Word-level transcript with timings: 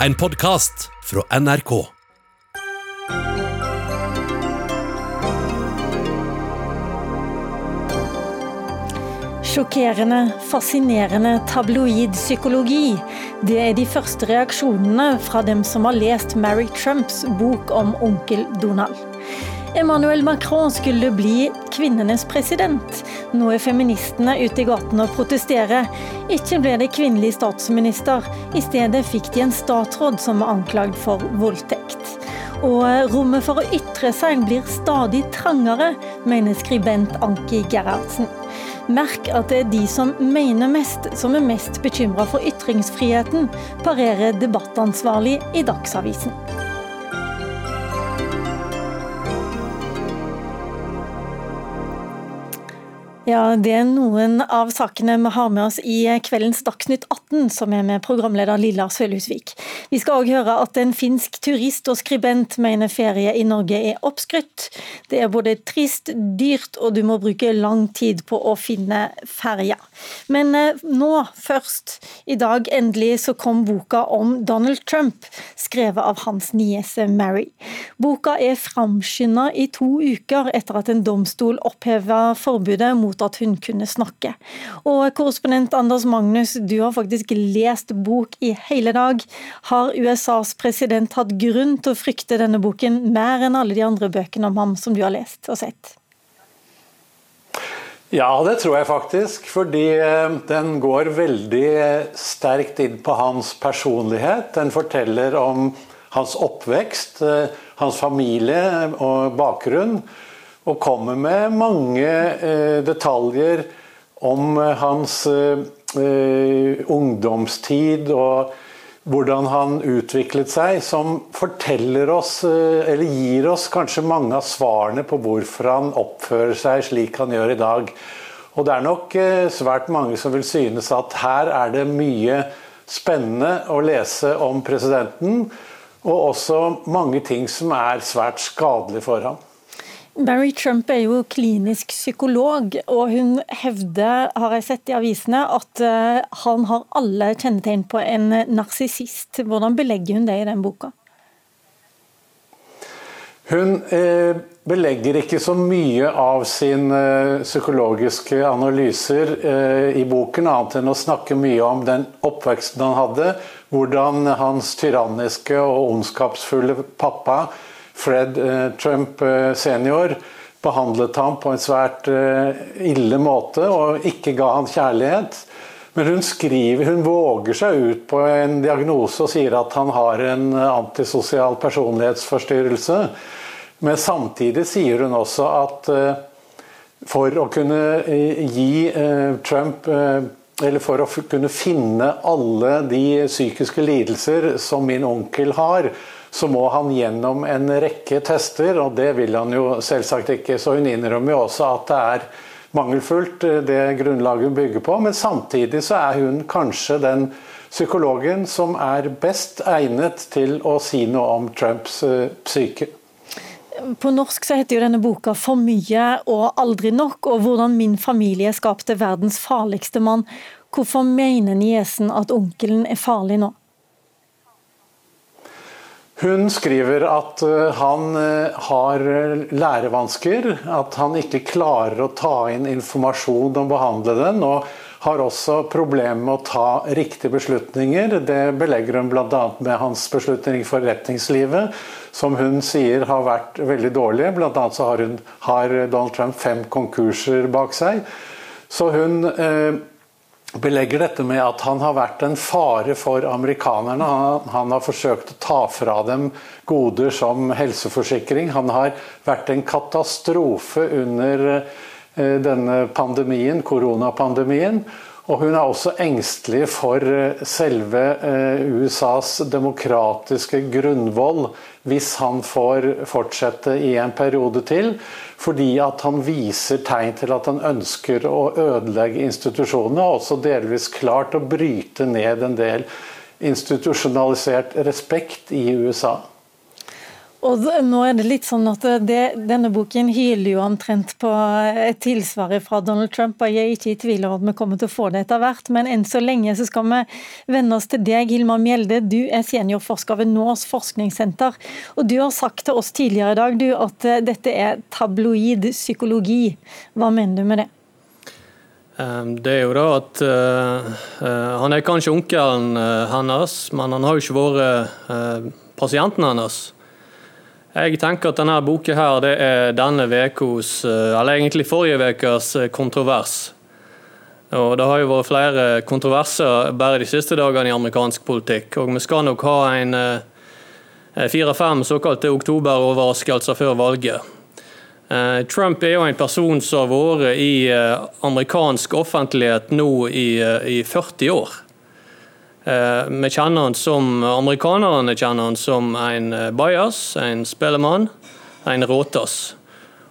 En 0.00 0.14
podkast 0.14 0.90
fra 1.04 1.38
NRK. 1.40 1.70
Sjokkerende, 9.42 10.32
fascinerende 10.50 11.40
tabloidpsykologi. 11.48 12.92
Det 13.48 13.56
er 13.56 13.72
de 13.72 13.86
første 13.88 14.28
reaksjonene 14.28 15.14
fra 15.30 15.40
dem 15.48 15.64
som 15.64 15.88
har 15.88 15.96
lest 15.96 16.36
Mary 16.36 16.68
Trumps 16.76 17.24
bok 17.40 17.72
om 17.72 17.96
onkel 18.04 18.44
Donald. 18.60 19.15
Emmanuel 19.74 20.22
Macron 20.22 20.70
skulle 20.70 21.10
bli 21.10 21.50
kvinnenes 21.72 22.24
president. 22.24 23.04
Nå 23.32 23.50
er 23.52 23.62
feministene 23.62 24.36
ute 24.40 24.62
i 24.62 24.66
gatene 24.68 25.06
og 25.06 25.16
protesterer. 25.16 25.88
Ikke 26.32 26.60
ble 26.62 26.76
det 26.80 26.92
kvinnelig 26.96 27.34
statsminister. 27.36 28.24
I 28.56 28.62
stedet 28.64 29.04
fikk 29.08 29.32
de 29.34 29.46
en 29.46 29.54
statsråd 29.54 30.20
som 30.22 30.44
var 30.44 30.54
anklagd 30.56 30.96
for 31.02 31.22
voldtekt. 31.40 32.16
Og 32.64 33.12
rommet 33.12 33.44
for 33.44 33.60
å 33.60 33.68
ytre 33.76 34.12
seg 34.16 34.46
blir 34.48 34.64
stadig 34.70 35.26
trangere, 35.34 35.92
mener 36.24 36.56
skribent 36.56 37.12
Anki 37.24 37.60
Gerhardsen. 37.72 38.30
Merk 38.88 39.28
at 39.34 39.50
det 39.50 39.64
er 39.64 39.72
de 39.72 39.82
som 39.90 40.14
mener 40.22 40.70
mest, 40.70 41.10
som 41.18 41.34
er 41.36 41.44
mest 41.44 41.82
bekymra 41.84 42.24
for 42.30 42.44
ytringsfriheten, 42.46 43.50
parerer 43.84 44.38
debattansvarlig 44.40 45.40
i 45.58 45.66
Dagsavisen. 45.66 46.55
Ja, 53.26 53.56
Det 53.58 53.72
er 53.74 53.82
noen 53.82 54.38
av 54.38 54.68
sakene 54.70 55.16
vi 55.18 55.30
har 55.34 55.48
med 55.50 55.64
oss 55.64 55.80
i 55.82 56.04
kveldens 56.22 56.60
Dagsnytt 56.62 57.08
18, 57.10 57.48
som 57.50 57.72
er 57.74 57.82
med 57.82 58.04
programleder 58.04 58.54
Lilla 58.62 58.86
Sølhusvik. 58.86 59.50
Vi 59.90 59.98
skal 59.98 60.20
òg 60.20 60.30
høre 60.30 60.54
at 60.62 60.78
en 60.78 60.92
finsk 60.94 61.40
turist 61.42 61.90
og 61.90 61.98
skribent 61.98 62.54
mener 62.62 62.86
ferie 62.86 63.32
i 63.34 63.42
Norge 63.42 63.80
er 63.90 63.98
oppskrytt. 64.06 64.68
Det 65.10 65.24
er 65.24 65.32
både 65.34 65.56
trist, 65.66 66.12
dyrt 66.38 66.78
og 66.78 66.94
du 66.94 67.02
må 67.02 67.18
bruke 67.18 67.50
lang 67.50 67.88
tid 67.98 68.22
på 68.30 68.38
å 68.38 68.54
finne 68.54 69.08
ferja. 69.26 69.80
Men 70.32 70.54
eh, 70.54 70.82
nå, 70.82 71.10
først. 71.34 71.98
I 72.26 72.36
dag 72.40 72.68
endelig 72.74 73.20
så 73.24 73.34
kom 73.38 73.64
boka 73.66 74.02
om 74.12 74.38
Donald 74.46 74.82
Trump, 74.88 75.26
skrevet 75.58 76.02
av 76.02 76.22
hans 76.24 76.52
niese 76.56 77.06
Mary. 77.10 77.48
Boka 78.02 78.36
er 78.42 78.58
framskynda 78.60 79.48
i 79.54 79.68
to 79.72 79.88
uker 80.02 80.50
etter 80.56 80.80
at 80.80 80.90
en 80.92 81.04
domstol 81.06 81.60
oppheva 81.66 82.34
forbudet 82.38 82.92
mot 82.98 83.22
at 83.24 83.40
hun 83.42 83.56
kunne 83.62 83.88
snakke. 83.88 84.34
Og 84.84 85.04
korrespondent 85.16 85.74
Anders 85.76 86.06
Magnus, 86.08 86.56
du 86.60 86.78
har 86.82 86.94
faktisk 86.96 87.34
lest 87.36 87.94
bok 88.06 88.36
i 88.44 88.54
hele 88.68 88.94
dag. 88.96 89.22
Har 89.70 89.94
USAs 89.96 90.54
president 90.58 91.16
hatt 91.18 91.36
grunn 91.40 91.76
til 91.80 91.94
å 91.94 91.98
frykte 91.98 92.40
denne 92.40 92.60
boken 92.62 93.06
mer 93.14 93.46
enn 93.46 93.58
alle 93.58 93.76
de 93.76 93.86
andre 93.86 94.10
bøkene 94.12 94.50
om 94.50 94.60
ham 94.62 94.76
som 94.80 94.96
du 94.96 95.04
har 95.04 95.14
lest 95.14 95.48
og 95.50 95.60
sett? 95.62 95.96
Ja, 98.14 98.30
det 98.46 98.60
tror 98.62 98.76
jeg 98.78 98.86
faktisk. 98.86 99.48
Fordi 99.50 99.86
eh, 99.98 100.36
den 100.46 100.76
går 100.82 101.10
veldig 101.16 101.70
sterkt 102.18 102.78
inn 102.84 103.00
på 103.02 103.16
hans 103.18 103.54
personlighet. 103.58 104.52
Den 104.54 104.70
forteller 104.74 105.34
om 105.40 105.72
hans 106.14 106.36
oppvekst, 106.38 107.22
eh, 107.26 107.48
hans 107.82 107.98
familie 107.98 108.92
og 109.02 109.34
bakgrunn 109.38 109.98
og 110.66 110.78
kommer 110.82 111.18
med 111.18 111.58
mange 111.58 112.06
eh, 112.06 112.78
detaljer 112.86 113.66
om 114.26 114.56
eh, 114.58 114.72
hans 114.80 115.18
eh, 115.26 115.66
eh, 115.98 116.86
ungdomstid 116.86 118.10
og 118.14 118.54
hvordan 119.06 119.46
han 119.46 119.78
utviklet 119.86 120.50
seg, 120.50 120.80
som 120.82 121.20
forteller 121.34 122.10
oss, 122.10 122.40
eh, 122.44 122.82
eller 122.90 123.06
gir 123.06 123.46
oss 123.52 123.68
kanskje 123.70 124.02
mange 124.02 124.34
av 124.34 124.46
svarene 124.46 125.06
på 125.06 125.20
hvorfor 125.22 125.70
han 125.70 125.92
oppfører 125.94 126.56
seg 126.58 126.82
slik 126.88 127.20
han 127.22 127.34
gjør 127.34 127.54
i 127.54 127.60
dag. 127.60 127.92
Og 128.56 128.66
det 128.66 128.74
er 128.74 128.86
nok 128.86 129.14
eh, 129.20 129.46
svært 129.52 129.90
mange 129.94 130.18
som 130.18 130.34
vil 130.34 130.44
synes 130.46 130.90
at 130.94 131.14
her 131.22 131.52
er 131.54 131.74
det 131.74 131.86
mye 131.86 132.42
spennende 132.86 133.66
å 133.70 133.78
lese 133.84 134.32
om 134.42 134.62
presidenten, 134.66 135.46
og 136.06 136.28
også 136.32 136.58
mange 136.90 137.20
ting 137.26 137.46
som 137.50 137.72
er 137.74 138.02
svært 138.06 138.42
skadelig 138.42 139.02
for 139.06 139.22
ham. 139.22 139.38
Barry 140.16 140.52
Trump 140.56 140.88
er 140.88 141.02
jo 141.02 141.18
klinisk 141.28 141.90
psykolog, 141.92 142.72
og 142.88 143.10
hun 143.12 143.34
hevder, 143.60 144.30
har 144.32 144.54
jeg 144.56 144.64
sett 144.64 144.88
i 144.88 144.94
avisene, 144.96 145.42
at 145.44 145.82
eh, 145.84 146.22
han 146.44 146.64
har 146.70 146.86
alle 146.96 147.34
kjennetegn 147.36 147.84
på 147.90 148.00
en 148.00 148.30
narsissist. 148.48 149.42
Hvordan 149.44 149.76
belegger 149.76 150.16
hun 150.16 150.24
det 150.28 150.38
i 150.40 150.46
den 150.48 150.64
boka? 150.64 150.94
Hun 153.46 153.76
eh, 153.94 154.40
belegger 154.66 155.20
ikke 155.20 155.38
så 155.38 155.52
mye 155.54 156.08
av 156.08 156.42
sine 156.50 156.96
eh, 156.96 157.44
psykologiske 157.44 158.40
analyser 158.42 159.36
eh, 159.36 160.00
i 160.00 160.02
boken, 160.08 160.48
annet 160.50 160.80
enn 160.80 160.90
å 160.90 160.96
snakke 160.98 161.36
mye 161.38 161.60
om 161.62 161.84
den 161.86 162.08
oppveksten 162.26 162.82
han 162.82 162.96
hadde, 162.98 163.28
hvordan 163.70 164.32
hans 164.40 164.72
tyranniske 164.80 165.60
og 165.60 165.92
ondskapsfulle 165.92 166.80
pappa 166.98 167.38
Fred 167.96 168.38
eh, 168.38 168.70
Trump 168.78 169.22
eh, 169.22 169.52
senior 169.52 170.16
behandlet 170.62 171.16
ham 171.16 171.40
på 171.40 171.52
en 171.52 171.62
svært 171.62 172.08
eh, 172.12 172.58
ille 172.90 173.18
måte 173.22 173.64
og 173.72 174.04
ikke 174.06 174.34
ga 174.36 174.50
han 174.58 174.68
kjærlighet. 174.70 175.38
Men 175.96 176.10
hun 176.10 176.24
skriver, 176.24 176.84
hun 176.90 177.04
våger 177.06 177.56
seg 177.56 177.80
ut 177.80 178.02
på 178.10 178.20
en 178.28 178.58
diagnose 178.60 179.24
og 179.24 179.32
sier 179.32 179.56
at 179.56 179.72
han 179.78 179.92
har 179.96 180.20
en 180.34 180.50
antisosial 180.60 181.56
personlighetsforstyrrelse. 181.62 182.98
Men 183.86 183.96
samtidig 184.00 184.66
sier 184.68 185.06
hun 185.06 185.16
også 185.16 185.46
at 185.48 185.88
for 187.08 187.40
å 187.40 187.46
kunne 187.52 187.80
gi 188.04 188.92
Trump 189.44 189.88
eller 189.88 190.84
for 190.84 191.00
å 191.00 191.08
kunne 191.28 191.48
finne 191.52 192.10
alle 192.28 192.74
de 192.88 193.02
psykiske 193.28 193.84
lidelser 193.84 194.54
som 194.60 194.84
min 194.88 195.04
onkel 195.04 195.56
har, 195.56 195.90
så 196.36 196.48
må 196.52 196.68
han 196.68 196.90
gjennom 196.92 197.46
en 197.48 197.70
rekke 197.80 198.20
tester, 198.20 198.76
og 198.76 198.92
det 198.98 199.14
vil 199.16 199.32
han 199.38 199.54
jo 199.56 199.78
selvsagt 199.80 200.34
ikke. 200.34 200.58
Så 200.60 200.74
hun 200.76 200.88
innrømmer 200.90 201.32
jo 201.32 201.38
også 201.46 201.68
at 201.70 201.86
det 201.88 202.00
er 202.00 202.26
mangelfullt, 202.76 203.46
eh, 203.48 203.62
det 203.64 203.96
grunnlaget 204.02 204.50
hun 204.50 204.58
bygger 204.58 204.84
på. 204.84 204.98
Men 205.00 205.16
samtidig 205.16 205.80
så 205.86 205.96
er 205.96 206.20
hun 206.20 206.42
kanskje 206.44 206.98
den 207.00 207.24
psykologen 207.70 208.44
som 208.46 208.76
er 208.76 209.08
best 209.08 209.64
egnet 209.64 210.28
til 210.32 210.58
å 210.60 210.76
si 210.76 211.06
noe 211.08 211.40
om 211.40 211.48
Trumps 211.56 212.02
eh, 212.04 212.28
psyke. 212.44 212.92
På 214.00 214.12
norsk 214.12 214.44
så 214.44 214.60
heter 214.60 214.76
jo 214.76 214.84
denne 214.84 215.00
boka 215.00 215.32
'For 215.32 215.56
mye 215.56 216.20
og 216.26 216.52
aldri 216.60 216.92
nok', 216.92 217.32
og 217.32 217.40
hvordan 217.48 217.80
min 217.80 217.96
familie 217.96 218.52
skapte 218.52 219.00
verdens 219.00 219.40
farligste 219.40 220.00
mann. 220.00 220.28
Hvorfor 220.68 221.00
mener 221.04 221.56
niesen 221.56 222.10
at 222.12 222.28
onkelen 222.30 222.84
er 222.84 223.00
farlig 223.00 223.40
nå? 223.40 223.54
Hun 226.22 226.48
skriver 226.48 227.04
at 227.10 227.42
eh, 227.44 227.76
han 227.76 228.16
eh, 228.16 228.58
har 228.70 229.02
lærevansker, 229.52 230.48
at 230.64 230.96
han 230.96 231.16
ikke 231.20 231.44
klarer 231.44 232.00
å 232.06 232.12
ta 232.16 232.36
inn 232.54 232.68
informasjon 232.70 233.58
og 233.60 233.72
behandle 233.74 234.16
den. 234.24 234.44
og 234.46 234.68
har 235.06 235.20
også 235.22 235.60
problemer 235.70 236.18
med 236.18 236.32
å 236.32 236.44
ta 236.46 236.68
riktige 236.96 237.30
beslutninger. 237.36 238.16
Det 238.26 238.40
belegger 238.58 238.98
hun 238.98 239.10
bl.a. 239.12 239.42
med 239.62 239.78
hans 239.78 240.06
beslutning 240.10 240.62
i 240.62 240.66
forretningslivet, 240.66 241.76
som 242.10 242.34
hun 242.34 242.58
sier 242.64 243.04
har 243.06 243.26
vært 243.26 243.60
veldig 243.60 243.92
dårlige. 243.94 244.32
Bl.a. 244.34 244.64
så 244.72 244.88
har, 244.88 245.04
hun, 245.04 245.18
har 245.46 245.74
Donald 245.92 246.16
Trump 246.16 246.40
fem 246.40 246.64
konkurser 246.72 247.46
bak 247.52 247.76
seg. 247.76 248.02
Så 248.66 248.88
hun 248.96 249.20
eh, 249.30 249.78
belegger 250.62 251.02
dette 251.02 251.24
med 251.26 251.40
at 251.42 251.62
han 251.66 251.80
har 251.82 251.96
vært 251.96 252.22
en 252.26 252.36
fare 252.38 252.94
for 252.98 253.24
amerikanerne. 253.28 254.06
Han, 254.52 254.72
har 254.74 254.84
forsøkt 254.84 255.32
å 255.34 255.40
ta 255.42 255.58
fra 255.72 256.00
dem 256.06 256.30
goder 256.68 257.10
som 257.14 257.50
helseforsikring. 257.56 258.52
Han 258.54 258.70
har 258.74 258.94
vært 259.26 259.50
en 259.52 259.64
katastrofe 259.66 260.86
under 261.00 261.46
eh, 261.56 262.38
denne 262.44 262.86
pandemien, 262.94 263.62
koronapandemien. 263.66 264.84
Og 265.26 265.40
hun 265.42 265.56
er 265.56 265.62
også 265.64 265.96
engstelig 266.02 266.68
for 266.70 267.02
eh, 267.02 267.42
selve 267.46 268.02
eh, 268.22 268.62
USAs 268.62 269.40
demokratiske 269.50 270.62
grunnvoll 270.70 271.48
hvis 271.86 272.12
han 272.22 272.44
får 272.46 272.92
fortsette 273.10 273.74
i 273.82 273.96
en 274.02 274.14
periode 274.14 274.62
til. 274.66 274.94
Fordi 275.36 275.74
at 275.84 276.00
han 276.06 276.22
viser 276.24 276.80
tegn 276.86 277.12
til 277.18 277.34
at 277.34 277.48
han 277.50 277.60
ønsker 277.74 278.24
å 278.28 278.54
ødelegge 278.56 279.26
institusjonene, 279.26 280.02
og 280.02 280.20
også 280.20 280.38
delvis 280.44 280.88
klart 280.92 281.36
å 281.36 281.42
bryte 281.44 282.08
ned 282.08 282.42
en 282.42 282.56
del 282.58 282.86
institusjonalisert 283.44 284.78
respekt 284.86 285.52
i 285.52 285.68
USA. 285.76 286.18
Og 287.46 287.62
nå 287.86 288.00
er 288.02 288.16
det 288.18 288.24
litt 288.26 288.46
sånn 288.46 288.66
at 288.70 288.82
det, 289.06 289.20
Denne 289.46 289.68
boken 289.70 290.08
hyler 290.14 290.56
jo 290.56 290.62
omtrent 290.64 291.12
på 291.22 291.30
et 291.30 292.00
tilsvar 292.02 292.54
fra 292.64 292.80
Donald 292.82 293.12
Trump. 293.14 293.42
og 293.42 293.52
Jeg 293.52 293.62
er 293.62 293.74
ikke 293.76 293.92
i 293.92 293.98
tvil 294.02 294.26
om 294.26 294.34
at 294.36 294.46
vi 294.48 294.54
kommer 294.58 294.80
til 294.80 294.90
å 294.90 294.94
få 294.94 295.10
det 295.14 295.24
etter 295.24 295.42
hvert, 295.42 295.70
men 295.74 295.86
enn 295.90 296.02
så 296.08 296.22
lenge 296.22 296.56
så 296.58 296.66
skal 296.66 296.88
vi 296.90 297.00
vende 297.54 297.78
oss 297.78 297.86
til 297.92 298.02
deg, 298.02 298.32
Hilmar 298.34 298.58
Mjelde. 298.62 298.98
Du 299.06 299.20
er 299.30 299.46
seniorforsker 299.46 300.18
ved 300.22 300.32
NÅRS 300.32 300.66
forskningssenter. 300.70 301.54
og 301.94 302.10
Du 302.10 302.18
har 302.18 302.34
sagt 302.34 302.66
til 302.66 302.80
oss 302.80 302.90
tidligere 302.96 303.36
i 303.36 303.40
dag 303.40 303.58
du, 303.60 303.68
at 303.76 304.10
dette 304.26 304.50
er 304.50 304.82
tabloid 304.90 305.70
psykologi. 305.70 306.56
Hva 306.98 307.12
mener 307.14 307.42
du 307.42 307.46
med 307.46 307.62
det? 307.62 307.70
Det 308.96 309.52
er 309.52 309.66
jo 309.66 309.74
da 309.76 309.82
at 309.98 310.22
uh, 310.24 310.86
uh, 311.20 311.50
Han 311.60 311.74
er 311.76 311.84
kanskje 311.84 312.14
onkelen 312.14 312.78
hennes, 313.12 313.58
men 313.76 313.92
han 313.92 314.06
har 314.08 314.16
jo 314.16 314.24
ikke 314.24 314.38
vært 314.40 315.52
pasienten 315.76 316.24
hans. 316.24 316.72
Jeg 317.76 317.98
tenker 318.00 318.32
at 318.32 318.38
denne 318.40 318.54
boka 318.64 318.94
her, 318.96 319.18
det 319.20 319.34
er 319.42 319.74
denne 319.76 320.06
vekos, 320.08 320.78
eller 320.86 321.34
egentlig 321.34 321.66
forrige 321.68 321.98
ukes 322.14 322.54
kontrovers. 322.72 323.34
Og 324.56 324.78
Det 324.78 324.86
har 324.86 325.02
jo 325.02 325.10
vært 325.10 325.28
flere 325.28 325.64
kontroverser 325.84 326.70
bare 326.72 327.02
de 327.02 327.08
siste 327.10 327.36
dagene 327.36 327.68
i 327.68 327.74
amerikansk 327.74 328.24
politikk. 328.24 328.78
og 328.80 328.94
Vi 328.94 329.02
skal 329.04 329.26
nok 329.28 329.44
ha 329.44 329.58
en 329.76 329.92
fire-fem 331.28 331.84
såkalte 331.84 332.32
oktoberoverraskelser 332.32 333.54
før 333.60 333.76
valget. 333.76 334.24
Eh, 335.08 335.46
Trump 335.46 335.82
er 335.82 335.94
jo 335.94 336.02
en 336.02 336.18
person 336.18 336.60
som 336.60 336.82
har 336.82 336.90
vært 336.90 337.38
i 337.38 337.68
eh, 337.70 338.06
amerikansk 338.26 338.96
offentlighet 338.98 339.70
nå 339.70 340.08
i, 340.08 340.40
eh, 340.42 340.66
i 340.66 340.82
40 340.82 341.30
år. 341.30 341.52
Vi 342.66 343.28
kjenner 343.30 343.68
han 343.68 343.76
som, 343.78 344.24
Amerikanerne 344.26 345.12
kjenner 345.14 345.52
han 345.52 345.58
som 345.60 345.92
en 345.94 346.32
bajas, 346.58 346.98
en 347.14 347.44
spellemann, 347.46 348.08
en 348.66 348.86
råtass. 348.90 349.54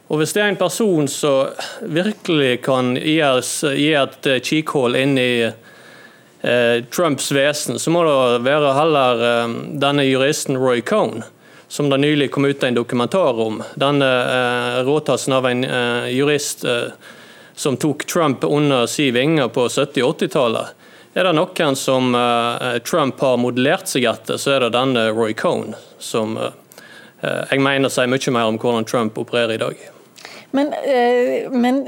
Og 0.07 0.21
Hvis 0.21 0.31
det 0.37 0.43
er 0.43 0.53
en 0.53 0.59
person 0.61 1.07
som 1.11 1.51
virkelig 1.81 2.61
kan 2.63 2.93
gi, 2.95 3.19
et 3.19 4.29
kikkhull 4.47 4.95
inn 4.95 5.17
i 5.19 5.43
eh, 5.43 6.77
Trumps 6.95 7.31
vesen, 7.35 7.79
så 7.81 7.91
må 7.91 8.05
det 8.07 8.43
være 8.47 8.75
heller 8.77 9.23
eh, 9.29 9.55
denne 9.81 10.07
juristen 10.07 10.61
Roy 10.61 10.85
Cohn 10.85 11.25
som 11.67 11.89
det 11.89 11.97
nylig 11.97 12.31
kom 12.31 12.45
ut 12.45 12.63
en 12.63 12.73
dokumentar 12.73 13.39
om. 13.41 13.63
Denne 13.75 14.07
eh, 14.07 14.83
råtassen 14.85 15.33
av 15.33 15.47
en 15.49 15.63
eh, 15.63 16.09
jurist 16.13 16.63
eh, 16.63 16.93
som 17.55 17.77
tok 17.77 18.05
Trump 18.05 18.43
under 18.43 18.85
sin 18.87 19.13
vinge 19.13 19.49
på 19.49 19.67
70- 19.67 20.05
og 20.05 20.19
80-tallet. 20.21 20.84
Er 21.15 21.23
det 21.23 21.37
noen 21.37 21.77
som 21.79 22.11
eh, 22.15 22.77
Trump 22.83 23.21
har 23.23 23.37
modellert 23.39 23.87
seg 23.87 24.03
etter, 24.09 24.35
så 24.35 24.57
er 24.57 24.65
det 24.65 24.73
denne 24.75 25.07
Roy 25.15 25.31
Cohn, 25.37 25.71
som 25.95 26.35
eh, 26.35 26.81
eh, 27.23 27.43
jeg 27.53 27.63
mener 27.63 27.91
sier 27.91 28.09
mye 28.11 28.33
mer 28.35 28.49
om 28.51 28.57
hvordan 28.59 28.87
Trump 28.89 29.19
opererer 29.21 29.55
i 29.55 29.61
dag. 29.63 29.83
Men, 30.55 30.73
men 31.51 31.83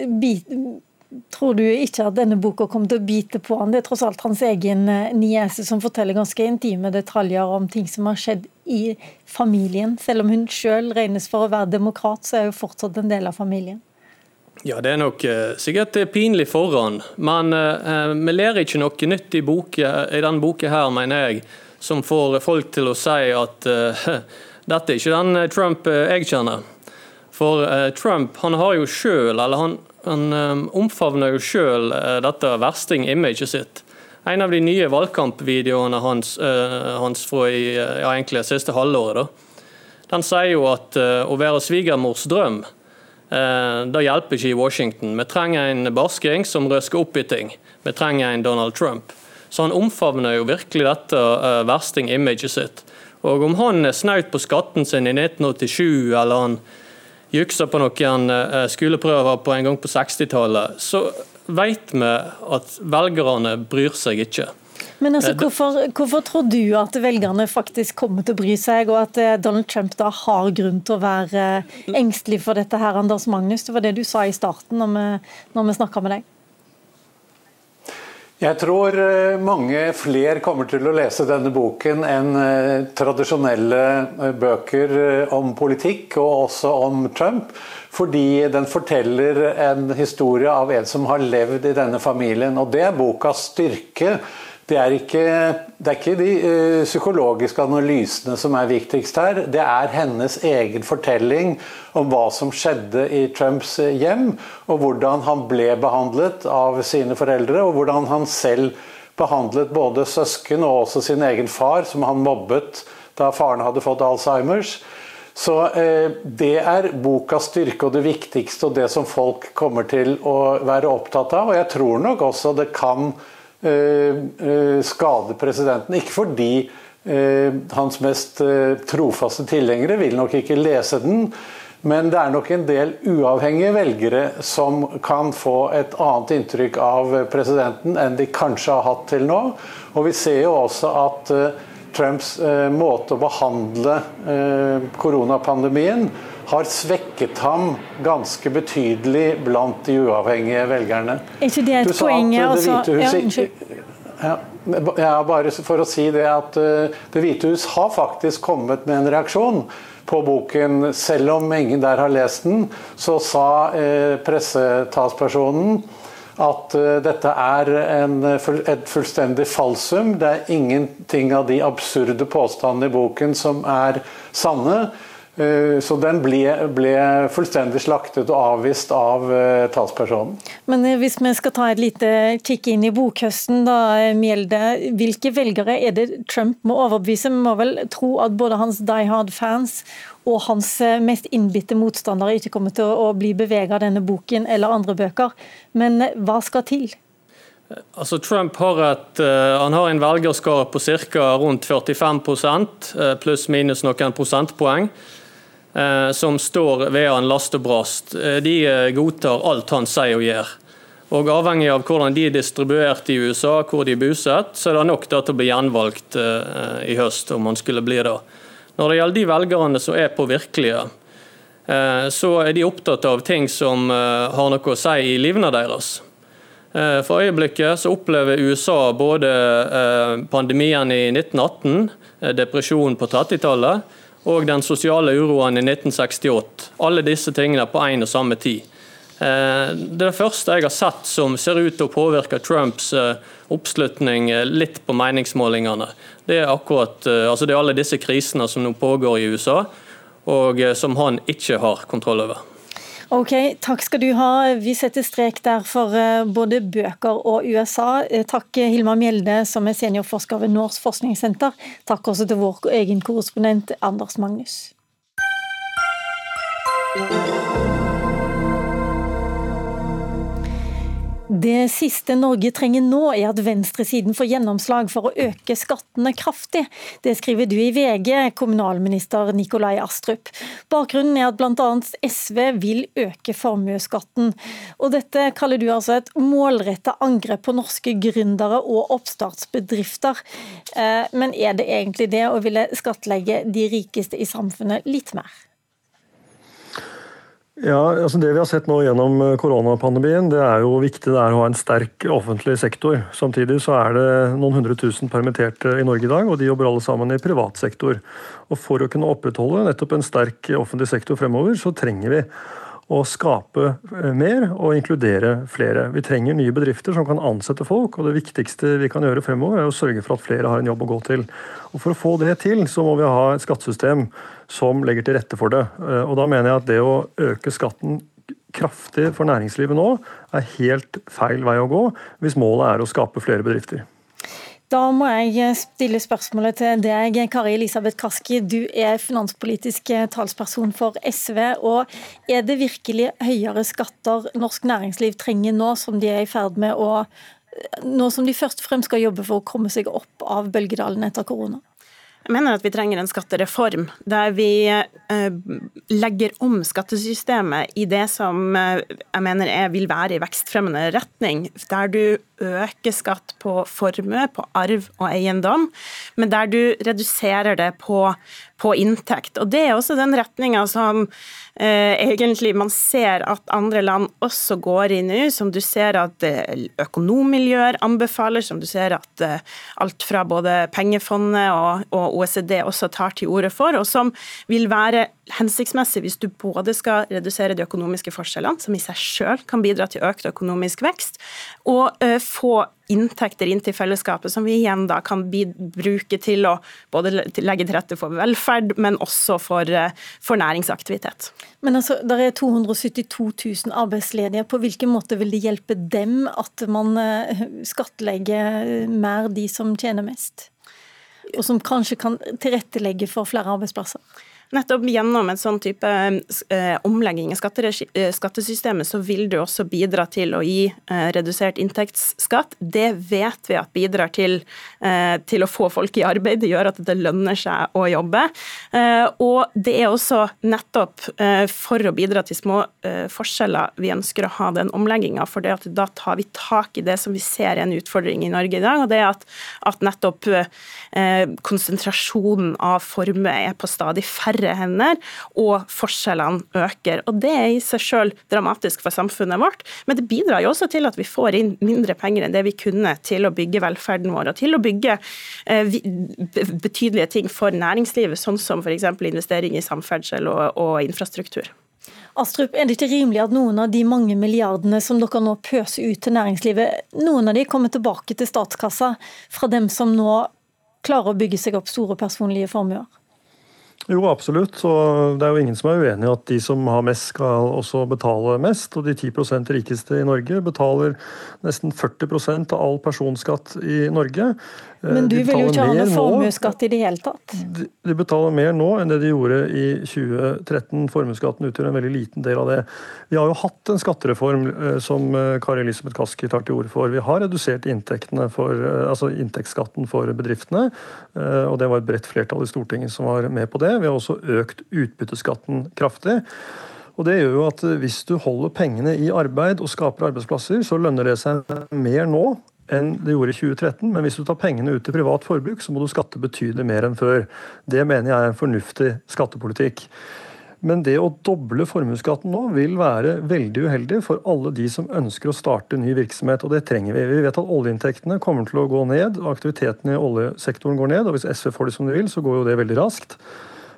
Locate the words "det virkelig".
342.44-343.14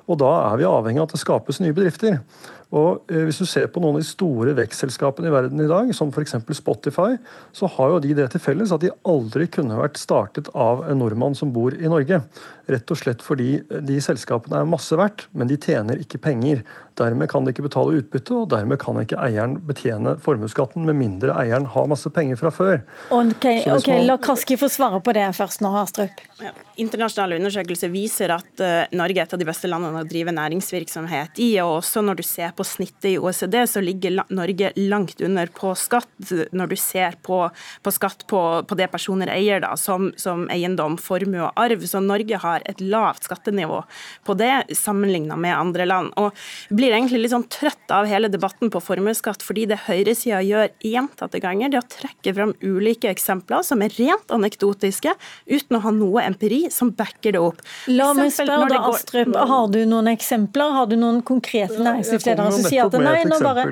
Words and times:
Og 0.08 0.18
da 0.22 0.30
er 0.48 0.56
vi 0.58 0.66
avhengig 0.66 1.02
av 1.02 1.10
at 1.10 1.14
det 1.14 1.22
skapes 1.22 1.60
nye 1.60 1.76
bedrifter. 1.76 2.22
Og 2.70 3.10
eh, 3.10 3.24
Hvis 3.26 3.40
du 3.42 3.46
ser 3.48 3.66
på 3.70 3.82
noen 3.82 3.98
av 3.98 4.04
de 4.04 4.08
store 4.08 4.54
vekstselskapene 4.58 5.30
i 5.30 5.34
verden 5.34 5.62
i 5.62 5.68
dag, 5.70 5.90
som 5.96 6.12
f.eks. 6.14 6.36
Spotify, 6.56 7.16
så 7.56 7.70
har 7.76 7.94
jo 7.94 8.02
de 8.04 8.14
det 8.18 8.28
til 8.32 8.42
felles 8.42 8.74
at 8.74 8.84
de 8.84 8.92
aldri 9.10 9.48
kunne 9.50 9.78
vært 9.80 9.98
startet 9.98 10.50
av 10.54 10.84
en 10.86 11.02
nordmann 11.02 11.34
som 11.38 11.52
bor 11.54 11.74
i 11.74 11.90
Norge. 11.90 12.22
Rett 12.70 12.92
og 12.92 13.00
slett 13.00 13.24
fordi 13.24 13.58
de 13.86 13.98
selskapene 14.02 14.60
er 14.60 14.68
masse 14.68 14.96
verdt, 14.98 15.26
men 15.34 15.50
de 15.50 15.58
tjener 15.60 16.00
ikke 16.02 16.20
penger. 16.22 16.62
Dermed 17.00 17.30
kan 17.32 17.46
de 17.46 17.54
ikke 17.54 17.64
betale 17.64 18.00
utbytte, 18.00 18.34
og 18.36 18.50
dermed 18.52 18.80
kan 18.82 18.98
ikke 19.00 19.18
eieren 19.22 19.56
betjene 19.66 20.16
formuesskatten, 20.22 20.84
med 20.86 20.98
mindre 20.98 21.34
eieren 21.40 21.68
har 21.72 21.88
masse 21.90 22.10
penger 22.12 22.38
fra 22.40 22.52
før. 22.54 22.82
Ok, 23.14 23.46
ok, 23.72 23.90
La 24.04 24.18
Kaski 24.20 24.58
få 24.60 24.68
svare 24.70 25.00
på 25.04 25.14
det 25.16 25.26
først 25.36 25.64
nå, 25.64 25.72
Astrup. 25.80 26.20
Ja, 26.40 26.52
internasjonale 26.80 27.38
undersøkelser 27.40 27.92
viser 27.92 28.34
at 28.34 28.62
uh, 28.62 28.84
Norge 28.96 29.20
er 29.20 29.28
et 29.28 29.34
av 29.36 29.40
de 29.40 29.48
beste 29.48 29.68
landene 29.70 30.02
å 30.02 30.08
drive 30.08 30.34
næringsvirksomhet 30.36 31.40
i. 31.40 31.50
og 31.64 31.80
også 31.80 32.02
Når 32.04 32.20
du 32.20 32.24
ser 32.26 32.54
på 32.56 32.66
snittet 32.66 33.10
i 33.12 33.16
OECD, 33.20 33.58
så 33.68 33.82
ligger 33.84 34.16
la 34.18 34.26
Norge 34.32 34.72
langt 34.78 35.20
under 35.24 35.50
på 35.54 35.72
skatt, 35.78 36.10
når 36.52 36.72
du 36.72 36.76
ser 36.80 37.16
på, 37.24 37.42
på 37.82 37.94
skatt 37.94 38.26
på, 38.30 38.42
på, 38.66 38.78
det 38.78 38.90
personer 38.92 39.32
eier, 39.32 39.60
da, 39.64 39.74
som, 39.80 40.10
som 40.20 40.46
eiendom, 40.52 40.98
formue 41.00 41.42
og 41.46 41.60
arv. 41.60 41.84
Så 41.88 42.02
Norge 42.04 42.40
har 42.40 42.59
et 42.68 42.80
lavt 42.80 43.26
skattenivå 43.28 43.82
på 44.26 44.36
det, 44.38 44.74
sammenligna 44.76 45.36
med 45.40 45.56
andre 45.56 45.86
land. 45.88 46.12
Og 46.20 46.36
blir 46.74 46.94
egentlig 46.94 47.24
litt 47.24 47.34
sånn 47.34 47.46
trøtt 47.52 47.94
av 47.94 48.08
hele 48.10 48.30
debatten 48.32 48.72
på 48.72 48.82
formuesskatt, 48.84 49.44
fordi 49.44 49.66
det 49.70 49.82
høyresida 49.86 50.42
gjør 50.46 50.70
gjentatte 50.84 51.40
ganger, 51.42 51.72
det 51.72 51.82
å 51.82 51.88
trekke 51.96 52.34
fram 52.36 52.54
ulike 52.62 53.10
eksempler 53.12 53.64
som 53.66 53.82
er 53.84 53.94
rent 53.98 54.34
anekdotiske, 54.34 55.14
uten 55.50 55.78
å 55.78 55.84
ha 55.86 55.94
noe 55.94 56.26
empiri 56.26 56.66
som 56.74 56.92
backer 56.96 57.36
det 57.36 57.42
opp. 57.42 57.64
La 57.90 58.12
meg 58.16 58.32
spørre 58.34 58.68
da, 58.70 58.84
Astrup, 58.90 59.34
har 59.36 59.72
du 59.72 59.82
noen 59.88 60.12
eksempler? 60.14 60.76
Har 60.80 60.86
du 60.90 60.96
noen 61.00 61.24
konkrete 61.26 61.80
næringslivsledere 61.80 62.54
som 62.54 62.66
sier 62.66 62.86
at 62.86 62.96
nei, 63.00 63.18
nå 63.28 63.40
bare 63.44 63.66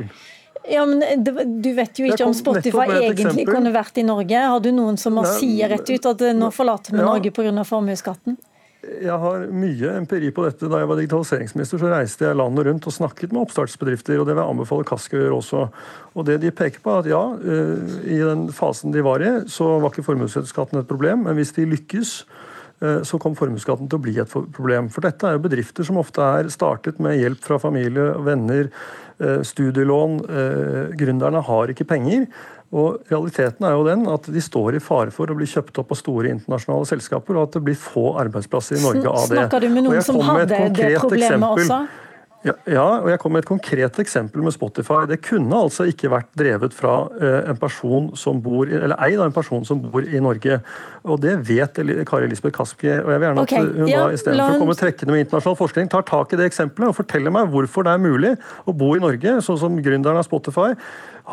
ja, 0.69 0.87
men 0.87 1.25
Du 1.63 1.73
vet 1.73 1.99
jo 1.99 2.09
ikke 2.09 2.27
om 2.27 2.35
Spotify 2.37 2.87
egentlig 3.01 3.47
kunne 3.49 3.73
vært 3.75 3.99
i 4.01 4.05
Norge. 4.07 4.43
Har 4.53 4.61
du 4.61 4.71
noen 4.75 4.99
som 5.01 5.19
sier 5.39 5.73
rett 5.73 5.89
ut 5.89 6.09
at 6.11 6.25
nå 6.37 6.51
forlater 6.55 6.97
vi 6.97 7.01
Norge 7.01 7.33
pga. 7.35 7.65
formuesskatten? 7.65 8.37
Jeg 8.79 9.15
har 9.19 9.49
mye 9.51 9.93
empiri 9.99 10.29
på 10.31 10.45
dette. 10.47 10.69
Da 10.71 10.79
jeg 10.79 10.89
var 10.91 10.99
digitaliseringsminister, 11.01 11.81
så 11.83 11.91
reiste 11.91 12.29
jeg 12.29 12.39
landet 12.39 12.69
rundt 12.69 12.85
og 12.87 12.95
snakket 12.95 13.33
med 13.35 13.43
oppstartsbedrifter, 13.43 14.21
og 14.21 14.29
det 14.29 14.37
vil 14.37 14.45
jeg 14.45 14.55
anbefale 14.55 14.87
Kask 14.87 15.17
å 15.17 15.23
gjøre 15.23 15.39
også. 15.41 15.63
Og 16.15 16.29
det 16.29 16.37
de 16.45 16.53
peker 16.55 16.85
på, 16.85 16.93
er 16.93 17.03
at 17.03 17.09
ja, 17.11 17.23
eh, 17.43 17.97
i 18.15 18.21
den 18.23 18.47
fasen 18.55 18.95
de 18.95 19.03
var 19.03 19.25
i, 19.25 19.33
så 19.51 19.81
var 19.83 19.91
ikke 19.91 20.07
formuesskatten 20.07 20.79
et 20.79 20.91
problem, 20.91 21.27
men 21.27 21.35
hvis 21.39 21.51
de 21.59 21.67
lykkes, 21.73 22.13
eh, 22.79 23.01
så 23.03 23.19
kom 23.19 23.35
formuesskatten 23.39 23.91
til 23.91 23.99
å 23.99 24.05
bli 24.07 24.15
et 24.23 24.31
problem. 24.31 24.93
For 24.95 25.03
dette 25.03 25.27
er 25.27 25.35
jo 25.35 25.43
bedrifter 25.49 25.89
som 25.89 25.99
ofte 25.99 26.23
er 26.23 26.53
startet 26.55 27.03
med 27.03 27.19
hjelp 27.19 27.43
fra 27.43 27.59
familie, 27.59 28.13
venner, 28.23 28.71
eh, 29.19 29.43
studielån. 29.43 30.23
Gründerne 30.95 31.43
har 31.43 31.75
ikke 31.75 31.91
penger. 31.97 32.31
Og 32.69 32.99
Realiteten 33.09 33.65
er 33.65 33.73
jo 33.73 33.85
den 33.87 34.03
at 34.13 34.27
de 34.29 34.43
står 34.45 34.77
i 34.77 34.83
fare 34.85 35.13
for 35.15 35.31
å 35.31 35.37
bli 35.39 35.47
kjøpt 35.49 35.81
opp 35.81 35.95
av 35.95 36.01
store 36.01 36.35
internasjonale 36.35 36.89
selskaper, 36.91 37.39
og 37.39 37.49
at 37.49 37.57
det 37.57 37.63
blir 37.65 37.79
få 37.81 38.11
arbeidsplasser 38.21 38.77
i 38.77 38.83
Norge 38.85 39.09
av 39.09 39.25
det. 39.31 39.39
Snakker 39.41 39.65
du 39.65 39.71
med 39.73 39.89
noen 39.89 40.05
som 40.05 40.21
hadde 40.21 40.69
det 40.77 40.93
problemet 41.01 41.49
også? 41.49 41.81
Ja, 42.47 42.53
ja, 42.71 42.85
og 43.03 43.09
jeg 43.11 43.19
kom 43.19 43.33
med 43.35 43.43
et 43.43 43.49
konkret 43.49 43.97
eksempel 43.99 44.45
med 44.47 44.55
Spotify. 44.55 45.01
Det 45.11 45.17
kunne 45.27 45.59
altså 45.59 45.89
ikke 45.91 46.11
vært 46.13 46.29
drevet 46.39 46.75
fra 46.77 46.93
uh, 47.11 47.51
en 47.51 47.59
person 47.59 48.13
som 48.19 48.39
bor, 48.43 48.69
eller 48.71 48.95
eid 49.03 49.17
av 49.19 49.27
en 49.27 49.35
person 49.35 49.65
som 49.67 49.81
bor 49.83 50.07
i 50.07 50.21
Norge. 50.23 50.61
Og 51.03 51.19
det 51.25 51.35
vet 51.49 51.81
Kari 52.07 52.29
Elisabeth 52.29 52.55
Kaski. 52.55 52.93
Og 52.93 53.11
jeg 53.11 53.19
vil 53.19 53.27
gjerne 53.27 53.43
okay. 53.43 53.65
at 53.65 53.81
hun 53.81 53.91
ja, 53.91 54.05
da, 54.05 54.15
istedenfor 54.15 54.55
å 54.55 54.63
komme 54.63 54.77
trekkende 54.79 55.17
med 55.17 55.25
internasjonal 55.25 55.59
forskning, 55.59 55.91
tar 55.91 56.07
tak 56.07 56.35
i 56.35 56.39
det 56.39 56.47
eksempelet 56.53 56.93
og 56.93 56.99
forteller 57.01 57.35
meg 57.35 57.51
hvorfor 57.51 57.89
det 57.89 57.95
er 57.97 58.05
mulig 58.05 58.31
å 58.71 58.75
bo 58.85 58.93
i 58.95 59.03
Norge, 59.03 59.33
sånn 59.45 59.59
som 59.59 59.81
gründeren 59.83 60.21
av 60.21 60.27
Spotify. 60.29 60.77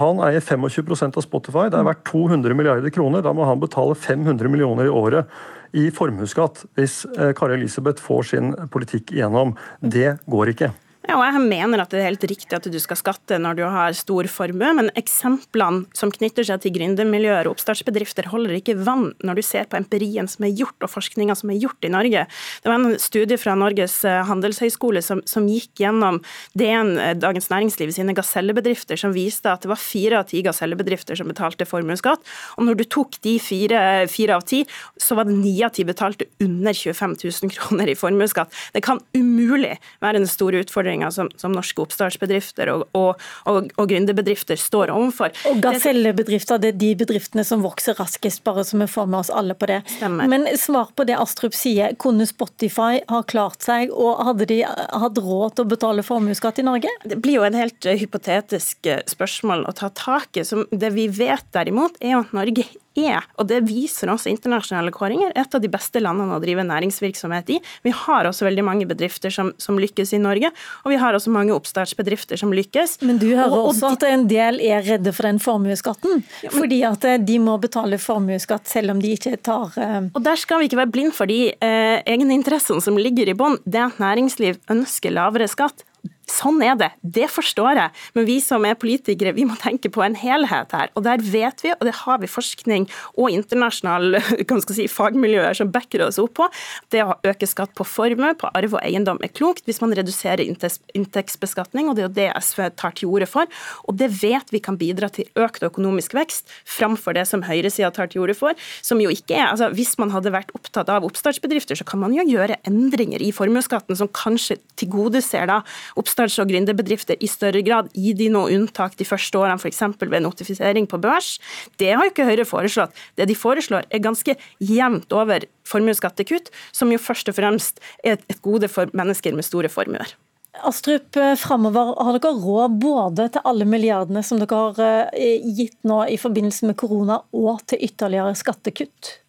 Han 0.01 0.23
eier 0.25 0.41
25% 0.41 1.19
av 1.21 1.23
Spotify. 1.23 1.67
Det 1.69 1.79
er 1.79 1.85
verdt 1.85 2.01
200 2.09 2.57
milliarder 2.57 2.93
kroner. 2.95 3.21
Da 3.23 3.35
må 3.35 3.45
han 3.45 3.61
betale 3.61 3.93
500 3.93 4.49
millioner 4.49 4.89
i 4.89 4.95
året 5.03 5.29
i 5.75 5.89
formuesskatt 5.93 6.63
hvis 6.79 7.03
eh, 7.13 7.33
Kari 7.37 7.59
Elisabeth 7.59 8.01
får 8.01 8.31
sin 8.31 8.55
politikk 8.73 9.13
igjennom. 9.13 9.53
Det 9.79 10.17
går 10.31 10.53
ikke. 10.55 10.71
Ja, 11.05 11.19
og 11.19 11.25
jeg 11.27 11.41
mener 11.45 11.83
at 11.83 11.91
det 11.93 11.99
er 12.01 12.07
helt 12.07 12.23
riktig 12.25 12.55
at 12.57 12.65
du 12.65 12.77
skal 12.81 12.97
skatte 12.97 13.37
når 13.37 13.57
du 13.59 13.61
har 13.69 13.93
stor 13.93 14.25
formue, 14.31 14.71
men 14.73 14.87
eksemplene 14.97 15.85
som 15.93 16.09
knytter 16.09 16.47
seg 16.47 16.63
til 16.63 16.73
gründermiljøer 16.79 17.45
og 17.45 17.53
oppstartsbedrifter, 17.53 18.31
holder 18.31 18.55
ikke 18.57 18.73
vann 18.79 19.11
når 19.21 19.37
du 19.37 19.43
ser 19.45 19.67
på 19.69 19.77
empirien 19.77 20.25
som 20.29 20.47
er 20.47 20.55
gjort 20.57 20.81
og 20.81 20.89
forskninga 20.89 21.35
som 21.37 21.51
er 21.53 21.59
gjort 21.61 21.85
i 21.85 21.91
Norge. 21.93 22.23
Det 22.63 22.71
var 22.71 22.79
en 22.79 22.97
studie 23.01 23.37
fra 23.37 23.53
Norges 23.59 23.99
eh, 24.07 24.23
handelshøyskole 24.25 25.03
som, 25.05 25.21
som 25.29 25.45
gikk 25.49 25.83
gjennom 25.83 26.17
DN, 26.57 26.95
eh, 26.97 27.13
Dagens 27.21 27.51
Næringsliv 27.53 27.93
sine 27.93 28.17
gasellebedrifter, 28.17 28.97
som 28.97 29.13
viste 29.13 29.53
at 29.53 29.61
det 29.61 29.69
var 29.75 29.81
fire 29.81 30.23
av 30.23 30.31
ti 30.33 30.41
gasellebedrifter 30.47 31.21
som 31.21 31.29
betalte 31.29 31.69
formuesskatt. 31.69 32.25
Og 32.57 32.65
når 32.65 32.81
du 32.81 32.85
tok 32.97 33.19
de 33.27 33.35
fire, 33.37 33.83
fire 34.09 34.39
av 34.39 34.47
ti, 34.49 34.63
så 34.97 35.19
var 35.19 35.29
det 35.29 35.37
ni 35.37 35.53
av 35.61 35.75
ti 35.77 35.85
betalte 35.85 36.31
under 36.41 36.73
25 36.73 37.17
000 37.21 37.55
kroner 37.59 37.93
i 37.93 37.99
formuesskatt. 37.99 38.49
Det 38.73 38.81
kan 38.89 39.03
umulig 39.13 39.75
være 40.01 40.23
en 40.23 40.29
stor 40.29 40.57
utfordring 40.57 40.94
utfordringer 40.95 41.11
som, 41.11 41.29
som 41.35 41.51
norske 41.51 41.81
oppstartsbedrifter 41.81 42.69
og, 42.71 42.85
og, 42.93 43.19
og, 43.45 43.69
og 43.77 43.89
gründerbedrifter 43.89 44.55
står 44.55 44.91
overfor. 44.93 45.31
Og 45.49 45.61
gasellebedrifter 45.61 46.59
det 46.59 46.73
er 46.73 46.79
de 46.79 46.95
bedriftene 46.95 47.43
som 47.43 47.63
vokser 47.63 47.95
raskest, 47.95 48.43
bare 48.43 48.63
så 48.63 48.77
vi 48.77 48.87
får 48.87 49.07
med 49.07 49.19
oss 49.19 49.29
alle 49.29 49.55
på 49.55 49.67
det. 49.69 49.81
Stemmer. 49.97 50.27
Men 50.27 50.47
svar 50.57 50.91
på 50.95 51.05
det 51.05 51.17
Astrup 51.17 51.55
sier. 51.55 51.95
Kunne 51.99 52.25
Spotify 52.25 53.01
ha 53.07 53.23
klart 53.23 53.61
seg, 53.65 53.91
og 53.91 54.23
hadde 54.25 54.47
de 54.49 54.61
hatt 54.65 55.17
råd 55.17 55.55
til 55.55 55.65
å 55.65 55.69
betale 55.69 56.05
formuesskatt 56.05 56.59
i 56.59 56.65
Norge? 56.65 56.91
Det 57.05 57.19
blir 57.21 57.39
jo 57.39 57.45
en 57.47 57.57
helt 57.57 57.85
hypotetisk 57.85 58.85
eh, 58.89 59.03
spørsmål 59.09 59.67
å 59.69 59.75
ta 59.75 59.91
tak 59.95 60.37
i. 60.39 60.45
Det 60.45 60.91
vi 60.95 61.07
vet 61.11 61.45
derimot, 61.55 61.97
er 62.01 62.19
at 62.19 62.33
Norge 62.35 62.67
er, 62.95 63.25
og 63.39 63.49
det 63.49 63.61
viser 63.67 64.09
også 64.11 64.31
internasjonale 64.31 64.93
kåringer, 64.95 65.33
et 65.35 65.55
av 65.55 65.61
de 65.61 65.71
beste 65.71 65.99
landene 66.01 66.37
å 66.37 66.41
drive 66.43 66.63
næringsvirksomhet 66.67 67.51
i. 67.55 67.59
Vi 67.83 67.93
har 68.05 68.27
også 68.29 68.47
veldig 68.47 68.65
mange 68.65 68.87
bedrifter 68.89 69.33
som, 69.33 69.51
som 69.61 69.79
lykkes 69.81 70.15
i 70.15 70.21
Norge, 70.23 70.51
og 70.85 70.91
vi 70.93 70.99
har 71.01 71.17
også 71.17 71.31
mange 71.33 71.53
oppstartsbedrifter 71.55 72.37
som 72.37 72.51
lykkes. 72.53 72.99
Men 73.05 73.17
du 73.17 73.31
hører 73.31 73.49
og, 73.49 73.71
også 73.71 73.95
at 73.95 74.05
en 74.05 74.27
del 74.29 74.59
er 74.61 74.85
redde 74.85 75.13
for 75.15 75.25
den 75.25 75.41
formuesskatten, 75.41 76.21
ja, 76.45 76.51
fordi 76.53 76.83
at 76.85 77.07
eh, 77.09 77.17
de 77.25 77.39
må 77.41 77.57
betale 77.61 77.97
formuesskatt 78.01 78.69
selv 78.69 78.93
om 78.93 79.01
de 79.01 79.15
ikke 79.17 79.33
tar 79.41 79.73
uh... 79.73 79.97
Og 80.13 80.21
der 80.25 80.37
skal 80.37 80.61
vi 80.61 80.69
ikke 80.69 80.79
være 80.83 80.93
blind 80.93 81.15
for 81.17 81.29
de 81.29 81.49
uh, 81.57 81.97
egeninteressene 82.05 82.83
som 82.85 82.99
ligger 83.01 83.31
i 83.31 83.37
bånn. 83.37 83.57
Det 83.65 83.81
at 83.81 83.97
næringsliv 84.01 84.61
ønsker 84.71 85.15
lavere 85.15 85.49
skatt, 85.49 85.81
Sånn 86.25 86.57
er 86.65 86.73
det, 86.79 86.89
det 87.01 87.27
forstår 87.29 87.77
jeg, 87.77 87.93
men 88.15 88.25
vi 88.25 88.39
som 88.41 88.63
er 88.65 88.77
politikere 88.81 89.35
vi 89.37 89.45
må 89.45 89.57
tenke 89.61 89.91
på 89.93 90.01
en 90.01 90.15
helhet 90.17 90.71
her. 90.73 90.89
Og 90.97 91.03
der 91.05 91.21
vet 91.21 91.61
vi, 91.61 91.69
og 91.75 91.85
det 91.85 91.93
har 91.99 92.21
vi 92.21 92.29
forskning 92.29 92.87
og 93.13 93.29
internasjonale 93.29 94.21
si, 94.75 94.87
fagmiljøer 94.89 95.57
som 95.59 95.69
backer 95.73 96.01
oss 96.07 96.17
opp 96.21 96.33
på, 96.39 96.47
det 96.93 97.03
å 97.05 97.17
øke 97.29 97.49
skatt 97.49 97.75
på 97.77 97.85
formue, 97.85 98.33
på 98.41 98.49
arv 98.57 98.73
og 98.73 98.81
eiendom 98.81 99.21
er 99.23 99.33
klokt 99.37 99.69
hvis 99.69 99.81
man 99.83 99.93
reduserer 99.97 100.41
inntektsbeskatning, 100.41 101.91
og 101.91 101.97
det 101.97 102.03
er 102.03 102.07
jo 102.07 102.15
det 102.17 102.27
SV 102.41 102.63
tar 102.79 102.97
til 102.97 103.13
orde 103.13 103.29
for. 103.29 103.61
Og 103.85 103.99
det 103.99 104.09
vet 104.17 104.49
vi 104.53 104.63
kan 104.65 104.79
bidra 104.81 105.11
til 105.13 105.29
økt 105.37 105.63
økonomisk 105.65 106.17
vekst 106.17 106.49
framfor 106.65 107.19
det 107.19 107.27
som 107.29 107.45
høyresida 107.45 107.91
tar 107.93 108.09
til 108.09 108.25
orde 108.25 108.37
for, 108.37 108.57
som 108.81 109.01
jo 109.01 109.13
ikke 109.13 109.37
er 109.37 109.51
altså 109.51 109.69
Hvis 109.75 109.95
man 109.99 110.11
hadde 110.13 110.31
vært 110.33 110.51
opptatt 110.57 110.89
av 110.89 111.05
oppstartsbedrifter, 111.05 111.77
så 111.77 111.85
kan 111.87 111.99
man 112.01 112.13
jo 112.15 112.23
gjøre 112.25 112.57
endringer 112.67 113.21
i 113.21 113.31
formuesskatten 113.35 113.97
som 113.97 114.09
kanskje 114.09 114.57
tilgodeser 114.79 115.45
da 115.49 115.61
oppstartsbedrifter 115.93 116.14
oppstarts- 116.15 116.39
og 116.39 116.49
gründerbedrifter 116.49 117.17
i 117.19 117.27
større 117.27 117.61
grad. 117.61 117.89
Gi 117.93 118.13
de 118.13 118.29
noe 118.29 118.51
unntak 118.55 118.95
de 118.97 119.05
første 119.05 119.37
årene, 119.37 119.59
f.eks. 119.59 119.81
ved 119.99 120.23
notifisering 120.23 120.87
på 120.87 120.97
børs. 120.97 121.39
Det 121.77 121.93
har 121.93 122.05
jo 122.05 122.11
ikke 122.11 122.25
Høyre 122.25 122.45
foreslått. 122.45 122.93
Det 123.15 123.27
de 123.27 123.35
foreslår 123.35 123.85
er 123.89 123.99
ganske 123.99 124.35
jevnt 124.59 125.11
over 125.11 125.45
formuesskattekutt, 125.65 126.51
som 126.71 126.91
jo 126.91 126.97
først 126.97 127.29
og 127.29 127.35
fremst 127.35 127.79
er 128.03 128.17
et 128.17 128.41
gode 128.41 128.67
for 128.67 128.89
mennesker 128.93 129.35
med 129.35 129.45
store 129.45 129.69
formuer. 129.69 130.15
Astrup, 130.63 131.15
eh, 131.17 131.35
fremover 131.35 131.95
har 131.99 132.15
dere 132.15 132.31
råd 132.39 132.79
både 132.79 133.27
til 133.29 133.41
alle 133.43 133.65
milliardene 133.65 134.23
som 134.23 134.39
dere 134.39 134.55
har 134.55 135.11
eh, 135.11 135.43
gitt 135.43 135.75
nå 135.83 136.05
i 136.07 136.15
forbindelse 136.15 136.69
med 136.69 136.77
korona, 136.77 137.19
og 137.33 137.65
til 137.67 137.83
ytterligere 137.83 138.31
skattekutt? 138.39 139.19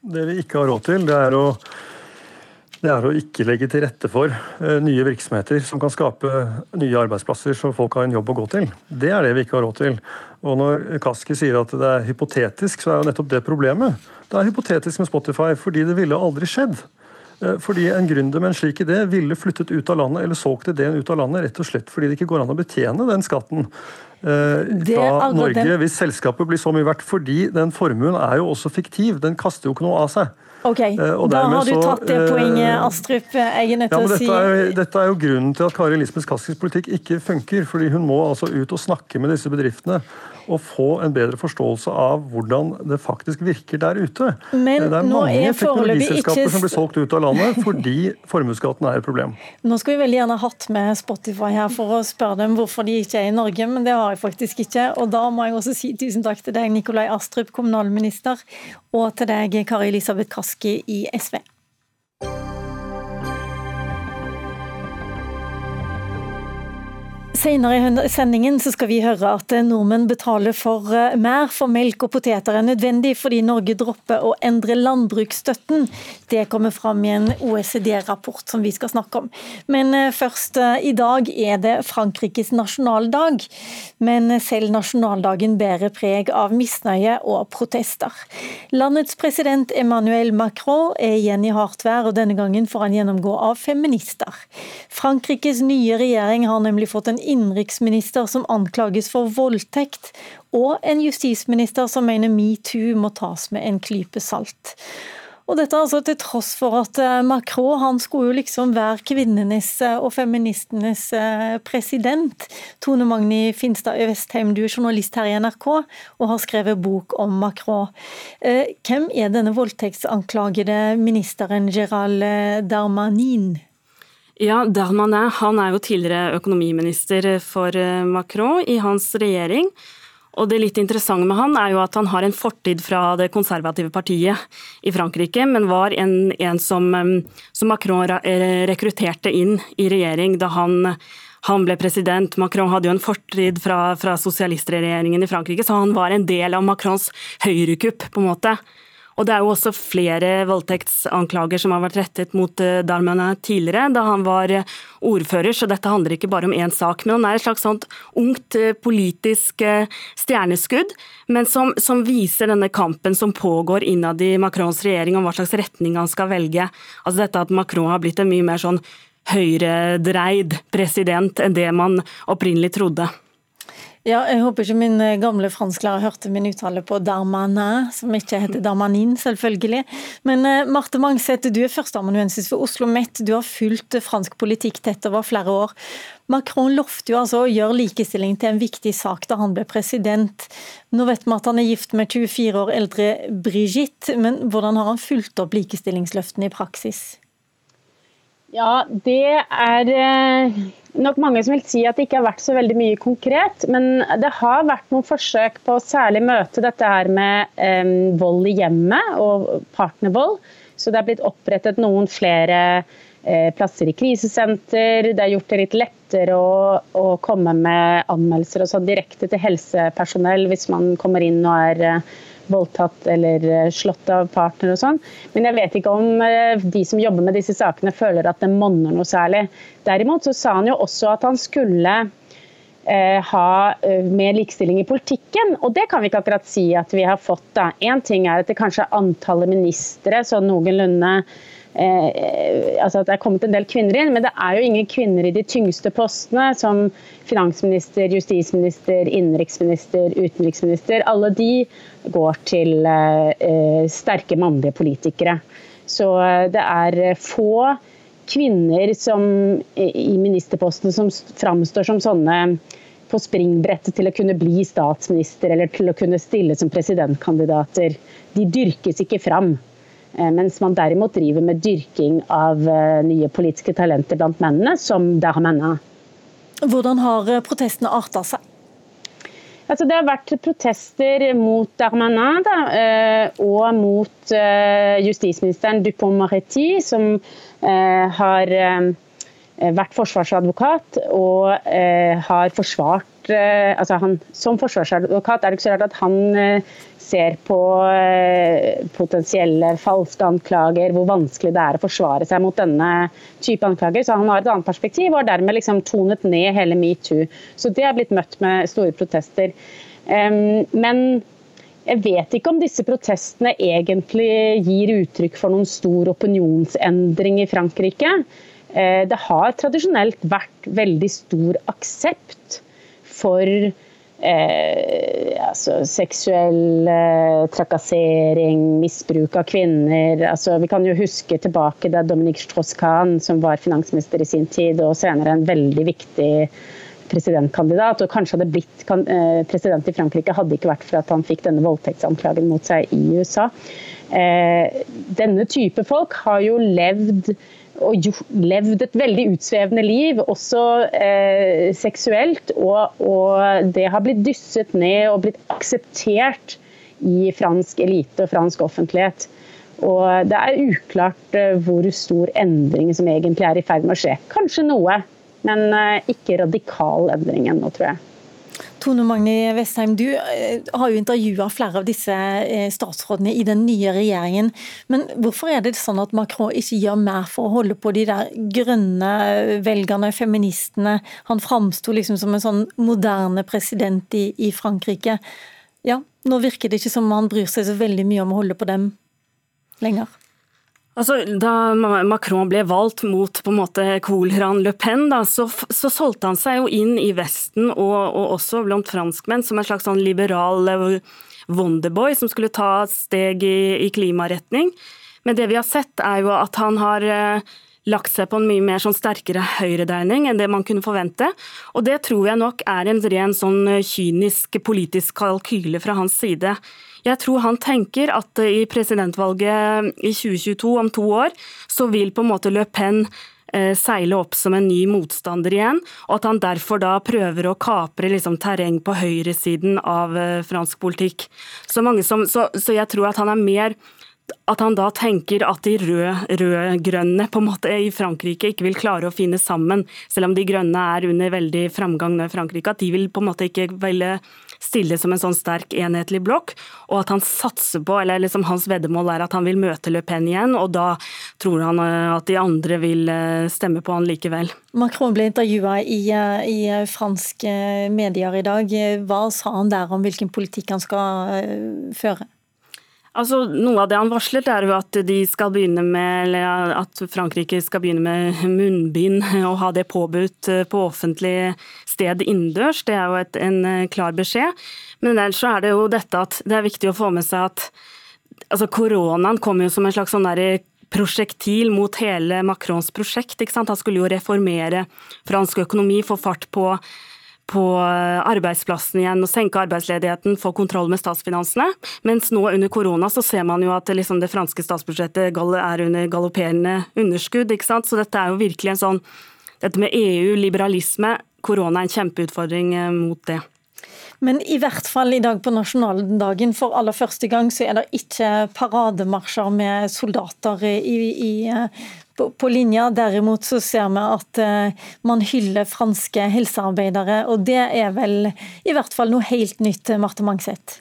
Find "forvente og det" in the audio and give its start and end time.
410.86-412.00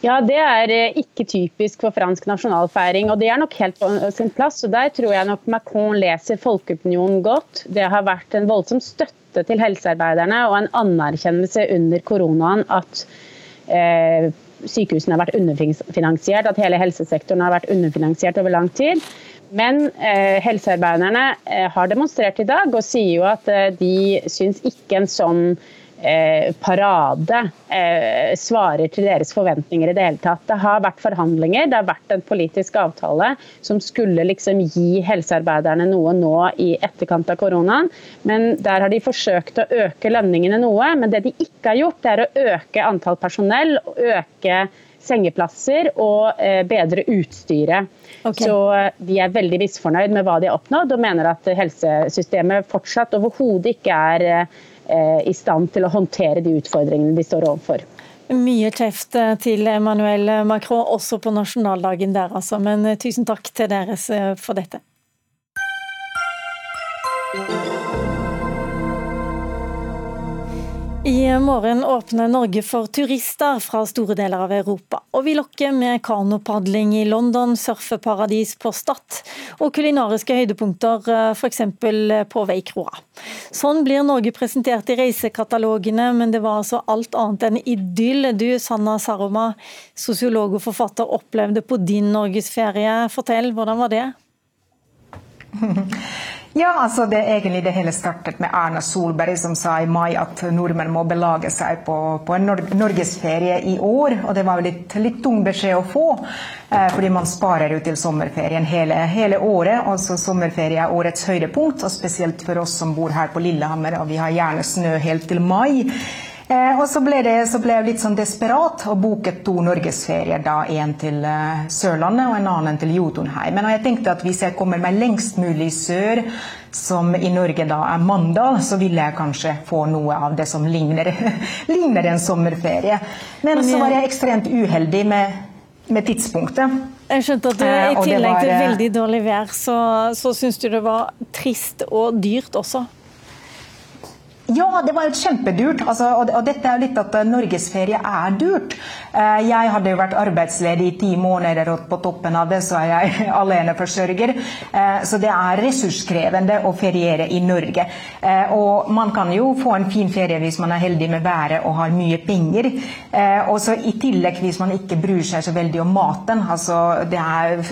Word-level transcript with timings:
Ja, 0.00 0.20
Det 0.24 0.36
er 0.40 0.70
eh, 0.72 0.98
ikke 1.02 1.26
typisk 1.28 1.82
for 1.84 1.92
fransk 1.92 2.24
nasjonalfeiring, 2.30 3.10
og 3.12 3.20
det 3.20 3.28
er 3.28 3.40
nok 3.40 3.56
helt 3.60 3.76
på 3.80 3.90
sin 4.16 4.30
plass. 4.32 4.62
og 4.64 4.72
Der 4.72 4.92
tror 4.96 5.12
jeg 5.12 5.28
nok 5.28 5.48
Macron 5.52 5.98
leser 6.00 6.40
folkeopinionen 6.40 7.20
godt. 7.26 7.66
Det 7.68 7.84
har 7.92 8.06
vært 8.06 8.36
en 8.38 8.48
voldsom 8.48 8.80
støtte 8.80 9.44
til 9.46 9.60
helsearbeiderne 9.60 10.46
og 10.48 10.56
en 10.56 10.70
anerkjennelse 10.80 11.66
under 11.76 12.00
koronaen 12.08 12.64
at 12.72 13.04
eh, 13.68 14.30
sykehusene 14.68 15.16
har 15.16 15.22
vært 15.22 15.36
underfinansiert, 15.36 16.48
at 16.48 16.60
hele 16.60 16.80
helsesektoren 16.80 17.44
har 17.44 17.54
vært 17.54 17.68
underfinansiert 17.72 18.40
over 18.40 18.56
lang 18.56 18.70
tid. 18.76 19.04
Men 19.56 19.88
eh, 19.98 20.38
helsearbeiderne 20.44 21.24
eh, 21.44 21.66
har 21.74 21.90
demonstrert 21.90 22.38
i 22.40 22.46
dag 22.48 22.70
og 22.70 22.84
sier 22.86 23.16
jo 23.18 23.26
at 23.26 23.48
eh, 23.50 23.68
de 23.74 24.20
syns 24.30 24.62
ikke 24.66 25.00
en 25.00 25.10
sånn 25.10 25.42
eh, 26.02 26.50
parade 26.60 27.40
eh, 27.68 28.32
svarer 28.38 28.90
til 28.92 29.06
deres 29.08 29.32
forventninger 29.36 29.90
i 29.90 29.94
det 29.96 30.06
hele 30.06 30.22
tatt. 30.22 30.42
Det 30.48 30.58
har 30.62 30.82
vært 30.84 31.02
forhandlinger, 31.02 31.70
det 31.70 31.78
har 31.78 31.88
vært 31.88 32.14
en 32.14 32.24
politisk 32.26 32.76
avtale 32.80 33.34
som 33.66 33.80
skulle 33.84 34.26
liksom 34.28 34.62
gi 34.66 35.00
helsearbeiderne 35.06 35.88
noe 35.90 36.14
nå 36.16 36.34
i 36.62 36.72
etterkant 36.80 37.30
av 37.32 37.40
koronaen. 37.40 37.90
Men 38.28 38.54
der 38.62 38.84
har 38.84 38.92
de 38.92 39.02
forsøkt 39.04 39.62
å 39.62 39.68
øke 39.86 40.12
lønningene 40.12 40.60
noe. 40.62 40.92
Men 40.98 41.12
det 41.12 41.24
de 41.26 41.34
ikke 41.38 41.72
har 41.72 41.82
gjort, 41.84 42.12
er 42.12 42.24
å 42.24 42.30
øke 42.54 42.86
antall 42.86 43.20
personell. 43.20 43.78
øke 43.96 44.68
sengeplasser 45.00 45.90
og 45.96 46.40
eh, 46.40 46.60
bedre 46.68 47.06
utstyret. 47.08 47.88
Okay. 48.20 48.44
Så 48.44 48.56
de 49.00 49.16
er 49.22 49.32
veldig 49.32 49.62
misfornøyd 49.62 50.12
med 50.12 50.26
hva 50.26 50.36
de 50.42 50.50
har 50.50 50.58
oppnådd, 50.58 50.92
og 50.92 51.00
mener 51.00 51.30
at 51.30 51.48
helsesystemet 51.56 52.68
fortsatt 52.68 53.16
overhodet 53.16 53.78
ikke 53.78 53.96
er 53.96 54.26
i 54.88 55.32
stand 55.36 55.72
til 55.74 55.86
å 55.86 55.90
håndtere 55.92 56.42
de 56.44 56.56
utfordringene 56.58 57.14
de 57.16 57.24
står 57.26 57.46
overfor. 57.46 57.84
Mye 58.30 58.70
kjeft 58.74 59.16
til 59.42 59.66
Emmanuel 59.66 60.46
Macron, 60.46 60.84
også 60.94 61.18
på 61.22 61.32
nasjonaldagen 61.34 62.14
der, 62.14 62.30
altså. 62.34 62.58
Men 62.62 62.86
tusen 62.98 63.26
takk 63.28 63.50
til 63.54 63.70
deres 63.70 64.06
for 64.38 64.58
dette. 64.58 64.82
I 71.04 71.38
morgen 71.38 71.84
åpner 71.84 72.28
Norge 72.28 72.62
for 72.62 72.86
turister 72.86 73.60
fra 73.60 73.86
store 73.86 74.14
deler 74.14 74.42
av 74.44 74.52
Europa. 74.52 74.98
Og 75.16 75.24
vi 75.24 75.32
lokker 75.34 75.72
med 75.72 76.02
kanopadling 76.04 76.92
i 76.98 77.06
London, 77.08 77.54
surfeparadis 77.56 78.52
på 78.60 78.68
Stad 78.76 79.22
og 79.64 79.72
kulinariske 79.74 80.36
høydepunkter 80.36 81.08
f.eks. 81.32 81.62
på 82.28 82.44
Veikroa. 82.50 83.00
Sånn 83.48 83.80
blir 83.86 84.04
Norge 84.04 84.34
presentert 84.36 84.92
i 84.92 84.98
reisekatalogene, 85.00 86.10
men 86.18 86.34
det 86.34 86.42
var 86.44 86.60
altså 86.60 86.82
alt 86.84 87.16
annet 87.16 87.48
enn 87.48 87.56
idyll 87.64 88.34
du, 88.36 88.50
Sanna 88.60 88.98
Saroma, 89.00 89.54
sosiolog 89.96 90.58
og 90.58 90.66
forfatter, 90.66 91.08
opplevde 91.08 91.64
på 91.64 91.80
din 91.80 92.12
norgesferie. 92.12 93.06
Fortell, 93.08 93.54
hvordan 93.56 93.80
var 93.86 93.96
det? 93.96 94.04
Ja, 96.52 96.72
altså 96.82 97.04
det 97.06 97.18
egentlig 97.30 97.60
det 97.62 97.70
hele 97.70 97.92
startet 97.94 98.40
med 98.42 98.50
Erna 98.52 98.80
Solberg 98.82 99.36
som 99.38 99.52
sa 99.54 99.76
i 99.82 99.86
mai 99.86 100.16
at 100.18 100.40
nordmenn 100.50 100.90
må 100.90 101.04
belage 101.06 101.46
seg 101.54 101.84
på, 101.86 101.94
på 102.26 102.34
en 102.34 102.48
nor 102.48 102.62
norgesferie 102.74 103.60
i 103.70 103.76
år. 103.78 104.16
Og 104.24 104.34
det 104.34 104.42
var 104.48 104.58
jo 104.58 104.64
litt, 104.66 104.96
litt 104.98 105.20
tung 105.22 105.44
beskjed 105.46 105.76
å 105.78 105.84
få, 105.92 106.06
eh, 106.74 106.88
fordi 106.90 107.12
man 107.14 107.28
sparer 107.30 107.76
jo 107.76 107.78
til 107.86 107.98
sommerferien 108.00 108.66
hele, 108.66 108.98
hele 109.12 109.38
året. 109.38 109.86
Og 109.86 110.02
så 110.02 110.18
sommerferie 110.18 110.82
er 110.82 110.96
årets 110.96 111.28
høydepunkt, 111.30 111.86
og 111.86 111.94
spesielt 111.94 112.42
for 112.42 112.64
oss 112.64 112.74
som 112.82 112.96
bor 112.98 113.14
her 113.14 113.30
på 113.30 113.44
Lillehammer, 113.46 114.00
og 114.00 114.10
vi 114.10 114.18
har 114.18 114.34
gjerne 114.34 114.66
snø 114.66 114.96
helt 115.06 115.30
til 115.30 115.38
mai. 115.44 115.86
Eh, 116.50 116.80
og 116.80 116.88
så 116.90 116.98
ble, 116.98 117.20
det, 117.22 117.34
så 117.46 117.60
ble, 117.62 117.76
jeg 117.76 117.86
litt 117.86 118.00
sånn 118.02 118.16
desperat 118.18 118.82
og 118.90 118.96
boket 118.98 119.44
to 119.46 119.60
norgesferier. 119.62 120.42
da 120.42 120.64
En 120.66 120.96
til 120.98 121.22
eh, 121.22 121.68
Sørlandet 121.70 122.26
og 122.26 122.38
en 122.40 122.48
annen 122.50 122.80
til 122.80 122.96
Jotunheim. 122.96 123.54
Men 123.54 123.68
jeg 123.70 123.84
tenkte 123.84 124.16
at 124.16 124.24
hvis 124.26 124.42
jeg 124.42 124.56
kommer 124.58 124.82
meg 124.82 124.98
lengst 124.98 125.38
mulig 125.38 125.70
sør, 125.76 126.24
som 126.74 127.14
i 127.14 127.30
Norge 127.30 127.68
da 127.70 127.78
er 127.92 128.02
Mandal, 128.02 128.58
så 128.66 128.80
vil 128.82 128.98
jeg 128.98 129.14
kanskje 129.18 129.54
få 129.66 129.84
noe 129.90 130.18
av 130.26 130.34
det 130.38 130.48
som 130.50 130.66
ligner, 130.66 131.12
ligner 131.70 132.10
en 132.10 132.22
sommerferie. 132.22 132.98
Men 133.46 133.62
så 133.66 133.78
var 133.78 133.94
jeg 133.94 134.10
ekstremt 134.10 134.50
uheldig 134.50 135.06
med, 135.06 135.40
med 135.86 136.10
tidspunktet. 136.10 136.80
Jeg 137.10 137.26
skjønte 137.26 137.54
at 137.54 137.62
du, 137.62 137.66
i 137.66 137.70
Eh, 137.70 137.92
og 137.94 138.06
tillegg 138.10 138.26
til 138.26 138.26
var, 138.26 138.42
til 138.42 138.66
veldig 138.66 138.94
dårlig 138.98 139.22
vær, 139.22 139.54
så, 139.54 139.76
så 140.18 140.34
syns 140.34 140.58
du 140.58 140.66
det 140.70 140.82
var 140.82 141.14
trist 141.30 141.86
og 141.90 142.18
dyrt 142.18 142.58
også? 142.58 142.88
Ja, 144.50 144.82
det 144.86 144.92
var 144.96 145.06
jo 145.06 145.14
kjempedurt. 145.14 145.82
Altså, 145.86 146.08
og, 146.18 146.30
og 146.34 146.46
dette 146.46 146.66
er 146.66 146.80
litt 146.82 146.96
at 146.98 147.14
eh, 147.14 147.26
norgesferie 147.28 147.98
er 147.98 148.36
dyrt. 148.40 148.74
Eh, 149.12 149.42
jeg 149.46 149.70
hadde 149.74 149.92
jo 149.92 149.98
vært 150.00 150.16
arbeidsledig 150.18 150.88
i 150.88 150.94
ti 150.98 151.10
måneder, 151.20 151.70
og 151.70 151.84
på 151.90 152.00
toppen 152.02 152.38
av 152.38 152.50
det 152.50 152.58
så 152.66 152.80
er 152.80 152.88
jeg 152.90 153.28
aleneforsørger. 153.42 154.32
Eh, 154.34 154.96
så 155.06 155.20
det 155.22 155.30
er 155.30 155.62
ressurskrevende 155.62 156.60
å 156.66 156.72
feriere 156.74 157.28
i 157.30 157.38
Norge. 157.44 157.86
Og 158.54 158.90
man 158.92 159.10
kan 159.14 159.30
jo 159.32 159.52
få 159.58 159.74
en 159.76 159.86
fin 159.90 160.10
ferie 160.12 160.38
hvis 160.42 160.58
man 160.62 160.74
er 160.74 160.82
heldig 160.82 161.08
med 161.12 161.24
været 161.24 161.66
og 161.66 161.76
har 161.78 161.92
mye 161.94 162.18
penger. 162.24 162.68
Og 163.50 163.56
så 163.62 163.74
i 163.74 163.94
tillegg 164.00 164.40
hvis 164.42 164.58
man 164.60 164.72
ikke 164.74 164.98
bryr 165.00 165.22
seg 165.26 165.44
så 165.44 165.54
veldig 165.56 165.80
om 165.82 165.92
maten. 165.94 166.42
Altså, 166.52 166.76
det 167.10 167.20
er 167.20 167.62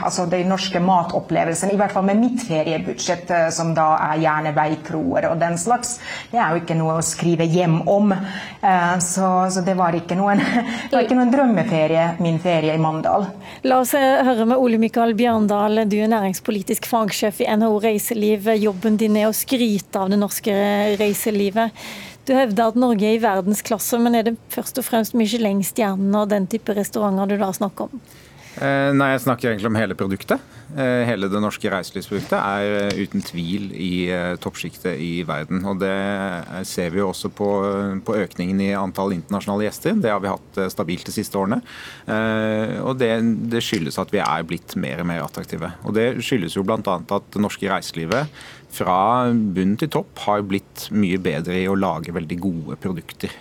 altså 0.00 0.26
den 0.30 0.48
norske 0.50 0.82
matopplevelsen, 0.82 1.72
i 1.74 1.78
hvert 1.80 1.94
fall 1.94 2.06
med 2.08 2.20
mitt 2.22 2.44
feriebudsjett, 2.46 3.32
som 3.54 3.74
da 3.76 3.92
er 4.10 4.22
gjerne 4.24 4.54
veikroer 4.56 5.30
og 5.30 5.38
den 5.42 5.58
slags. 5.60 5.98
Det 6.30 6.38
er 6.38 6.52
jo 6.52 6.60
ikke 6.60 6.76
noe 6.78 6.98
å 6.98 7.04
skrive 7.04 7.46
hjem 7.50 7.80
om. 7.90 8.12
Eh, 8.12 8.98
Så, 9.00 9.26
så 9.50 9.64
det 9.66 9.74
var 9.78 9.96
noen, 10.16 10.42
det 10.90 10.92
var 10.92 11.04
ikke 11.04 11.16
noen 11.18 11.32
drømmeferie, 11.32 12.04
min 12.20 12.38
ferie 12.42 12.74
i 12.74 12.80
Mandal. 12.82 13.26
La 13.66 13.80
oss 13.82 13.94
eh, 13.98 14.20
høre 14.26 14.46
med 14.46 14.60
Ole 14.60 14.78
Mikael 14.82 15.14
Bjørndal, 15.18 15.84
du 15.90 15.96
er 15.98 16.12
næringspolitisk 16.12 16.86
fagsjef 16.90 17.40
i 17.42 17.48
NHO 17.56 17.80
Reiseliv. 17.82 18.52
Jobben 18.60 19.00
din 19.00 19.16
er 19.16 19.30
å 19.30 19.36
skryte 19.36 20.00
av 20.00 20.12
det 20.12 20.20
norske 20.20 20.54
reiselivet. 21.00 21.74
Du 22.28 22.34
hevder 22.36 22.70
at 22.70 22.76
Norge 22.78 23.06
er 23.08 23.16
i 23.16 23.22
verdensklasse, 23.22 23.98
men 23.98 24.14
er 24.14 24.28
det 24.28 24.36
først 24.52 24.78
og 24.78 24.86
fremst 24.86 25.16
Michelin-stjernene 25.18 26.20
og 26.20 26.30
den 26.30 26.46
type 26.50 26.74
restauranter 26.76 27.32
du 27.32 27.40
da 27.40 27.48
snakker 27.56 27.88
om? 27.88 28.02
Eh, 28.58 28.90
Nei, 28.96 29.12
jeg 29.14 29.22
snakker 29.22 29.52
egentlig 29.52 29.68
om 29.70 29.78
hele 29.78 29.94
produktet. 29.94 30.42
Eh, 30.74 31.04
Hele 31.06 31.28
det 31.30 31.40
norske 31.42 31.70
reiselivsproduktet 31.70 32.34
er 32.34 32.88
eh, 32.88 32.98
uten 33.04 33.22
tvil 33.22 33.70
i 33.74 33.90
toppsjiktet 34.42 34.98
i 34.98 35.22
verden. 35.26 35.62
Og 35.70 35.78
det 35.82 35.94
ser 36.68 36.90
vi 36.90 37.00
jo 37.02 37.10
også 37.12 37.30
på, 37.30 37.48
på 38.06 38.18
økningen 38.24 38.62
i 38.64 38.70
antall 38.78 39.14
internasjonale 39.16 39.68
gjester. 39.68 39.98
Det 40.02 40.10
har 40.12 40.22
vi 40.24 40.32
hatt 40.32 40.62
stabilt 40.74 41.06
de 41.06 41.14
siste 41.14 41.38
årene. 41.38 41.60
Og 42.84 42.96
det, 43.00 43.12
det 43.52 43.62
skyldes 43.64 43.98
at 44.02 44.12
vi 44.14 44.22
er 44.22 44.46
blitt 44.46 44.74
mer 44.80 45.02
og 45.02 45.10
mer 45.10 45.24
attraktive. 45.24 45.72
Og 45.86 45.94
det 45.96 46.08
skyldes 46.26 46.58
jo 46.58 46.66
bl.a. 46.66 46.80
at 46.82 47.30
det 47.34 47.42
norske 47.42 47.70
reiselivet 47.70 48.30
fra 48.70 49.30
bunn 49.30 49.74
til 49.78 49.90
topp 49.90 50.20
har 50.26 50.44
blitt 50.46 50.88
mye 50.94 51.18
bedre 51.22 51.56
i 51.58 51.66
å 51.70 51.78
lage 51.78 52.14
veldig 52.14 52.38
gode 52.42 52.78
produkter. 52.82 53.34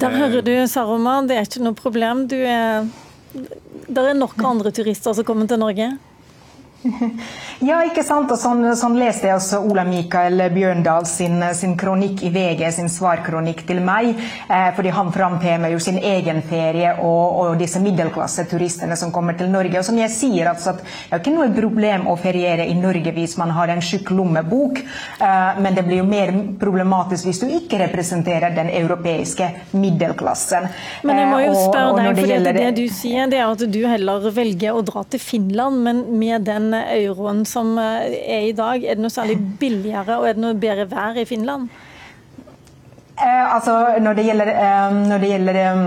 Der 0.00 0.16
hører 0.16 0.44
du, 0.44 0.54
Saroma, 0.70 1.20
det 1.28 1.36
er 1.36 1.48
ikke 1.48 1.64
noe 1.64 1.76
problem. 1.76 2.24
Du 2.30 2.38
er 2.40 2.88
det 3.32 4.02
er 4.02 4.16
nok 4.18 4.38
andre 4.44 4.72
turister 4.74 5.14
som 5.14 5.26
kommer 5.26 5.50
til 5.50 5.60
Norge? 5.60 5.90
Ja, 7.60 7.82
ikke 7.84 8.02
sant? 8.06 8.30
Og 8.32 8.38
sånn, 8.40 8.62
sånn 8.78 8.94
leste 8.96 9.28
jeg 9.28 9.36
også 9.36 9.58
Ola 9.68 9.82
Mikael 9.84 10.40
Bjørndal 10.54 11.04
sin, 11.08 11.42
sin 11.52 11.74
kronikk 11.80 12.22
i 12.24 12.30
VG, 12.32 12.62
sin 12.72 12.88
svarkronikk 12.88 13.66
til 13.68 13.82
meg. 13.84 14.14
Eh, 14.48 14.70
fordi 14.76 14.94
han 14.96 15.12
framhever 15.12 15.74
jo 15.74 15.80
sin 15.82 15.98
egen 16.00 16.40
ferie 16.48 16.94
og, 17.04 17.40
og 17.42 17.60
disse 17.60 17.82
middelklasseturistene 17.84 18.96
som 18.96 19.12
kommer 19.12 19.36
til 19.36 19.52
Norge. 19.52 19.76
Og 19.82 19.86
som 19.90 20.00
jeg 20.00 20.12
sier, 20.14 20.48
altså, 20.54 20.72
at 20.72 20.80
det 20.80 21.18
er 21.18 21.20
ikke 21.20 21.36
noe 21.36 21.50
problem 21.52 22.08
å 22.08 22.16
feriere 22.20 22.64
i 22.64 22.78
Norge 22.78 23.12
hvis 23.12 23.36
man 23.40 23.52
har 23.56 23.74
en 23.74 23.84
tjukk 23.84 24.14
lommebok, 24.16 24.80
eh, 24.80 25.60
men 25.60 25.76
det 25.76 25.84
blir 25.84 26.00
jo 26.00 26.08
mer 26.08 26.32
problematisk 26.60 27.28
hvis 27.28 27.44
du 27.44 27.52
ikke 27.60 27.82
representerer 27.84 28.56
den 28.56 28.72
europeiske 28.80 29.52
middelklassen. 29.76 30.70
Men 31.04 31.24
jeg 31.24 31.28
må 31.28 31.44
jo 31.44 31.50
Eh, 31.50 31.66
spørre 31.68 32.04
deg, 32.04 32.18
for 32.18 32.30
det, 32.30 32.54
det 32.56 32.70
du 32.76 32.84
sier, 32.92 33.30
det 33.30 33.40
er 33.40 33.50
at 33.50 33.64
du 33.74 33.80
heller 33.88 34.26
velger 34.34 34.76
å 34.76 34.82
dra 34.86 35.04
til 35.10 35.22
Finland, 35.22 35.82
men 35.84 36.02
med 36.20 36.46
den 36.48 36.69
euroen 36.74 37.44
som 37.48 37.76
eh, 37.78 38.16
er 38.20 38.48
i 38.48 38.56
dag, 38.56 38.82
er 38.84 38.98
det 38.98 39.04
noe 39.04 39.12
særlig 39.12 39.38
billigere 39.60 40.18
og 40.20 40.28
er 40.28 40.36
det 40.36 40.44
noe 40.44 40.58
bedre 40.58 40.88
vær 40.90 41.20
i 41.20 41.26
Finland? 41.28 41.68
Eh, 43.20 43.54
altså, 43.54 43.76
når 44.00 44.16
det 44.16 44.26
gjelder, 44.30 44.52
eh, 44.54 44.98
når 45.10 45.22
det 45.22 45.30
gjelder 45.34 45.60
eh, 45.64 45.80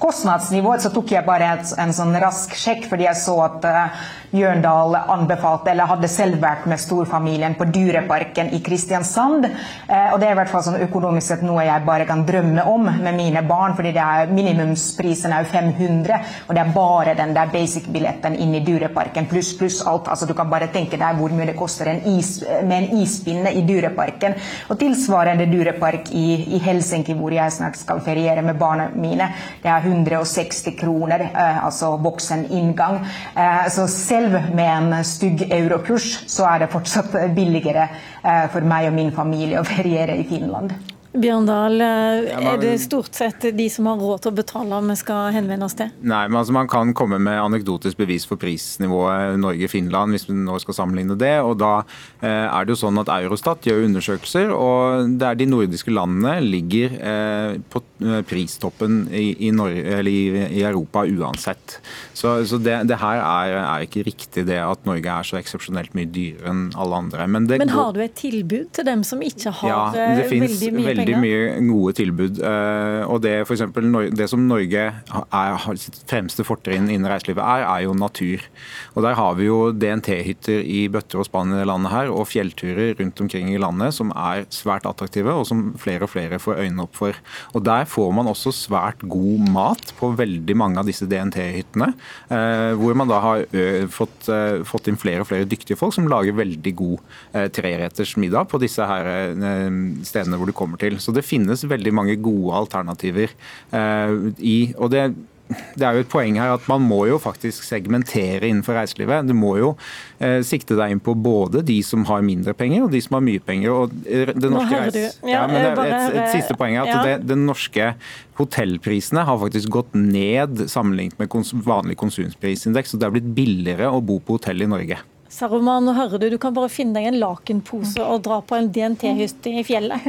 kostnadsnivået, 0.00 0.82
så 0.84 0.92
tok 0.94 1.12
jeg 1.14 1.26
bare 1.26 1.54
et, 1.56 1.74
en 1.80 1.94
sånn 1.96 2.16
rask 2.20 2.54
sjekk, 2.56 2.86
fordi 2.90 3.06
jeg 3.08 3.20
så 3.20 3.36
at 3.46 3.68
eh, 3.68 4.02
Bjørndal 4.30 4.94
anbefalte, 5.10 5.72
eller 5.72 5.88
hadde 5.90 6.08
selv 6.10 6.38
vært 6.42 6.66
med 6.70 6.78
storfamilien 6.78 7.56
på 7.58 7.66
Dyreparken 7.74 8.52
i 8.54 8.60
Kristiansand. 8.62 9.46
Eh, 9.46 10.12
og 10.12 10.20
det 10.20 10.28
er 10.28 10.36
i 10.36 10.38
hvert 10.38 10.52
fall 10.52 10.62
sånn 10.66 10.78
økonomisk 10.84 11.32
sett 11.32 11.42
noe 11.46 11.64
jeg 11.66 11.86
bare 11.86 12.06
kan 12.06 12.22
drømme 12.26 12.64
om 12.70 12.86
med 12.90 13.16
mine 13.16 13.42
barn, 13.48 13.74
fordi 13.78 13.92
det 13.96 14.04
er 14.04 14.30
minimumsprisen 14.30 15.34
er 15.34 15.44
jo 15.44 15.50
500, 15.50 16.20
og 16.46 16.54
det 16.54 16.62
er 16.62 16.74
bare 16.76 17.16
den 17.18 17.34
der 17.34 17.50
basic-billetten 17.50 18.38
inn 18.38 18.54
i 18.54 18.62
Dyreparken, 18.66 19.26
pluss 19.30 19.50
pluss 19.58 19.80
alt. 19.82 20.08
Altså, 20.10 20.28
du 20.30 20.34
kan 20.38 20.50
bare 20.52 20.70
tenke 20.70 21.00
deg 21.00 21.18
hvor 21.18 21.34
mye 21.34 21.50
det 21.50 21.56
koster 21.58 21.90
en 21.90 22.02
is, 22.14 22.36
med 22.62 22.76
en 22.76 23.02
ispinne 23.02 23.50
i 23.56 23.64
Dyreparken. 23.66 24.36
Og 24.70 24.78
tilsvarende 24.80 25.48
dyrepark 25.50 26.12
i, 26.14 26.26
i 26.54 26.62
Helsinki, 26.62 27.16
hvor 27.18 27.34
jeg 27.34 27.54
snart 27.54 27.78
skal 27.80 28.02
feriere 28.04 28.44
med 28.46 28.58
barna 28.60 28.88
mine, 28.94 29.26
det 29.62 29.70
er 29.70 29.90
160 29.90 30.76
kroner, 30.78 31.26
eh, 31.30 31.64
altså 31.64 31.96
voksen 32.02 32.46
inngang. 32.54 33.00
Eh, 33.34 33.66
så 33.74 33.86
selv 33.90 34.19
med 34.28 34.68
en 34.68 35.04
stygg 35.04 35.46
eurokurs, 35.52 36.08
så 36.30 36.46
er 36.50 36.64
det 36.64 36.70
fortsatt 36.72 37.14
billigere 37.36 37.88
eh, 38.22 38.46
for 38.52 38.66
meg 38.66 38.90
og 38.90 38.96
min 38.96 39.12
familie 39.16 39.60
å 39.60 39.66
feriere 39.74 40.18
i 40.20 40.26
Finland. 40.28 40.74
Bjørndal, 41.10 41.80
eh, 41.82 42.28
er 42.38 42.58
det 42.62 42.76
stort 42.84 43.16
sett 43.18 43.42
de 43.56 43.64
som 43.72 43.88
har 43.90 43.98
råd 43.98 44.22
til 44.22 44.30
å 44.30 44.36
betale 44.36 44.78
vi 44.86 44.94
skal 45.00 45.32
henvende 45.34 45.66
oss 45.66 45.74
til? 45.74 45.90
Nei, 46.06 46.22
men 46.28 46.38
altså 46.38 46.54
Man 46.54 46.68
kan 46.70 46.92
komme 46.94 47.18
med 47.18 47.34
anekdotisk 47.34 47.98
bevis 47.98 48.26
for 48.28 48.38
prisnivået 48.38 49.34
Norge-Finland, 49.42 50.14
hvis 50.14 50.28
vi 50.28 50.36
nå 50.38 50.58
skal 50.62 50.76
sammenligne 50.78 51.18
det. 51.18 51.40
og 51.42 51.58
Da 51.58 51.72
eh, 52.22 52.46
er 52.46 52.64
det 52.64 52.76
jo 52.76 52.82
sånn 52.84 53.00
at 53.02 53.10
Eurostat 53.10 53.66
gjør 53.66 53.88
undersøkelser, 53.88 54.54
og 54.54 55.16
det 55.18 55.26
er 55.26 55.40
de 55.40 55.48
nordiske 55.50 55.90
landene 55.90 56.36
ligger 56.46 56.94
eh, 56.94 57.58
på 57.58 57.82
pristoppen 58.30 59.02
i, 59.10 59.34
i, 59.48 59.50
Norge, 59.50 59.82
eller 59.82 60.10
i, 60.14 60.46
i 60.60 60.62
Europa 60.62 61.02
uansett. 61.10 61.80
Så, 62.14 62.38
så 62.46 62.60
det, 62.62 62.76
det 62.86 63.00
her 63.02 63.18
er, 63.18 63.56
er 63.64 63.88
ikke 63.88 64.06
riktig 64.06 64.46
det 64.46 64.60
at 64.62 64.86
Norge 64.86 65.10
er 65.10 65.26
så 65.26 65.40
eksepsjonelt 65.42 65.98
mye 65.98 66.06
dyrere 66.06 66.54
enn 66.54 66.64
alle 66.78 67.02
andre. 67.02 67.26
Men, 67.26 67.50
Men 67.50 67.74
har 67.74 67.92
du 67.96 68.00
et 68.04 68.14
tilbud 68.14 68.70
til 68.78 68.86
dem 68.86 69.02
som 69.06 69.26
ikke 69.26 69.52
har 69.58 69.74
ja, 69.74 69.82
det 70.14 70.30
veldig 70.30 70.72
mye 70.78 70.99
veldig 71.00 71.18
mye 71.20 71.40
gode 71.68 71.94
tilbud. 71.98 72.40
Eh, 72.44 73.02
og 73.06 73.20
det, 73.24 73.34
for 73.48 73.56
eksempel, 73.56 73.88
det 74.16 74.28
som 74.30 74.42
Norge 74.48 74.86
har 75.10 75.80
sitt 75.80 76.00
fremste 76.10 76.44
fortrinn 76.46 76.88
innen 76.90 77.08
reiselivet 77.10 77.42
er, 77.44 77.66
er 77.66 77.84
jo 77.86 77.96
natur. 77.96 78.44
Og 78.94 79.04
Der 79.04 79.16
har 79.18 79.36
vi 79.38 79.48
jo 79.48 79.72
DNT-hytter 79.72 80.62
i 80.64 80.86
bøtter 80.92 81.22
og 81.22 81.28
spann 81.28 81.54
i 81.54 81.60
det 81.60 81.68
landet 81.68 81.92
her, 81.92 82.10
og 82.12 82.28
fjellturer 82.30 82.94
rundt 83.00 83.20
omkring 83.20 83.50
i 83.52 83.60
landet 83.60 83.96
som 83.96 84.12
er 84.14 84.46
svært 84.54 84.88
attraktive, 84.88 85.32
og 85.32 85.46
som 85.48 85.70
flere 85.80 86.06
og 86.06 86.12
flere 86.12 86.40
får 86.42 86.60
øynene 86.64 86.86
opp 86.86 86.96
for. 86.98 87.16
Og 87.54 87.64
Der 87.70 87.84
får 87.86 88.12
man 88.14 88.26
også 88.26 88.52
svært 88.54 89.02
god 89.08 89.50
mat 89.52 89.92
på 89.98 90.12
veldig 90.16 90.56
mange 90.56 90.80
av 90.80 90.88
disse 90.88 91.06
DNT-hyttene, 91.08 91.92
eh, 92.30 92.72
hvor 92.78 92.96
man 92.98 93.08
da 93.10 93.20
har 93.20 93.46
fått, 93.90 94.28
fått 94.66 94.88
inn 94.88 94.98
flere 95.00 95.22
og 95.22 95.28
flere 95.30 95.48
dyktige 95.48 95.78
folk 95.78 95.94
som 95.94 96.08
lager 96.10 96.36
veldig 96.36 96.72
god 96.76 96.98
treretters 97.54 98.16
middag 98.20 98.48
på 98.50 98.60
disse 98.62 98.84
her 98.86 99.06
stedene 100.06 100.38
hvor 100.40 100.48
du 100.50 100.54
kommer 100.56 100.80
til. 100.80 100.89
Så 100.98 101.14
det 101.14 101.26
finnes 101.26 101.62
veldig 101.68 101.92
mange 101.94 102.16
gode 102.20 102.56
alternativer 102.64 103.30
eh, 103.76 104.16
i 104.40 104.58
og 104.78 104.90
det 104.94 105.10
det 105.50 105.86
er 105.86 105.96
jo 105.96 106.04
et 106.04 106.10
poeng 106.10 106.36
her 106.38 106.52
at 106.54 106.66
man 106.70 106.82
må 106.86 107.00
jo 107.10 107.18
faktisk 107.20 107.64
segmentere 107.66 108.46
innenfor 108.46 108.76
reiselivet. 108.78 109.26
Du 109.28 109.34
må 109.36 109.56
jo 109.58 109.72
eh, 110.22 110.40
sikte 110.46 110.76
deg 110.78 110.94
inn 110.94 111.02
på 111.02 111.16
både 111.18 111.64
de 111.66 111.80
som 111.86 112.04
har 112.08 112.24
mindre 112.26 112.54
penger 112.56 112.86
og 112.86 112.94
de 112.94 113.02
som 113.02 113.18
har 113.18 113.24
mye 113.26 113.42
penger. 113.42 113.70
og 113.74 113.94
det 114.06 114.50
norske 114.52 114.82
reis... 114.86 115.18
Ja, 115.26 115.44
men 115.50 115.58
det, 115.64 115.86
et, 115.90 116.18
et, 116.22 116.34
siste 116.36 116.56
poeng 116.58 116.76
er 116.76 116.84
at 116.84 116.92
ja. 116.92 117.02
det, 117.06 117.30
det 117.30 117.38
norske 117.40 117.92
hotellprisene 118.38 119.26
har 119.26 119.40
faktisk 119.42 119.72
gått 119.74 119.96
ned 119.96 120.68
sammenlignet 120.70 121.18
med 121.20 121.30
kons 121.32 121.52
vanlig 121.66 121.98
konsumprisindeks. 122.00 122.94
og 122.94 123.02
Det 123.02 123.08
er 123.08 123.16
blitt 123.18 123.32
billigere 123.36 123.90
å 123.90 124.02
bo 124.04 124.20
på 124.22 124.38
hotell 124.38 124.62
i 124.62 124.70
Norge. 124.70 125.00
Saruman, 125.30 125.84
nå 125.86 125.92
hører 125.94 126.18
du, 126.18 126.24
du 126.32 126.40
kan 126.42 126.54
bare 126.56 126.70
finne 126.72 126.98
deg 126.98 127.06
en 127.06 127.20
lakenpose 127.20 128.02
og 128.02 128.24
dra 128.26 128.40
på 128.42 128.56
en 128.56 128.66
DNT-hytte 128.74 129.52
i 129.60 129.62
fjellet. 129.66 130.08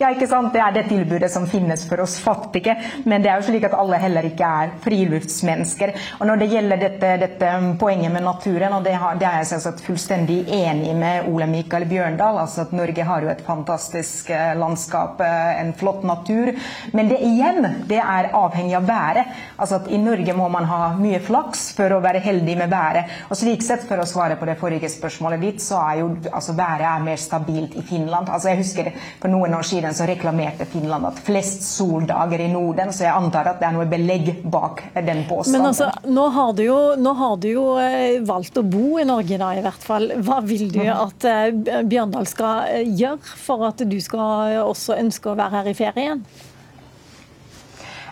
Ja, 0.00 0.10
ikke 0.12 0.28
sant? 0.30 0.52
Det 0.52 0.62
er 0.62 0.74
det 0.76 0.86
tilbudet 0.90 1.30
som 1.32 1.46
finnes 1.50 1.84
for 1.88 2.02
oss 2.04 2.18
fattige. 2.22 2.76
Men 3.04 3.24
det 3.24 3.30
er 3.32 3.40
jo 3.40 3.48
slik 3.48 3.66
at 3.68 3.76
alle 3.76 4.00
heller 4.02 4.26
ikke 4.28 4.48
er 4.62 4.72
friluftsmennesker. 4.84 5.94
Og 6.20 6.26
Når 6.28 6.42
det 6.42 6.50
gjelder 6.52 6.82
dette, 6.82 7.12
dette 7.22 7.52
poenget 7.80 8.12
med 8.12 8.24
naturen, 8.26 8.76
og 8.76 8.84
det, 8.84 8.94
har, 9.00 9.18
det 9.20 9.28
er 9.28 9.40
jeg 9.42 9.50
selvsagt 9.52 9.84
fullstendig 9.86 10.40
enig 10.52 10.94
med 10.96 11.28
Ole 11.32 11.46
Mikael 11.50 11.86
Bjørndal. 11.88 12.38
altså 12.42 12.66
at 12.66 12.72
Norge 12.76 13.04
har 13.04 13.22
jo 13.22 13.30
et 13.32 13.44
fantastisk 13.46 14.30
eh, 14.30 14.52
landskap, 14.58 15.20
eh, 15.20 15.60
en 15.60 15.72
flott 15.78 16.04
natur. 16.04 16.52
Men 16.92 17.10
det 17.10 17.20
igjen, 17.24 17.84
det 17.88 18.00
er 18.00 18.30
avhengig 18.36 18.76
av 18.78 18.88
været. 18.88 19.36
Altså 19.58 19.80
at 19.80 19.90
I 19.90 20.00
Norge 20.00 20.36
må 20.36 20.48
man 20.52 20.68
ha 20.68 20.92
mye 20.98 21.20
flaks 21.22 21.70
for 21.76 21.92
å 21.92 22.02
være 22.04 22.22
heldig 22.24 22.56
med 22.62 22.72
været. 22.72 23.18
Og 23.30 23.38
slik 23.38 23.62
sett, 23.62 23.80
For 23.92 23.98
å 23.98 24.06
svare 24.06 24.36
på 24.38 24.46
det 24.46 24.54
forrige 24.60 24.88
spørsmålet 24.88 25.40
ditt, 25.42 25.60
så 25.60 25.80
er 25.82 25.96
jo 26.00 26.06
altså 26.30 26.54
været 26.56 26.86
er 26.86 27.02
mer 27.02 27.18
stabilt 27.20 27.74
i 27.76 27.82
Finland. 27.82 28.30
Altså 28.30 28.52
jeg 28.52 28.60
husker 28.62 28.92
For 29.20 29.32
noen 29.32 29.54
år 29.58 29.61
år 29.62 29.68
siden 29.68 29.94
så 29.94 30.06
reklamerte 30.06 30.66
Finland 30.66 31.06
at 31.06 31.18
flest 31.22 31.62
soldager 31.62 32.40
i 32.42 32.48
Norden, 32.50 32.92
så 32.92 33.06
jeg 33.06 33.14
antar 33.14 33.52
at 33.52 33.60
det 33.62 33.68
er 33.68 33.76
noe 33.76 33.86
belegg 33.90 34.30
bak 34.42 34.82
den 34.94 35.22
påstanden. 35.28 35.60
Men 35.60 35.68
altså, 35.70 35.90
nå 36.10 36.26
har 36.34 36.54
du 36.58 36.64
jo, 36.66 36.78
har 37.22 37.36
du 37.42 37.48
jo 37.52 37.66
eh, 37.82 38.18
valgt 38.26 38.58
å 38.58 38.64
bo 38.66 38.98
i 38.98 39.06
Norge 39.06 39.38
da, 39.38 39.52
i 39.54 39.62
hvert 39.64 39.86
fall. 39.86 40.10
Hva 40.18 40.40
vil 40.46 40.66
du 40.72 40.80
mhm. 40.82 40.94
at 41.06 41.28
eh, 41.30 41.84
Bjørndal 41.86 42.26
skal 42.30 42.72
eh, 42.72 42.94
gjøre 42.98 43.36
for 43.46 43.68
at 43.70 43.84
du 43.86 43.98
skal 44.02 44.58
også 44.64 44.98
ønske 44.98 45.30
å 45.30 45.38
være 45.38 45.60
her 45.60 45.70
i 45.70 45.76
ferien? 45.78 46.24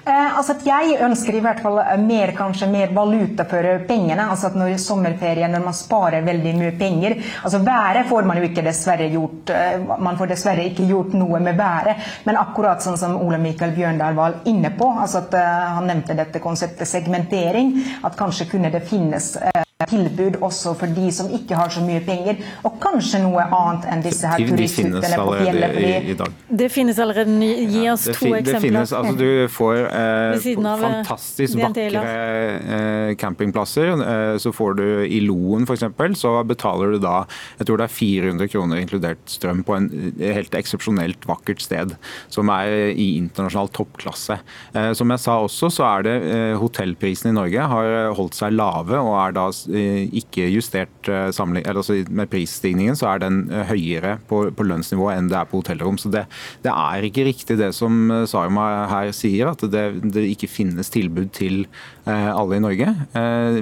Eh, 0.07 0.37
altså 0.39 0.55
Jeg 0.65 0.97
ønsker 1.05 1.37
i 1.37 1.43
hvert 1.45 1.61
fall 1.61 1.79
eh, 1.83 1.99
mer, 2.01 2.33
kanskje 2.37 2.71
mer 2.73 2.95
valuta 2.97 3.45
for 3.49 3.67
eh, 3.67 3.83
pengene. 3.89 4.25
altså 4.33 4.49
at 4.49 4.57
Når 4.57 4.77
sommerferie, 4.81 5.49
når 5.49 5.65
man 5.65 5.77
sparer 5.77 6.25
veldig 6.25 6.55
mye 6.57 6.73
penger 6.81 7.17
altså 7.45 7.61
Været 7.65 8.09
får 8.09 8.25
man 8.29 8.41
jo 8.41 8.49
ikke 8.49 8.65
dessverre 8.65 9.11
gjort 9.13 9.51
man 10.01 10.17
får 10.17 10.31
dessverre 10.33 10.65
ikke 10.71 10.87
gjort 10.89 11.15
noe 11.19 11.41
med 11.43 11.57
været. 11.59 12.11
Men 12.25 12.39
akkurat 12.41 12.83
sånn 12.83 12.99
som 12.99 13.17
Ole 13.21 13.39
Mikael 13.43 13.75
Bjørndal 13.77 14.17
var 14.17 14.39
inne 14.49 14.73
på, 14.77 14.89
altså 15.03 15.25
at 15.25 15.35
han 15.37 15.89
nevnte 15.91 16.17
dette 16.19 16.43
konseptet 16.43 16.89
segmentering, 16.89 17.75
at 18.05 18.17
kanskje 18.19 18.49
kunne 18.53 18.73
det 18.73 18.85
finnes 18.89 19.35
tilbud 19.89 20.39
også 20.45 20.75
for 20.79 20.93
de 20.93 21.09
som 21.15 21.31
ikke 21.33 21.57
har 21.57 21.73
så 21.73 21.83
mye 21.85 22.01
penger, 22.05 22.41
og 22.67 22.77
kanskje 22.83 23.23
noe 23.23 23.45
annet 23.47 23.87
enn 23.91 24.05
disse 24.05 24.29
her 24.29 24.43
turisthyttene 24.45 25.21
på 25.21 25.37
fjellet. 25.39 25.75
Fordi... 25.77 25.91
I, 25.91 26.13
i 26.13 26.17
dag. 26.19 26.37
Det 26.61 26.69
finnes 26.73 27.01
allerede. 27.01 27.49
Gi 27.71 27.85
oss 27.93 28.07
ja, 28.09 28.15
to 28.17 28.33
eksempler. 28.37 28.45
Det 28.51 28.61
finnes, 28.65 28.93
altså 28.97 29.15
Du 29.17 29.31
får 29.55 29.79
eh, 29.87 30.37
eh 30.37 30.81
fantastisk 30.81 31.61
vakre 31.61 32.03
eh, 32.05 33.15
campingplasser. 33.21 33.93
Eh, 33.95 34.37
så 34.43 34.53
får 34.55 34.77
du 34.81 34.87
i 35.07 35.23
Loen 35.25 35.67
f.eks., 35.69 35.87
så 36.21 36.35
betaler 36.45 36.97
du 36.97 37.01
da 37.03 37.23
jeg 37.59 37.69
tror 37.69 37.81
det 37.81 37.87
er 37.87 37.95
400 37.95 38.51
kroner 38.53 38.81
inkludert 38.83 39.23
strøm 39.31 39.63
på 39.67 39.77
en 39.77 39.89
eh, 40.19 40.35
helt 40.37 40.55
eksepsjonelt 40.57 41.25
vakkert 41.29 41.63
sted, 41.65 41.95
som 42.33 42.51
er 42.53 42.93
i 42.93 43.15
internasjonal 43.19 43.71
toppklasse. 43.77 44.41
Eh, 44.75 44.93
som 44.99 45.13
jeg 45.15 45.25
sa 45.25 45.39
også, 45.45 45.73
så 45.73 45.87
er 45.89 46.07
det 46.07 46.17
hotellprisene 46.61 47.33
i 47.33 47.37
Norge 47.37 47.67
har 47.73 47.91
holdt 48.17 48.37
seg 48.37 48.55
lave 48.57 48.99
og 49.01 49.15
er 49.21 49.35
da 49.37 49.49
ikke 49.71 50.47
justert 50.51 51.09
eh, 51.11 51.29
altså 51.31 52.01
Med 52.09 52.31
prisstigningen 52.33 52.97
så 52.99 53.11
er 53.13 53.23
den 53.25 53.43
eh, 53.53 53.65
høyere 53.71 54.17
på, 54.29 54.43
på, 54.57 54.67
lønnsnivå 54.67 55.11
enn 55.13 55.31
det 55.31 55.39
er 55.39 55.49
på 55.51 55.61
hotellrom. 55.61 55.99
Så 56.01 56.11
det, 56.13 56.27
det 56.65 56.73
er 56.73 57.07
ikke 57.07 57.27
riktig 57.29 57.59
det 57.61 57.73
som 57.77 58.11
Sarma 58.31 58.67
her 58.91 59.13
sier, 59.17 59.53
at 59.53 59.65
det, 59.73 59.85
det 60.15 60.27
ikke 60.33 60.51
finnes 60.51 60.93
tilbud 60.93 61.33
til 61.37 61.65
alle 62.11 62.57
i 62.57 62.63
Norge. 62.63 62.87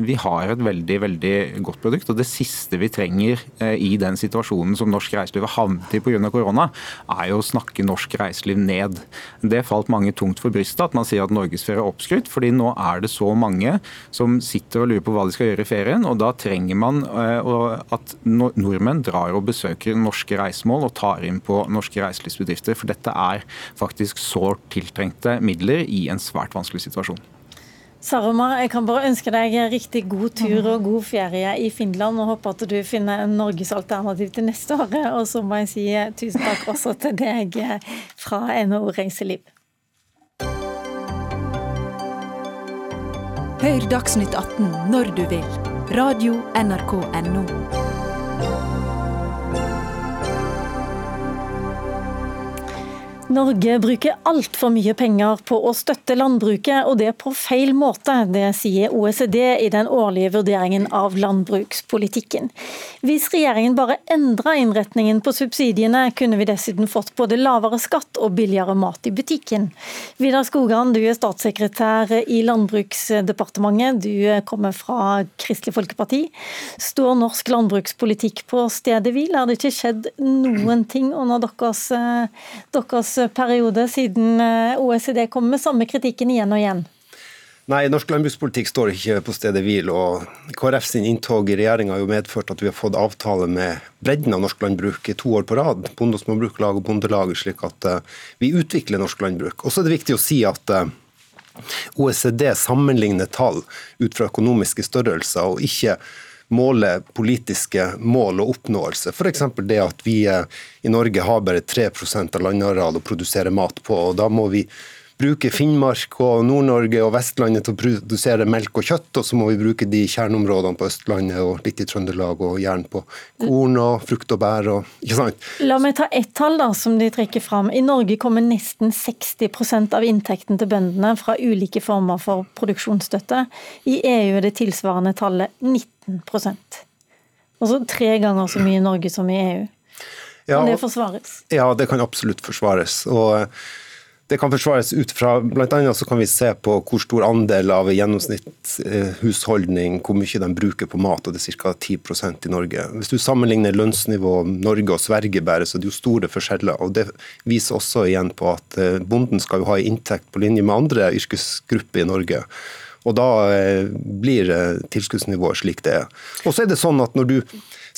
Vi 0.07 0.15
har 0.23 0.53
et 0.53 0.61
veldig 0.63 0.97
veldig 1.03 1.33
godt 1.67 1.81
produkt. 1.83 2.09
og 2.09 2.17
Det 2.17 2.25
siste 2.29 2.79
vi 2.81 2.89
trenger 2.93 3.43
i 3.61 3.91
den 4.01 4.17
situasjonen 4.17 4.77
som 4.79 4.93
norsk 4.93 5.17
reiseliv 5.19 5.45
har 5.45 5.53
havnet 5.57 5.97
i 5.97 6.01
pga. 6.01 6.31
korona, 6.33 6.69
er 7.13 7.29
jo 7.33 7.41
å 7.43 7.45
snakke 7.45 7.85
norsk 7.85 8.15
reiseliv 8.21 8.61
ned. 8.63 9.03
Det 9.43 9.65
falt 9.69 9.91
mange 9.93 10.15
tungt 10.17 10.41
for 10.41 10.55
brystet 10.55 10.87
at 10.87 10.97
man 10.97 11.07
sier 11.09 11.27
at 11.27 11.35
norgesferie 11.35 11.83
er 11.83 11.91
oppskrytt, 11.91 12.31
fordi 12.31 12.53
nå 12.55 12.73
er 12.79 13.03
det 13.05 13.11
så 13.13 13.35
mange 13.37 13.77
som 14.15 14.39
sitter 14.45 14.85
og 14.85 14.93
lurer 14.93 15.05
på 15.05 15.15
hva 15.15 15.27
de 15.29 15.35
skal 15.37 15.51
gjøre 15.51 15.67
i 15.67 15.69
ferien 15.69 15.98
ferien. 15.99 16.07
og 16.07 16.19
Da 16.19 16.33
trenger 16.33 16.77
man 16.77 17.05
eh, 17.05 17.83
at 17.93 18.17
nordmenn 18.25 19.03
drar 19.03 19.35
og 19.35 19.47
besøker 19.47 19.97
norske 19.97 20.37
reisemål 20.37 20.89
og 20.89 20.95
tar 20.95 21.25
inn 21.25 21.41
på 21.41 21.67
norske 21.69 22.01
reiselivsbedrifter. 22.01 22.75
For 22.75 22.87
dette 22.87 23.11
er 23.11 23.45
faktisk 23.77 24.19
sårt 24.19 24.61
tiltrengte 24.71 25.41
midler 25.41 25.85
i 25.87 26.09
en 26.09 26.19
svært 26.19 26.55
vanskelig 26.55 26.83
situasjon. 26.89 27.19
Saroma, 28.01 28.61
jeg 28.61 28.71
kan 28.71 28.87
bare 28.87 29.09
ønske 29.09 29.31
deg 29.35 29.57
riktig 29.73 30.05
god 30.07 30.31
tur 30.39 30.63
og 30.71 30.85
god 30.85 31.03
ferie 31.03 31.57
i 31.59 31.69
Finland, 31.69 32.21
og 32.21 32.37
håper 32.37 32.55
at 32.55 32.63
du 32.71 32.77
finner 32.87 33.25
en 33.25 33.35
norgesalternativ 33.35 34.31
til 34.31 34.47
neste 34.47 34.79
år. 34.79 34.95
Og 35.19 35.27
så 35.27 35.43
må 35.43 35.59
jeg 35.65 35.73
si 35.73 35.87
tusen 36.15 36.47
takk 36.47 36.69
også 36.71 36.95
til 36.95 37.19
deg 37.19 37.59
fra 38.15 38.47
NHO 38.63 38.95
Reiseliv. 38.95 39.43
Hør 43.59 43.91
Dagsnytt 43.91 44.39
18 44.39 44.71
når 44.93 45.11
du 45.19 45.27
vil 45.35 45.43
Radio 45.43 45.59
NRK 45.59 45.68
Radio.nrk.no. 45.91 47.78
Norge 53.29 53.75
bruker 53.79 54.15
altfor 54.25 54.71
mye 54.73 54.95
penger 54.97 55.43
på 55.45 55.59
å 55.69 55.75
støtte 55.77 56.15
landbruket, 56.17 56.87
og 56.89 56.95
det 56.97 57.11
på 57.21 57.29
feil 57.37 57.75
måte. 57.77 58.15
Det 58.33 58.47
sier 58.57 58.95
OECD 58.97 59.37
i 59.61 59.67
den 59.69 59.85
årlige 59.85 60.31
vurderingen 60.39 60.87
av 60.97 61.13
landbrukspolitikken. 61.21 62.49
Hvis 63.05 63.27
regjeringen 63.35 63.77
bare 63.77 63.99
endra 64.09 64.55
innretningen 64.57 65.21
på 65.21 65.35
subsidiene, 65.37 66.07
kunne 66.17 66.39
vi 66.41 66.47
dessuten 66.49 66.89
fått 66.89 67.13
både 67.21 67.37
lavere 67.37 67.77
skatt 67.83 68.17
og 68.17 68.33
billigere 68.39 68.73
mat 68.73 69.05
i 69.05 69.13
butikken. 69.13 69.69
Vidar 70.17 70.49
Skogan, 70.49 70.95
du 70.97 71.03
er 71.05 71.19
statssekretær 71.19 72.15
i 72.25 72.41
Landbruksdepartementet. 72.49 74.09
Du 74.09 74.49
kommer 74.49 74.73
fra 74.73 75.27
Kristelig 75.37 75.77
Folkeparti. 75.77 76.23
Står 76.81 77.13
norsk 77.21 77.53
landbrukspolitikk 77.53 78.47
på 78.49 78.65
stedet 78.73 79.13
hvil? 79.13 79.37
Har 79.37 79.53
det 79.53 79.61
ikke 79.61 79.75
skjedd 79.83 80.11
noen 80.17 80.89
ting 80.89 81.13
under 81.13 81.45
deres, 81.45 81.85
deres 82.73 83.18
periode, 83.35 83.89
siden 83.91 84.39
eh, 84.41 84.79
OECD 84.79 85.27
kom 85.33 85.51
med 85.51 85.61
samme 85.63 85.89
kritikken 85.91 86.31
igjen 86.31 86.55
og 86.55 86.63
igjen? 86.63 86.87
Nei, 87.69 87.83
norsk 87.93 88.09
landbrukspolitikk 88.09 88.71
står 88.71 88.95
ikke 88.95 89.19
på 89.27 89.33
stedet 89.37 89.61
hvil. 89.61 89.91
og 89.93 90.23
KrF 90.57 90.87
sin 90.89 91.05
inntog 91.05 91.51
i 91.53 91.57
regjeringa 91.59 91.93
har 91.93 92.01
jo 92.01 92.09
medført 92.09 92.49
at 92.55 92.63
vi 92.63 92.71
har 92.71 92.77
fått 92.77 92.97
avtale 92.97 93.45
med 93.51 93.83
bredden 94.01 94.33
av 94.33 94.41
norsk 94.41 94.63
landbruk 94.65 95.11
i 95.13 95.17
to 95.21 95.35
år 95.37 95.45
på 95.45 95.59
rad. 95.59 95.91
Bonde- 95.99 96.17
og 96.17 96.23
småbrukarlag 96.23 96.79
og 96.81 96.87
Bondelaget, 96.87 97.37
slik 97.43 97.61
at 97.69 97.85
uh, 97.85 98.23
vi 98.41 98.55
utvikler 98.57 99.03
norsk 99.03 99.21
landbruk. 99.21 99.67
Og 99.67 99.75
så 99.75 99.83
er 99.83 99.91
det 99.91 99.99
viktig 99.99 100.17
å 100.17 100.23
si 100.23 100.39
at 100.49 100.73
uh, 100.73 100.89
OECD 102.01 102.47
sammenligner 102.57 103.29
tall 103.29 103.61
ut 104.01 104.17
fra 104.17 104.31
økonomiske 104.31 104.89
størrelser, 104.89 105.53
og 105.53 105.61
ikke 105.61 105.99
måle 106.49 107.01
politiske 107.13 107.91
mål 107.99 108.41
og 108.41 108.55
oppnåelse. 108.55 109.13
F.eks. 109.13 109.43
det 109.69 109.81
at 109.83 110.07
vi 110.07 110.23
eh, 110.27 110.47
i 110.83 110.93
Norge 110.93 111.25
har 111.25 111.45
bare 111.45 111.61
3% 111.61 112.37
av 112.37 112.47
landareal 112.47 112.97
å 112.97 113.05
produsere 113.05 113.53
mat 113.53 113.83
på. 113.83 113.97
og 114.11 114.17
Da 114.21 114.29
må 114.33 114.49
vi 114.53 114.65
bruke 115.19 115.51
Finnmark 115.51 116.15
og 116.23 116.45
Nord-Norge 116.47 117.01
og 117.03 117.11
Vestlandet 117.17 117.67
til 117.67 117.75
å 117.75 117.79
produsere 117.79 118.47
melk 118.49 118.79
og 118.79 118.87
kjøtt, 118.87 119.11
og 119.19 119.27
så 119.27 119.39
må 119.39 119.49
vi 119.51 119.59
bruke 119.59 119.89
de 119.91 120.05
kjerneområdene 120.11 120.79
på 120.79 120.87
Østlandet 120.87 121.41
og 121.43 121.65
litt 121.67 121.83
i 121.83 121.87
Trøndelag 121.91 122.43
og 122.47 122.61
gjerne 122.63 122.87
på 122.93 123.03
korn 123.43 123.75
og 123.83 124.05
frukt 124.07 124.35
og 124.35 124.41
bær 124.43 124.71
og 124.77 124.93
ikke 125.03 125.19
sant. 125.19 125.49
La 125.67 125.81
meg 125.83 125.97
ta 125.99 126.07
ett 126.15 126.31
tall 126.39 126.59
da, 126.61 126.71
som 126.77 127.01
de 127.01 127.11
trekker 127.15 127.43
fram. 127.43 127.73
I 127.75 127.83
Norge 127.83 128.19
kommer 128.21 128.45
nesten 128.45 128.95
60% 128.95 129.97
av 129.99 130.07
inntekten 130.07 130.61
til 130.61 130.71
bøndene 130.71 131.15
fra 131.19 131.35
ulike 131.39 131.83
former 131.83 132.23
for 132.23 132.47
produksjonsstøtte. 132.59 133.43
I 133.91 133.99
EU 134.07 134.39
er 134.39 134.47
det 134.47 134.55
tilsvarende 134.61 135.17
tallet 135.19 135.55
19% 135.65 136.85
Altså 137.59 137.81
tre 137.91 138.13
ganger 138.23 138.47
så 138.47 138.61
mye 138.63 138.79
i 138.79 138.83
Norge 138.85 139.11
som 139.11 139.27
i 139.35 139.39
EU. 139.41 139.67
Kan 140.47 140.53
ja, 140.53 140.61
det 140.71 140.79
forsvares? 140.79 141.33
Ja, 141.51 141.67
det 141.75 141.89
kan 141.91 142.01
absolutt 142.01 142.39
forsvares. 142.45 143.01
og 143.11 143.51
det 144.29 144.37
kan 144.39 144.51
forsvares 144.53 144.93
ut 144.93 145.13
fra 145.17 145.41
bl.a. 145.41 145.95
så 145.95 146.05
kan 146.05 146.19
vi 146.21 146.27
se 146.29 146.55
på 146.55 146.85
hvor 146.85 147.01
stor 147.01 147.25
andel 147.25 147.71
av 147.73 147.89
gjennomsnittshusholdning 147.95 150.03
hvor 150.05 150.15
mye 150.21 150.41
de 150.43 150.49
bruker 150.59 150.87
på 150.91 150.99
mat, 151.01 151.25
og 151.25 151.33
det 151.33 151.41
er 151.41 151.57
ca. 151.57 151.73
10% 151.73 152.45
i 152.45 152.53
Norge. 152.53 152.85
Hvis 152.99 153.09
du 153.09 153.17
sammenligner 153.17 153.73
lønnsnivå 153.73 154.45
Norge 154.51 154.93
og 154.99 155.01
Sverige 155.01 155.41
bare, 155.45 155.65
så 155.65 155.79
er 155.79 155.83
det 155.83 155.89
jo 155.89 155.97
store 155.97 156.29
forskjeller. 156.29 156.77
og 156.77 156.93
Det 156.99 157.07
viser 157.49 157.79
også 157.79 158.05
igjen 158.11 158.29
på 158.37 158.53
at 158.53 158.69
eh, 158.77 159.01
bonden 159.01 159.41
skal 159.41 159.65
jo 159.65 159.71
ha 159.71 159.79
inntekt 159.81 160.29
på 160.35 160.45
linje 160.45 160.61
med 160.61 160.77
andre 160.77 161.09
yrkesgrupper 161.17 162.05
i 162.05 162.09
Norge. 162.13 162.45
Og 163.09 163.17
da 163.17 163.49
eh, 163.55 163.89
blir 163.89 164.53
eh, 164.53 164.77
tilskuddsnivået 164.93 165.57
slik 165.63 165.81
det 165.89 166.03
er. 166.03 166.07
Og 166.45 166.53
så 166.53 166.67
er 166.67 166.69
det 166.69 166.77
sånn 166.81 167.01
at 167.01 167.17
når 167.17 167.33
du 167.33 167.39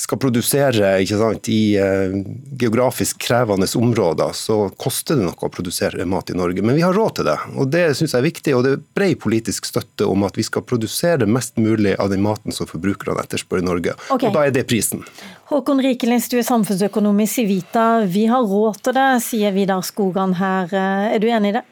skal 0.01 0.19
produsere 0.21 0.93
sant, 1.05 1.49
i 1.51 1.77
uh, 1.77 2.15
geografisk 2.59 3.19
krevende 3.21 3.67
områder, 3.77 4.33
så 4.37 4.57
koster 4.81 5.19
det 5.19 5.27
noe 5.27 5.47
å 5.47 5.51
produsere 5.53 6.05
mat 6.09 6.31
i 6.33 6.37
Norge. 6.37 6.63
Men 6.65 6.77
vi 6.77 6.85
har 6.85 6.95
råd 6.97 7.19
til 7.19 7.29
det, 7.29 7.37
og 7.55 7.71
det 7.73 7.83
syns 7.97 8.15
jeg 8.15 8.21
er 8.21 8.27
viktig. 8.27 8.55
Og 8.57 8.65
det 8.65 8.73
er 8.75 8.83
bred 8.97 9.19
politisk 9.21 9.69
støtte 9.69 10.07
om 10.09 10.25
at 10.27 10.39
vi 10.39 10.45
skal 10.47 10.65
produsere 10.65 11.29
mest 11.29 11.59
mulig 11.61 11.95
av 12.01 12.11
den 12.13 12.23
maten 12.25 12.55
som 12.55 12.69
forbrukerne 12.69 13.21
etterspør 13.21 13.61
i 13.61 13.67
Norge. 13.67 13.97
Okay. 14.09 14.29
Og 14.29 14.37
da 14.37 14.47
er 14.47 14.55
det 14.55 14.67
prisen. 14.69 15.05
Håkon 15.51 15.83
Rikelins, 15.83 16.29
du 16.31 16.39
er 16.39 16.47
samfunnsøkonom 16.47 17.19
i 17.21 17.27
Civita. 17.29 18.05
Vi 18.07 18.25
har 18.31 18.47
råd 18.47 18.81
til 18.85 18.97
det, 18.97 19.09
sier 19.25 19.53
Vidar 19.55 19.83
Skogan 19.85 20.37
her. 20.39 20.71
Er 20.71 21.21
du 21.21 21.29
enig 21.29 21.53
i 21.53 21.59
det? 21.59 21.65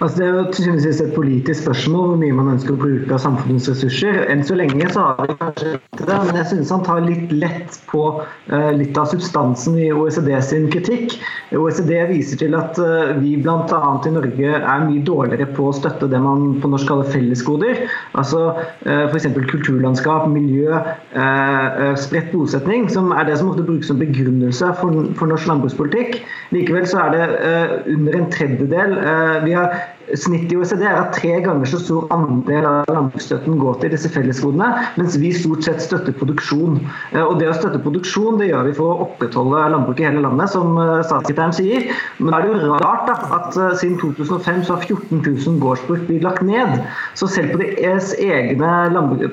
Altså 0.00 0.16
det 0.16 0.26
er 0.26 0.30
jo 0.32 0.42
til 0.48 0.64
syvende 0.64 0.80
og 0.80 0.84
sist 0.86 1.02
et 1.04 1.10
politisk 1.12 1.60
spørsmål 1.60 2.06
hvor 2.08 2.18
mye 2.22 2.32
man 2.32 2.46
ønsker 2.54 2.72
å 2.72 2.80
bruke 2.80 3.12
av 3.12 3.20
samfunnets 3.20 3.66
ressurser. 3.68 4.22
Enn 4.32 4.40
så 4.48 4.54
lenge 4.56 4.86
så 4.94 5.02
har 5.10 5.26
vi 5.28 5.34
kanskje 5.36 5.72
til 5.98 6.08
det, 6.08 6.16
men 6.24 6.38
jeg 6.40 6.48
synes 6.54 6.72
han 6.72 6.84
tar 6.86 7.02
litt 7.04 7.34
lett 7.36 7.76
på 7.90 8.04
uh, 8.16 8.70
litt 8.78 8.96
av 8.96 9.10
substansen 9.10 9.76
i 9.76 9.90
OECD 9.92 10.30
sin 10.46 10.70
kritikk. 10.72 11.18
OECD 11.52 11.92
viser 12.14 12.40
til 12.40 12.56
at 12.56 12.80
uh, 12.80 13.12
vi 13.20 13.34
bl.a. 13.44 13.82
i 14.08 14.14
Norge 14.14 14.54
er 14.54 14.86
mye 14.86 15.04
dårligere 15.04 15.50
på 15.58 15.68
å 15.68 15.76
støtte 15.76 16.08
det 16.08 16.22
man 16.24 16.56
på 16.64 16.72
norsk 16.72 16.88
kaller 16.88 17.12
fellesgoder. 17.12 17.84
Altså 18.16 18.46
uh, 18.56 19.04
f.eks. 19.10 19.28
kulturlandskap, 19.52 20.24
miljø, 20.32 20.80
uh, 21.12 21.92
spredt 22.00 22.32
bosetning, 22.32 22.88
som 22.88 23.12
er 23.12 23.28
det 23.28 23.36
som 23.36 23.52
ofte 23.52 23.68
brukes 23.68 23.92
som 23.92 24.00
begrunnelse 24.00 24.72
for, 24.80 25.04
for 25.20 25.28
norsk 25.28 25.52
landbrukspolitikk. 25.52 26.22
Likevel 26.56 26.88
så 26.88 27.04
er 27.04 27.14
det 27.18 27.30
under 27.92 28.16
en 28.16 28.28
tredjedel. 28.32 28.96
vi 29.44 29.52
har 29.54 29.89
Snittet 30.18 30.52
i 30.52 30.58
OECD 30.58 30.82
er 30.86 30.96
at 30.98 31.14
tre 31.14 31.32
ganger 31.44 31.68
så 31.70 31.78
stor 31.82 32.08
andel 32.14 32.66
av 32.66 32.90
landbruksstøtten 32.90 33.58
går 33.60 33.78
til 33.82 33.92
disse 33.94 34.10
fellesgodene, 34.12 34.68
mens 34.98 35.16
vi 35.20 35.30
stort 35.36 35.66
sett 35.66 35.82
støtter 35.84 36.14
produksjon. 36.16 36.80
Eh, 37.12 37.22
og 37.22 37.38
Det 37.40 37.50
å 37.50 37.56
støtte 37.56 37.82
produksjon 37.84 38.40
det 38.40 38.50
gjør 38.50 38.68
vi 38.68 38.74
for 38.78 38.92
å 38.92 39.06
opprettholde 39.06 39.62
landbruket 39.74 40.04
i 40.04 40.08
hele 40.08 40.24
landet, 40.24 40.50
som 40.52 40.78
eh, 40.80 41.00
statssekretæren 41.06 41.54
sier. 41.56 41.86
Men 42.18 42.34
da 42.34 42.40
er 42.40 42.48
det 42.48 42.66
jo 42.66 42.80
rart 42.82 43.06
da, 43.08 43.16
at 43.38 43.58
eh, 43.58 43.76
siden 43.80 43.98
2005 44.02 44.64
så 44.66 44.76
har 44.76 44.86
14 44.88 45.22
000 45.22 45.60
gårdsbruk 45.62 46.06
blitt 46.08 46.26
lagt 46.26 46.44
ned. 46.46 46.80
Så 47.18 47.30
selv 47.30 47.54
på, 47.54 47.62
egne, 47.62 48.72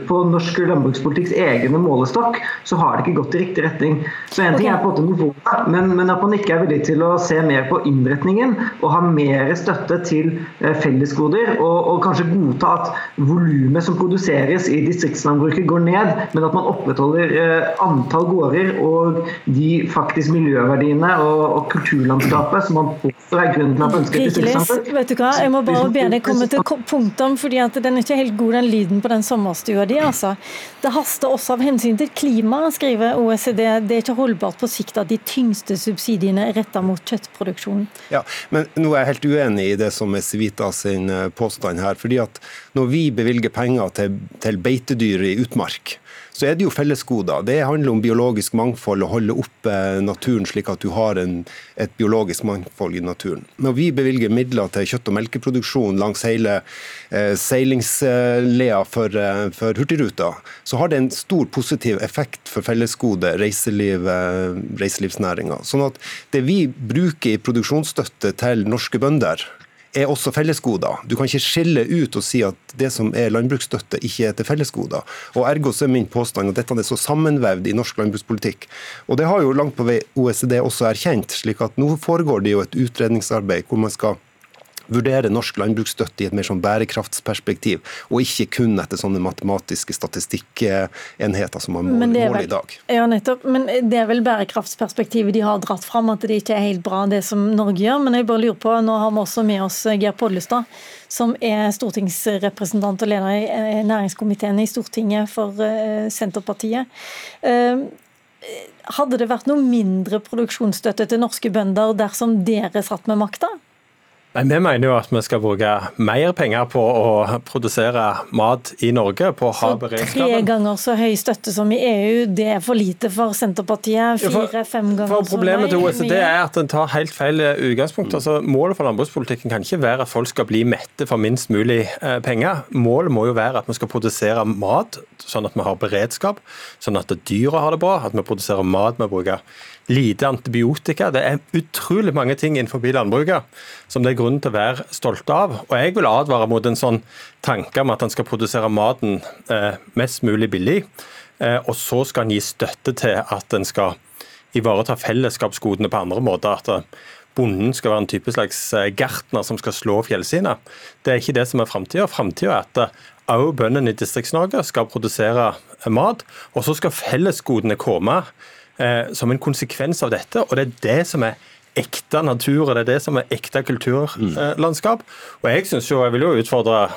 på 0.09 0.21
norsk 0.31 0.61
landbrukspolitikks 0.69 1.35
egne 1.37 1.81
målestokk, 1.81 2.39
så 2.67 2.79
har 2.79 2.97
det 2.97 3.05
ikke 3.05 3.21
gått 3.21 3.37
i 3.37 3.43
riktig 3.45 3.65
retning. 3.65 3.99
Så 4.31 4.45
en 4.45 4.57
ting 4.59 4.69
er 4.69 4.81
på 4.81 4.91
en 4.91 4.93
måte 4.93 5.07
nivået, 5.07 5.51
men, 5.71 5.91
men 5.97 6.11
at 6.13 6.21
man 6.23 6.35
ikke 6.37 6.55
er 6.55 6.65
villig 6.65 6.83
til 6.87 7.03
å 7.05 7.15
se 7.21 7.39
mer 7.45 7.67
på 7.71 7.81
innretningen 7.87 8.55
og 8.81 8.91
ha 8.93 9.01
mer 9.03 9.53
støtte 9.57 9.99
til 10.07 10.33
fellesgoder, 10.81 11.55
og, 11.57 11.77
og 11.91 12.01
kanskje 12.05 12.27
godta 12.31 12.73
at 12.77 13.21
volumet 13.29 13.85
som 13.85 13.97
produseres 13.99 14.67
i 14.71 14.81
distriktslandbruket 14.85 15.67
går 15.69 15.85
ned, 15.85 16.11
men 16.33 16.47
at 16.47 16.55
man 16.55 16.69
opprettholder 16.71 17.33
eh, 17.41 17.69
antall 17.83 18.27
gårder 18.31 18.73
og 18.83 19.21
de 19.45 19.71
faktisk 19.91 20.33
miljøverdiene 20.35 21.13
og, 21.23 21.43
og 21.57 21.69
kulturlandskapet 21.73 22.67
som 22.67 22.79
man 22.79 22.91
påstår 23.01 23.43
er 23.43 23.53
grunnen 23.55 23.75
til 23.77 23.85
at 23.85 23.93
man 23.93 24.01
ønsker 24.01 24.19
et 24.19 24.29
distriktslandbruk. 24.31 24.91
Vet 24.97 25.11
du 25.11 25.15
hva, 25.21 25.31
jeg 25.43 25.53
må 25.53 25.63
bare 25.67 25.85
be 25.93 26.05
deg 26.13 26.25
komme 26.25 26.49
til 26.51 26.63
punktum, 26.87 27.37
fordi 27.39 27.61
at 27.63 27.79
den 27.83 27.99
er 27.99 28.05
ikke 28.05 28.19
helt 28.19 28.37
god, 28.39 28.57
den 28.57 28.69
lyden 28.71 29.03
på 29.03 29.11
den 29.11 29.25
sommerstua 29.25 29.85
di. 29.89 29.99
Altså. 30.01 30.35
Det 30.81 30.91
haster 30.95 31.31
også 31.33 31.57
av 31.57 31.65
hensyn 31.65 31.97
til 31.99 32.11
klimaet, 32.15 32.75
skriver 32.77 33.19
OECD. 33.19 33.63
Det 33.87 33.97
er 33.97 34.03
ikke 34.03 34.17
holdbart 34.17 34.59
på 34.61 34.69
sikt 34.71 34.99
at 35.01 35.11
de 35.11 35.19
tyngste 35.27 35.77
subsidiene 35.79 36.49
er 36.49 36.57
retta 36.57 36.81
mot 36.85 37.01
kjøttproduksjonen. 37.07 37.87
Ja, 38.13 38.23
men 38.53 38.67
nå 38.79 38.93
er 38.93 39.03
jeg 39.05 39.13
helt 39.13 39.29
uenig 39.31 39.69
i 39.73 39.79
det 39.79 39.91
som 39.95 40.15
er 40.17 40.25
sivil 40.25 40.53
Rita 40.57 40.71
sin 40.71 41.09
eh, 41.09 41.29
påstand 41.29 41.79
her. 41.79 41.95
fordi 41.95 42.17
at 42.17 42.39
Når 42.73 42.85
vi 42.85 43.11
bevilger 43.11 43.49
penger 43.49 43.89
til, 43.89 44.19
til 44.39 44.57
beitedyr 44.57 45.21
i 45.21 45.37
utmark, 45.41 45.99
så 46.37 46.45
er 46.45 46.57
det 46.57 46.67
jo 46.67 46.73
fellesgoder. 46.73 47.41
Det 47.47 47.63
handler 47.65 47.95
om 47.95 48.01
biologisk 48.01 48.53
mangfold 48.57 49.01
å 49.01 49.09
holde 49.09 49.33
oppe 49.41 49.73
naturen 50.05 50.45
slik 50.45 50.69
at 50.69 50.83
du 50.83 50.91
har 50.93 51.17
en, 51.17 51.39
et 51.81 51.93
biologisk 51.97 52.45
mangfold 52.45 52.97
i 52.97 53.01
naturen. 53.01 53.45
Når 53.57 53.73
vi 53.73 53.87
bevilger 53.95 54.29
midler 54.33 54.69
til 54.73 54.85
kjøtt- 54.85 55.09
og 55.09 55.17
melkeproduksjon 55.17 55.97
langs 55.97 56.21
hele 56.27 56.59
eh, 57.09 57.33
seilingslea 57.41 58.83
for, 58.85 59.17
eh, 59.17 59.47
for 59.57 59.81
Hurtigruta, 59.81 60.35
så 60.63 60.77
har 60.77 60.93
det 60.93 61.01
en 61.01 61.11
stor 61.13 61.49
positiv 61.49 61.97
effekt 62.05 62.53
for 62.53 62.65
fellesgode, 62.65 63.33
reiseliv, 63.41 64.05
eh, 64.05 64.61
reiselivsnæringa. 64.77 65.63
Sånn 65.65 65.87
at 65.89 65.97
det 66.35 66.45
vi 66.45 66.67
bruker 66.67 67.33
i 67.33 67.41
produksjonsstøtte 67.41 68.35
til 68.37 68.67
norske 68.69 69.01
bønder, 69.01 69.41
er 69.95 70.09
også 70.11 70.33
fellesgoder. 70.35 71.01
Du 71.07 71.15
kan 71.15 71.29
ikke 71.29 71.43
skille 71.43 71.85
ut 71.87 72.15
og 72.19 72.25
si 72.25 72.41
at 72.45 72.75
det 72.79 72.91
som 72.93 73.13
er 73.17 73.31
landbruksstøtte, 73.33 74.01
ikke 74.03 74.29
er 74.29 74.37
til 74.37 74.47
fellesgoder. 74.47 75.05
Og 75.35 75.47
Ergo 75.49 75.71
så 75.71 75.87
er 75.87 75.93
min 75.93 76.09
påstand 76.11 76.51
at 76.51 76.59
dette 76.59 76.77
er 76.77 76.87
så 76.87 76.99
sammenvevd 76.99 77.67
i 77.67 77.75
norsk 77.77 77.97
landbrukspolitikk. 78.01 78.67
Og 79.07 79.17
Det 79.17 79.25
har 79.25 79.41
jo 79.41 79.55
langt 79.55 79.75
på 79.77 79.87
vei 79.87 79.99
OECD 80.15 80.59
også 80.59 80.89
erkjent. 80.91 81.31
slik 81.31 81.61
at 81.61 81.77
Nå 81.77 81.95
foregår 81.97 82.43
det 82.43 82.51
jo 82.51 82.61
et 82.61 82.75
utredningsarbeid 82.75 83.67
hvor 83.67 83.77
man 83.77 83.91
skal 83.91 84.17
vurdere 84.93 85.31
norsk 85.33 85.59
landbruksstøtte 85.61 86.25
i 86.25 86.29
et 86.29 86.35
mer 86.37 86.47
sånn 86.47 86.61
bærekraftsperspektiv, 86.63 87.83
og 88.11 88.23
ikke 88.23 88.47
kun 88.59 88.77
etter 88.81 88.99
sånne 88.99 89.21
matematiske 89.23 89.95
statistikkenheter 89.95 91.63
som 91.63 91.77
man 91.79 91.91
måler 92.01 92.45
i 92.45 92.51
dag. 92.51 92.77
Ja, 92.91 93.05
nettopp. 93.09 93.45
Men 93.47 93.67
det 93.67 94.01
er 94.01 94.09
vel 94.09 94.23
bærekraftsperspektivet 94.25 95.35
de 95.35 95.43
har 95.45 95.61
dratt 95.63 95.85
fram, 95.87 96.11
at 96.13 96.25
det 96.27 96.41
ikke 96.41 96.57
er 96.57 96.65
helt 96.69 96.83
bra 96.85 97.05
det 97.09 97.23
som 97.27 97.49
Norge 97.57 97.83
gjør. 97.83 98.01
Men 98.05 98.19
jeg 98.19 98.29
bare 98.29 98.43
lurer 98.45 98.59
på, 98.61 98.73
nå 98.83 98.97
har 99.03 99.13
vi 99.13 99.23
også 99.23 99.45
med 99.47 99.63
oss 99.67 99.83
Geir 99.93 100.15
Pollestad, 100.17 100.67
som 101.11 101.35
er 101.43 101.69
stortingsrepresentant 101.75 103.05
og 103.05 103.11
leder 103.11 103.79
i 103.79 103.85
næringskomiteen 103.87 104.59
i 104.63 104.67
Stortinget 104.69 105.31
for 105.31 105.55
eh, 105.63 106.09
Senterpartiet. 106.13 106.91
Eh, 107.45 107.87
hadde 108.97 109.19
det 109.19 109.27
vært 109.29 109.47
noe 109.49 109.59
mindre 109.63 110.19
produksjonsstøtte 110.23 111.07
til 111.09 111.21
norske 111.21 111.51
bønder 111.51 111.95
dersom 111.97 112.41
dere 112.47 112.83
satt 112.85 113.07
med 113.09 113.19
makta? 113.19 113.49
Nei, 114.37 114.43
Vi 114.53 114.59
mener 114.61 114.85
jo 114.85 114.93
at 114.93 115.09
vi 115.09 115.21
skal 115.25 115.39
bruke 115.41 115.69
mer 115.97 116.33
penger 116.37 116.67
på 116.69 116.81
å 116.81 117.39
produsere 117.47 118.03
mat 118.37 118.73
i 118.85 118.91
Norge. 118.93 119.31
på 119.37 119.47
å 119.49 119.53
ha 119.53 119.69
beredskapen. 119.75 120.13
Så 120.13 120.27
tre 120.27 120.41
ganger 120.45 120.77
så 120.77 120.93
høy 120.97 121.15
støtte 121.17 121.51
som 121.53 121.71
i 121.73 121.79
EU, 121.81 122.25
det 122.29 122.45
er 122.57 122.59
for 122.61 122.77
lite 122.77 123.09
for 123.09 123.33
Senterpartiet? 123.33 124.21
Fire-fem 124.21 124.93
ganger 124.95 125.09
for 125.09 125.31
Problemet 125.31 125.71
til 125.73 125.81
OECD 125.81 126.13
er 126.19 126.43
at 126.43 126.53
den 126.53 126.69
tar 126.69 126.91
helt 126.93 127.13
feil 127.13 127.41
utgangspunkt. 127.41 128.13
Altså, 128.13 128.37
målet 128.41 128.77
for 128.77 128.85
landbrukspolitikken 128.85 129.49
kan 129.49 129.65
ikke 129.65 129.81
være 129.81 130.05
at 130.05 130.11
folk 130.11 130.29
skal 130.29 130.45
bli 130.49 130.63
mette 130.63 131.07
for 131.09 131.17
minst 131.17 131.49
mulig 131.49 131.87
eh, 132.01 132.19
penger. 132.21 132.63
Målet 132.69 133.11
må 133.13 133.25
jo 133.29 133.37
være 133.37 133.63
at 133.63 133.69
vi 133.69 133.77
skal 133.77 133.89
produsere 133.89 134.45
mat 134.45 134.99
sånn 135.17 135.49
at 135.49 135.57
vi 135.57 135.65
har 135.65 135.79
beredskap, 135.81 136.39
sånn 136.83 136.99
at 136.99 137.11
dyra 137.27 137.63
har 137.65 137.73
det 137.73 137.81
bra, 137.81 137.97
at 138.05 138.15
vi 138.15 138.25
produserer 138.25 138.63
mat 138.63 139.01
vi 139.01 139.09
bruker 139.09 139.41
lite 139.87 140.27
antibiotika. 140.27 141.09
Det 141.11 141.23
er 141.23 141.41
utrolig 141.55 142.13
mange 142.15 142.35
ting 142.39 142.57
innenfor 142.57 142.83
landbruket 142.83 143.43
som 143.87 144.03
det 144.03 144.13
er 144.13 144.19
grunn 144.19 144.39
til 144.43 144.51
å 144.51 144.57
være 144.57 144.87
stolte 144.91 145.33
av. 145.33 145.59
Og 145.67 145.75
jeg 145.77 145.95
vil 145.95 146.09
advare 146.09 146.47
mot 146.49 146.65
en 146.65 146.79
sånn 146.79 147.01
tanke 147.45 147.81
om 147.81 147.93
at 147.93 148.03
en 148.03 148.11
skal 148.13 148.27
produsere 148.27 148.69
maten 148.69 149.21
eh, 149.49 149.79
mest 149.95 150.23
mulig 150.27 150.51
billig, 150.51 150.81
eh, 151.39 151.59
og 151.63 151.75
så 151.75 152.03
skal 152.07 152.27
en 152.27 152.35
gi 152.35 152.41
støtte 152.43 152.95
til 152.99 153.21
at 153.23 153.55
en 153.55 153.67
skal 153.67 153.95
ivareta 154.57 154.97
fellesskapsgodene 154.99 155.91
på 155.91 156.03
andre 156.03 156.23
måter. 156.23 156.59
at 156.59 156.67
eh, 156.67 157.05
Bonden 157.37 157.73
skal 157.77 157.93
være 157.93 158.01
en 158.01 158.09
type 158.09 158.33
slags 158.33 158.59
eh, 158.73 158.89
gartner 158.97 159.45
som 159.45 159.59
skal 159.61 159.75
slå 159.75 160.01
fjellsidene. 160.07 160.55
Det 161.05 161.13
er 161.13 161.21
ikke 161.21 161.37
det 161.37 161.45
som 161.49 161.61
er 161.61 161.69
framtida. 161.69 162.07
Framtida 162.09 162.55
er 162.55 162.65
at 162.65 162.79
òg 163.29 163.51
eh, 163.51 163.57
bøndene 163.61 163.93
i 163.93 163.97
Distrikts-Norge 163.97 164.63
skal 164.65 164.89
produsere 164.89 165.51
mat, 165.93 166.25
og 166.57 166.65
så 166.65 166.73
skal 166.77 166.95
fellesgodene 166.95 167.77
komme 167.79 168.23
eh, 168.77 169.13
som 169.17 169.31
en 169.31 169.41
konsekvens 169.41 170.03
av 170.05 170.13
dette. 170.13 170.43
og 170.43 170.55
Det 170.55 170.67
er 170.67 170.77
det 170.85 171.01
som 171.09 171.25
er 171.27 171.37
ekte 171.77 172.23
natur, 172.25 172.63
og 172.65 172.73
det 172.73 172.85
er 172.85 172.93
det 172.95 173.01
som 173.05 173.19
er 173.19 173.33
ekte 173.33 173.61
kulturlandskap. 173.65 175.03
Og 175.43 175.51
jeg 175.51 175.67
synes 175.69 175.91
jo, 175.91 176.01
jeg 176.03 176.15
vil 176.15 176.25
jo 176.25 176.37
utfordre 176.41 176.87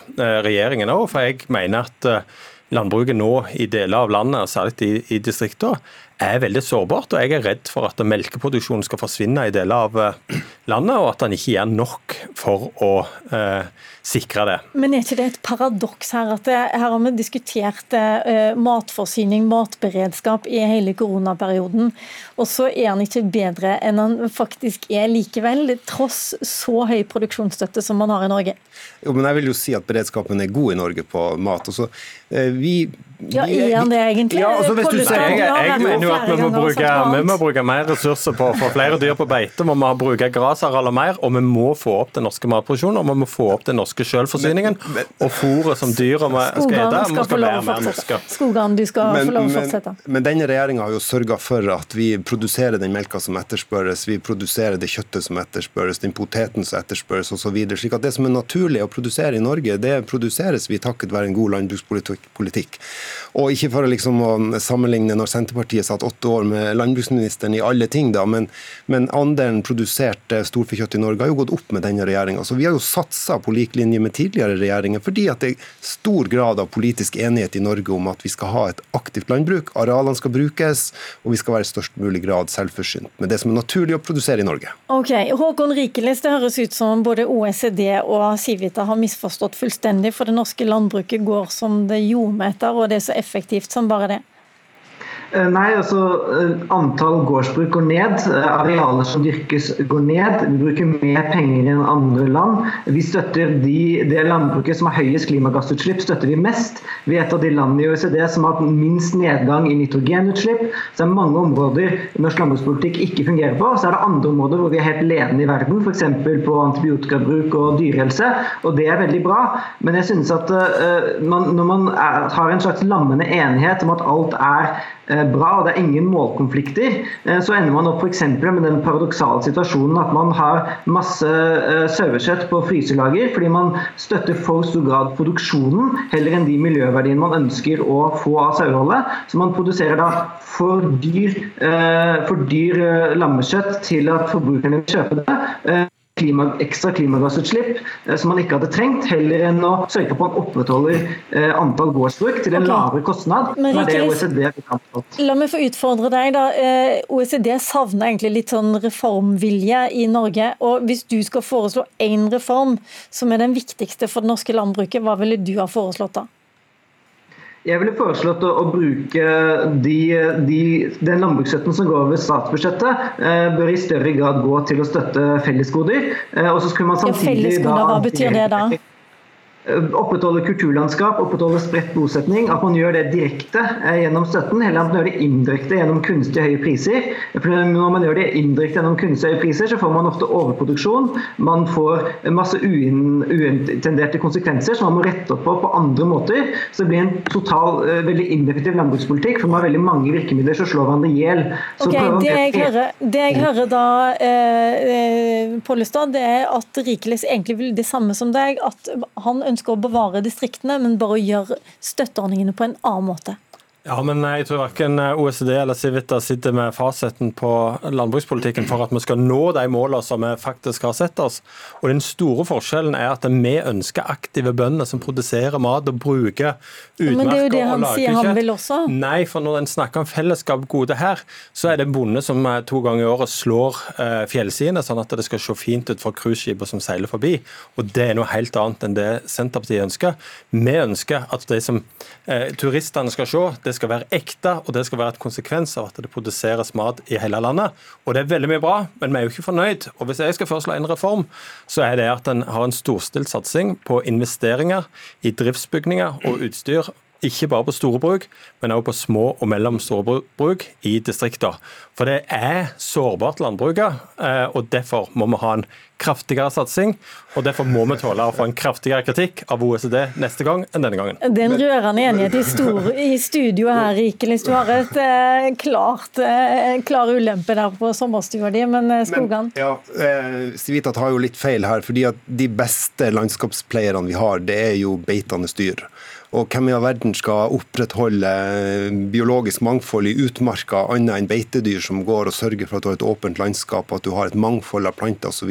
regjeringen 0.47 0.89
òg, 0.89 1.05
for 1.13 1.27
jeg 1.27 1.45
mener 1.53 1.91
at 1.91 2.31
landbruket 2.75 3.19
nå 3.19 3.33
i 3.61 3.67
deler 3.71 4.07
av 4.07 4.15
landet, 4.15 4.51
særlig 4.51 4.87
i, 4.87 4.93
i 5.17 5.19
distriktene, 5.23 5.81
er 6.21 6.41
veldig 6.43 6.63
sårbart. 6.63 7.15
og 7.15 7.23
Jeg 7.23 7.39
er 7.39 7.45
redd 7.45 7.71
for 7.73 7.89
at 7.89 8.01
melkeproduksjonen 8.05 8.85
skal 8.87 9.01
forsvinne 9.01 9.47
i 9.49 9.55
deler 9.55 9.87
av 9.89 9.97
eh, 10.01 10.41
landet, 10.71 10.97
og 10.99 11.15
at 11.15 11.25
den 11.25 11.37
ikke 11.37 11.55
gjør 11.55 11.71
nok 11.73 12.17
for 12.39 12.69
å 12.85 12.93
eh, 13.33 13.89
sikre 14.07 14.47
det. 14.49 14.57
Men 14.73 14.95
er 14.95 15.05
ikke 15.05 15.19
det 15.19 15.27
et 15.31 15.41
paradoks 15.47 16.13
her? 16.17 16.33
at 16.35 16.45
det, 16.49 16.57
Her 16.73 16.87
har 16.87 16.99
vi 17.05 17.13
diskutert 17.19 17.97
eh, 17.97 18.57
matforsyning, 18.57 19.47
matberedskap 19.51 20.49
i 20.49 20.63
hele 20.65 20.95
koronaperioden. 20.97 21.93
Og 22.41 22.49
så 22.49 22.71
er 22.71 22.93
han 22.93 23.05
ikke 23.05 23.25
bedre 23.29 23.77
enn 23.85 24.01
han 24.01 24.17
faktisk 24.33 24.89
er 24.93 25.11
likevel, 25.11 25.77
tross 25.89 26.35
så 26.47 26.87
høy 26.89 27.03
produksjonsstøtte 27.09 27.85
som 27.85 28.01
man 28.01 28.13
har 28.15 28.27
i 28.27 28.33
Norge. 28.33 28.57
Jo, 29.05 29.13
men 29.17 29.27
jeg 29.29 29.41
vil 29.41 29.51
jo 29.51 29.57
si 29.57 29.77
at 29.77 29.87
beredskapen 29.89 30.41
er 30.41 30.51
god 30.53 30.75
i 30.75 30.81
Norge 30.81 31.05
på 31.05 31.27
mat. 31.41 31.69
Også, 31.73 31.89
eh, 32.31 32.51
vi, 32.57 32.75
ja, 33.29 33.45
Er 33.47 33.77
han 33.77 33.91
det 33.93 34.01
egentlig? 34.01 34.41
Ja, 34.41 34.55
altså, 34.57 34.75
hvis 34.75 34.89
du 34.89 35.01
ser, 35.05 35.21
jeg, 35.21 35.41
jeg 35.41 35.81
mener 35.83 36.07
jo 36.07 36.13
at 36.15 36.29
vi 36.29 36.37
må, 36.41 36.51
bruke, 36.55 36.93
vi 37.13 37.23
må 37.29 37.37
bruke 37.41 37.65
mer 37.67 37.85
ressurser 37.91 38.37
på 38.37 38.51
å 38.53 38.57
få 38.57 38.71
flere 38.73 39.01
dyr 39.01 39.17
på 39.19 39.27
beite. 39.29 39.65
Vi 39.65 39.77
må 39.77 39.93
bruke 40.01 40.31
grasarealer 40.33 40.95
mer, 40.95 41.21
og 41.21 41.35
vi 41.37 41.45
må 41.45 41.73
få 41.77 41.99
opp 42.01 42.15
den 42.17 42.25
norske 42.29 42.49
matproduksjonen. 42.51 43.01
Og 43.03 43.09
vi 43.11 43.19
må 43.25 43.29
få 43.29 43.51
opp 43.57 43.67
den 43.69 43.81
norske 43.81 43.90
selvforsyningen. 43.95 44.77
Og 45.21 45.33
fôret 45.35 45.79
som 45.81 45.93
dyra 45.95 46.29
skal 46.31 46.65
spise, 46.65 47.15
må 47.15 47.25
skal 47.27 47.45
være 47.45 47.63
mer 47.67 47.85
norske. 47.85 48.19
Skogan, 48.31 48.77
du 48.79 48.85
skal 48.89 49.13
men, 49.17 49.29
få 49.29 49.35
lov 49.37 49.49
å 49.49 49.55
fortsette. 49.59 49.95
Men, 50.05 50.13
men 50.17 50.27
denne 50.27 50.49
regjeringa 50.51 50.87
har 50.87 50.95
jo 50.95 51.03
sørga 51.05 51.39
for 51.41 51.71
at 51.75 51.97
vi 51.97 52.09
produserer 52.19 52.81
den 52.81 52.95
melka 52.95 53.21
som 53.23 53.39
etterspørres, 53.41 54.07
vi 54.09 54.19
produserer 54.23 54.79
det 54.81 54.91
kjøttet 54.91 55.27
som 55.27 55.41
etterspørres, 55.43 56.03
den 56.05 56.15
poteten 56.17 56.67
som 56.67 56.81
etterspørres 56.81 57.33
osv. 57.37 57.59
Slik 57.81 57.97
at 57.97 58.07
det 58.07 58.15
som 58.17 58.29
er 58.29 58.35
naturlig 58.35 58.85
å 58.85 58.91
produsere 58.91 59.39
i 59.39 59.45
Norge, 59.45 59.79
det 59.81 59.97
produseres 60.11 60.71
vi 60.71 60.81
takket 60.83 61.15
være 61.15 61.31
en 61.31 61.37
god 61.37 61.57
landbrukspolitikk. 61.57 62.81
Og 63.39 63.53
ikke 63.55 63.71
for 63.71 63.87
å 63.87 63.91
liksom 63.91 64.21
sammenligne 64.63 65.15
når 65.19 65.31
Senterpartiet 65.31 65.87
satt 65.87 66.03
åtte 66.07 66.31
år 66.31 66.47
med 66.51 66.77
landbruksministeren 66.79 67.55
i 67.55 67.63
alle 67.63 67.87
ting, 67.91 68.11
da, 68.15 68.25
men, 68.27 68.49
men 68.91 69.07
andelen 69.17 69.63
produsert 69.67 70.35
storfekjøtt 70.47 70.97
i 70.99 71.03
Norge 71.03 71.23
har 71.23 71.31
jo 71.31 71.39
gått 71.43 71.55
opp 71.55 71.75
med 71.77 71.85
denne 71.87 72.07
regjeringa. 72.09 72.45
Så 72.45 72.57
vi 72.59 72.67
har 72.67 72.75
jo 72.75 72.83
satsa 72.83 73.39
på 73.43 73.55
lik 73.55 73.77
linje 73.79 74.01
med 74.03 74.15
tidligere 74.17 74.59
regjeringer, 74.59 75.03
fordi 75.05 75.29
at 75.31 75.45
det 75.45 75.53
er 75.55 75.69
stor 75.85 76.31
grad 76.33 76.63
av 76.63 76.71
politisk 76.75 77.17
enighet 77.21 77.57
i 77.57 77.63
Norge 77.65 77.95
om 77.95 78.11
at 78.11 78.25
vi 78.25 78.33
skal 78.33 78.55
ha 78.55 78.65
et 78.73 78.83
aktivt 78.97 79.31
landbruk, 79.31 79.71
arealene 79.79 80.19
skal 80.19 80.35
brukes, 80.35 80.91
og 81.23 81.35
vi 81.35 81.41
skal 81.41 81.59
være 81.59 81.69
i 81.69 81.71
størst 81.71 82.01
mulig 82.01 82.25
grad 82.27 82.51
selvforsynt 82.51 83.11
med 83.21 83.31
det 83.31 83.41
som 83.43 83.53
er 83.53 83.61
naturlig 83.61 83.97
å 83.97 84.03
produsere 84.03 84.43
i 84.43 84.49
Norge. 84.49 84.75
Ok, 84.91 85.13
Håkon 85.39 85.75
Rikeles, 85.77 86.23
det 86.25 86.35
høres 86.35 86.59
ut 86.59 86.75
som 86.75 87.05
både 87.07 87.29
OECD 87.31 87.85
og 88.01 88.35
Civita 88.43 88.87
har 88.89 88.99
misforstått 88.99 89.59
fullstendig, 89.59 90.13
for 90.17 90.29
det 90.29 90.35
norske 90.37 90.67
landbruket 90.67 91.25
går 91.27 91.51
som 91.55 91.85
det 91.91 92.01
jordmeter, 92.03 92.75
og 92.75 92.91
det 92.91 93.03
så 93.05 93.20
effektivt 93.21 93.73
som 93.73 93.89
bare 93.91 94.09
det. 94.15 94.21
Eh, 95.31 95.47
nei, 95.47 95.69
altså 95.79 95.99
eh, 96.35 96.63
Antall 96.75 97.21
gårdsbruk 97.29 97.69
går 97.77 97.85
ned. 97.87 98.17
Eh, 98.27 98.47
arealer 98.51 99.07
som 99.07 99.23
dyrkes 99.23 99.69
går 99.91 100.03
ned. 100.03 100.41
Vi 100.43 100.57
bruker 100.59 100.89
mer 100.91 101.29
penger 101.31 101.69
enn 101.71 101.85
andre 101.87 102.27
land. 102.35 102.67
Vi 102.91 103.05
støtter 103.07 103.53
de, 103.63 103.77
det 104.11 104.25
landbruket 104.27 104.81
som 104.81 104.89
har 104.91 104.99
høyest 104.99 105.31
klimagassutslipp, 105.31 106.03
støtter 106.03 106.33
vi 106.33 106.39
mest. 106.41 106.83
Vi 107.07 107.15
er 107.15 107.29
et 107.29 107.37
av 107.37 107.45
de 107.45 107.53
landene 107.55 107.87
i 107.87 107.93
OECD 107.93 108.19
som 108.27 108.49
har 108.49 108.59
hatt 108.59 108.75
minst 108.75 109.15
nedgang 109.19 109.71
i 109.71 109.79
nitrogenutslipp. 109.79 110.67
Så 110.67 111.05
det 111.05 111.07
er 111.07 111.15
mange 111.15 111.45
områder 111.45 111.95
norsk 112.19 112.43
landbrukspolitikk 112.43 112.99
ikke 113.07 113.29
fungerer 113.31 113.55
på. 113.61 113.71
Så 113.79 113.87
er 113.87 113.95
det 113.95 114.03
andre 114.11 114.35
områder 114.35 114.65
hvor 114.65 114.75
vi 114.75 114.83
er 114.83 114.89
helt 114.89 115.07
ledende 115.07 115.47
i 115.47 115.51
verden, 115.53 115.79
f.eks. 115.87 116.07
på 116.49 116.61
antibiotikabruk 116.65 117.55
og 117.55 117.79
dyrehelse. 117.79 118.35
Og 118.67 118.75
det 118.81 118.91
er 118.91 119.05
veldig 119.05 119.23
bra. 119.29 119.45
Men 119.79 120.01
jeg 120.01 120.11
synes 120.11 120.35
at 120.35 120.51
uh, 120.51 121.23
man, 121.23 121.53
når 121.55 121.71
man 121.71 121.91
er, 121.95 122.27
har 122.35 122.51
en 122.51 122.67
slags 122.67 122.83
lammende 122.83 123.31
enighet 123.31 123.87
om 123.87 123.95
at 123.95 124.03
alt 124.11 124.35
er 124.41 124.81
Eh, 125.11 125.20
bra, 125.33 125.51
og 125.59 125.67
det 125.67 125.75
er 125.75 125.83
ingen 125.83 126.09
målkonflikter, 126.13 126.97
eh, 127.25 127.41
så 127.45 127.57
ender 127.57 127.75
man 127.75 127.89
opp 127.91 128.05
f.eks. 128.05 128.23
med 128.41 128.65
den 128.67 128.81
paradoksale 128.85 129.45
situasjonen 129.47 130.01
at 130.01 130.15
man 130.17 130.33
har 130.37 130.73
masse 130.91 131.29
eh, 131.29 131.87
sauekjøtt 131.97 132.47
på 132.51 132.63
fryselager 132.69 133.31
fordi 133.35 133.53
man 133.53 133.75
støtter 134.01 134.39
for 134.47 134.67
stor 134.67 134.87
grad 134.89 135.15
produksjonen 135.19 135.97
heller 136.15 136.39
enn 136.39 136.49
de 136.49 136.57
miljøverdiene 136.63 137.21
man 137.21 137.37
ønsker 137.43 137.85
å 137.85 138.01
få 138.23 138.35
av 138.41 138.57
saueholdet. 138.59 139.15
Så 139.31 139.41
man 139.41 139.55
produserer 139.57 140.01
da 140.01 140.11
for 140.57 140.85
dyr, 141.03 141.37
for 142.27 142.49
dyr 142.51 143.15
lammekjøtt 143.19 143.81
til 143.87 144.11
at 144.13 144.29
forbrukerne 144.33 144.83
vil 144.83 144.93
kjøpe 144.97 145.23
det 145.23 145.81
klima, 146.21 146.47
ekstra 146.63 146.93
klimagassutslipp 146.97 147.81
eh, 147.81 148.17
som 148.17 148.33
man 148.33 148.41
ikke 148.43 148.59
hadde 148.59 148.71
trengt, 148.75 149.09
heller 149.11 149.47
enn 149.51 149.61
å 149.67 149.73
sørge 149.91 150.15
for 150.15 150.31
at 150.31 150.37
man 150.37 150.45
opprettholder 150.45 150.99
eh, 151.01 151.53
antall 151.57 151.93
gårdsbruk 151.97 152.43
til 152.45 152.57
en 152.57 152.65
okay. 152.65 152.71
lavere 152.71 153.05
kostnad. 153.07 153.53
Men, 153.61 153.81
det 153.89 154.01
OECD 154.05 154.43
La 155.25 155.37
meg 155.39 155.53
få 155.53 155.63
utfordre 155.65 156.11
deg. 156.13 156.33
da. 156.37 156.47
Eh, 156.55 157.01
OECD 157.13 157.53
savner 157.63 158.11
egentlig 158.11 158.35
litt 158.37 158.55
sånn 158.55 158.75
reformvilje 158.83 159.87
i 159.97 160.07
Norge. 160.11 160.53
og 160.61 160.87
Hvis 160.89 161.07
du 161.11 161.19
skal 161.27 161.45
foreslå 161.47 161.87
én 162.03 162.29
reform 162.33 162.79
som 163.11 163.33
er 163.33 163.43
den 163.43 163.57
viktigste 163.57 164.11
for 164.11 164.25
det 164.25 164.33
norske 164.33 164.55
landbruket, 164.57 165.03
hva 165.05 165.17
ville 165.21 165.41
du 165.41 165.57
ha 165.61 165.69
foreslått 165.71 166.19
da? 166.21 166.27
Jeg 167.69 167.77
ville 167.83 167.93
foreslått 167.93 168.45
å, 168.47 168.51
å 168.57 168.69
bruke 168.73 169.25
de, 169.85 169.97
de, 170.49 170.61
den 171.05 171.21
landbruksstøtten 171.21 171.75
som 171.77 171.89
går 171.91 172.07
over 172.07 172.21
statsbudsjettet, 172.21 173.03
eh, 173.21 173.49
bør 173.53 173.69
i 173.69 173.81
større 173.81 174.15
grad 174.17 174.41
gå 174.47 174.63
til 174.71 174.81
å 174.81 174.87
støtte 174.89 175.27
fellesgoder. 175.45 176.07
Eh, 176.33 176.49
og 176.49 176.63
så 176.65 176.71
skulle 176.73 176.95
man 176.95 177.03
samtidig 177.03 177.21
ja, 177.21 177.43
fellesgoder, 177.43 177.85
hva 177.91 177.99
betyr 178.07 178.39
det 178.39 178.47
da? 178.55 178.63
Eh, 179.69 179.77
opprettholde 179.93 180.41
kulturlandskap, 180.41 181.19
opprettholde 181.21 181.59
spredt 181.61 181.91
bosetning. 181.93 182.47
At 182.49 182.63
man 182.65 182.73
gjør 182.79 182.95
det 182.97 183.11
direkte 183.13 183.61
eh, 183.61 183.99
gjennom 184.07 184.25
støtten, 184.25 184.63
heller 184.65 184.81
enn 184.81 184.87
at 184.87 184.95
man 184.95 184.97
gjør 184.97 185.09
det 185.11 185.25
indirekte 185.27 185.77
gjennom 185.77 185.99
kunstig 186.07 186.45
høye 186.47 186.61
priser. 186.63 187.11
For 187.35 187.53
Når 187.53 187.91
man 187.93 188.07
gjør 188.07 188.17
det 188.17 188.31
indirekte 188.41 188.81
gjennom 188.81 188.97
kunstig 189.01 189.35
høye 189.35 189.41
priser, 189.43 189.69
så 189.69 189.77
får 189.83 189.93
man 189.93 190.09
ofte 190.09 190.25
overproduksjon. 190.25 191.11
Man 191.45 191.67
får 191.75 192.09
masse 192.33 192.57
uintenderte 192.65 194.23
konsekvenser 194.23 194.79
som 194.79 194.89
man 194.89 194.97
må 194.97 195.05
rette 195.05 195.37
opp 195.37 195.45
på 195.45 195.59
på 195.61 195.75
andre 195.77 196.09
måter. 196.09 196.57
Så 196.73 196.87
det 196.87 196.89
blir 196.95 197.03
en 197.03 197.13
total, 197.29 197.83
eh, 197.85 198.01
veldig 198.09 198.31
ineffektiv 198.39 198.81
landbrukspolitikk, 198.81 199.43
for 199.43 199.53
man 199.53 199.61
har 199.61 199.69
veldig 199.69 199.85
mange 199.85 200.17
virkemidler 200.17 200.57
som 200.57 200.71
slår 200.73 200.89
hverandre 200.89 201.13
i 201.13 201.21
hjel. 201.21 201.45
Okay, 201.85 202.09
det, 202.25 202.33
jeg 202.33 202.57
hører, 202.57 202.97
det 203.05 203.27
jeg 203.27 203.37
hører 203.45 203.69
da, 203.77 203.85
eh, 204.25 205.61
Pollestad, 205.69 206.17
det 206.17 206.25
er 206.25 206.49
at 206.49 206.83
Rikeles 206.89 207.29
egentlig 207.29 207.61
vil 207.61 207.77
det 207.77 207.85
samme 207.85 208.17
som 208.17 208.33
deg. 208.33 208.57
at 208.65 208.89
han 209.21 209.43
ønsker 209.51 209.75
å 209.75 209.83
bevare 209.85 210.25
distriktene, 210.25 210.79
men 210.83 210.99
bare 211.01 211.19
å 211.19 211.23
gjøre 211.23 211.61
støtteordningene 211.85 212.57
på 212.57 212.69
en 212.69 212.77
annen 212.81 213.11
måte. 213.11 213.37
Ja, 213.81 213.97
men 214.05 214.21
jeg 214.21 214.45
tror 214.45 214.59
verken 214.67 215.01
OECD 215.01 215.55
eller 215.57 215.77
Civita 215.79 216.19
sitter 216.21 216.53
med 216.53 216.75
fasiten 216.77 217.31
på 217.33 217.51
landbrukspolitikken 217.89 218.67
for 218.69 218.85
at 218.85 218.93
vi 218.93 219.01
skal 219.01 219.17
nå 219.23 219.55
de 219.57 219.63
målene 219.73 220.05
som 220.05 220.21
vi 220.21 220.35
faktisk 220.41 220.85
har 220.85 220.93
sett 220.99 221.23
oss. 221.23 221.39
Og 221.81 221.89
Den 221.89 222.03
store 222.05 222.45
forskjellen 222.45 222.95
er 222.99 223.15
at 223.15 223.25
vi 223.25 223.55
ønsker 223.57 224.05
aktive 224.05 224.53
bønder 224.53 224.85
som 224.89 225.01
produserer 225.01 225.57
mat 225.59 225.89
og 225.89 225.97
bruker 226.03 226.59
utmerker 227.01 227.57
er 227.57 228.19
han 228.19 228.37
vil 228.37 228.53
også. 228.53 228.83
Nei, 228.93 229.25
for 229.29 229.45
når 229.45 229.63
en 229.63 229.71
snakker 229.71 230.05
om 230.05 230.09
fellesskap 230.09 230.67
gode 230.71 230.99
her, 231.01 231.25
så 231.57 231.73
er 231.73 231.81
det 231.81 231.89
en 231.89 231.97
bonde 231.97 232.23
som 232.25 232.45
to 232.69 232.83
ganger 232.85 233.07
i 233.07 233.09
året 233.09 233.33
slår 233.33 233.81
eh, 233.97 234.25
fjellsidene, 234.31 234.85
sånn 234.85 235.01
at 235.01 235.17
det 235.17 235.25
skal 235.27 235.43
se 235.43 235.57
fint 235.57 235.91
ut 235.91 236.03
for 236.03 236.17
cruiseskipene 236.17 236.69
som 236.69 236.85
seiler 236.85 237.11
forbi. 237.11 237.39
Og 237.81 237.89
Det 237.97 238.11
er 238.11 238.19
noe 238.19 238.29
helt 238.31 238.57
annet 238.61 238.85
enn 238.87 238.99
det 238.99 239.09
Senterpartiet 239.31 239.87
ønsker. 239.89 240.21
Vi 240.53 240.77
ønsker 240.85 241.27
at 241.33 241.49
de 241.49 241.61
som 241.65 241.83
eh, 242.27 242.51
turistene 242.61 243.13
skal 243.13 243.31
se, 243.31 243.45
det 243.65 243.70
det 243.71 243.77
skal 243.79 243.93
være 243.93 244.09
ekte, 244.15 244.57
og 244.65 244.75
det 244.75 244.85
skal 244.89 245.01
være 245.01 245.15
et 245.15 245.23
konsekvens 245.23 245.77
av 245.81 245.91
at 245.91 246.01
det 246.03 246.11
produseres 246.13 246.75
mat 246.79 247.01
i 247.11 247.19
hele 247.23 247.41
landet. 247.43 247.77
Og 248.05 248.17
det 248.17 248.25
er 248.25 248.33
veldig 248.35 248.51
mye 248.51 248.63
bra, 248.63 248.79
men 249.03 249.15
vi 249.15 249.21
er 249.21 249.27
jo 249.27 249.35
ikke 249.35 249.47
fornøyd. 249.47 249.91
Og 249.99 250.11
hvis 250.11 250.23
jeg 250.25 250.37
skal 250.37 250.51
foreslå 250.51 250.75
en 250.75 250.89
reform, 250.91 251.27
så 251.71 251.87
er 251.87 252.01
det 252.01 252.09
at 252.11 252.31
en 252.33 252.43
har 252.49 252.67
en 252.67 252.75
storstilt 252.75 253.31
satsing 253.31 253.77
på 253.87 254.03
investeringer 254.11 254.91
i 255.23 255.31
driftsbygninger 255.31 256.27
og 256.27 256.43
utstyr 256.49 256.91
ikke 257.27 257.51
bare 257.53 257.67
på 257.69 257.75
store 257.77 258.01
bruk, 258.03 258.27
men 258.63 258.75
også 258.75 258.87
på 258.89 258.97
små 258.97 259.27
og 259.37 259.51
mellomstore 259.53 260.21
bruk 260.41 260.67
i 260.87 260.99
distriktene. 261.05 261.61
For 261.99 262.09
det 262.09 262.23
er 262.33 262.73
sårbart 262.81 263.43
landbruket, 263.45 264.01
eh, 264.21 264.47
og 264.55 264.71
derfor 264.73 265.11
må 265.15 265.29
vi 265.33 265.41
ha 265.43 265.59
en 265.59 265.67
kraftigere 266.01 266.51
satsing. 266.53 266.95
Og 267.37 267.45
derfor 267.47 267.67
må 267.69 267.85
vi 267.91 267.99
tåle 268.01 268.25
å 268.27 268.33
få 268.35 268.47
en 268.49 268.55
kraftigere 268.57 269.05
kritikk 269.07 269.45
av 269.53 269.63
OECD 269.63 269.97
neste 270.21 270.47
gang 270.47 270.65
enn 270.73 270.87
denne 270.87 270.99
gangen. 270.99 271.21
Det 271.21 271.45
er 271.45 271.51
en 271.51 271.61
rørende 271.61 272.07
enighet 272.09 272.39
i, 272.41 272.43
stor, 272.47 272.91
i 272.97 273.19
studio 273.23 273.71
her, 273.71 273.93
Rikelis. 273.99 274.47
Du 274.47 274.53
har 274.55 274.71
et 274.75 274.97
eh, 274.99 275.51
klart, 275.61 276.19
eh, 276.25 276.81
klar 276.87 277.13
ulempe 277.13 277.57
der 277.59 277.77
på 277.79 277.93
sommerstua 277.97 278.51
di, 278.55 278.65
men 278.71 278.91
eh, 278.97 279.05
Skogan? 279.09 279.53
Men, 279.55 279.61
ja, 279.61 280.57
Civitat 280.61 280.99
har 281.01 281.13
jo 281.13 281.21
litt 281.23 281.39
feil 281.39 281.67
her. 281.69 281.85
fordi 281.87 282.07
at 282.11 282.19
De 282.27 282.49
beste 282.49 283.13
landskapspleierne 283.13 284.09
vi 284.09 284.19
har, 284.19 284.43
det 284.43 284.59
er 284.73 284.77
jo 284.81 284.97
beitende 285.05 285.51
dyr. 285.57 285.85
Og 286.31 286.47
hvem 286.47 286.69
i 286.71 286.75
all 286.77 286.85
verden 286.85 287.15
skal 287.19 287.51
opprettholde 287.57 288.31
biologisk 289.11 289.65
mangfold 289.67 290.07
i 290.07 290.15
utmarka, 290.29 290.85
annet 290.95 291.17
enn 291.17 291.29
beitedyr 291.31 291.83
som 291.83 292.05
går 292.07 292.31
og 292.31 292.37
sørger 292.37 292.71
for 292.71 292.79
at 292.79 292.85
du 292.85 292.91
har 292.93 292.99
et 293.01 293.09
åpent 293.11 293.41
landskap, 293.43 293.91
at 293.91 294.07
du 294.07 294.13
har 294.15 294.31
et 294.31 294.39
mangfold 294.39 294.87
av 294.87 294.95
planter 295.01 295.35
osv. 295.35 295.51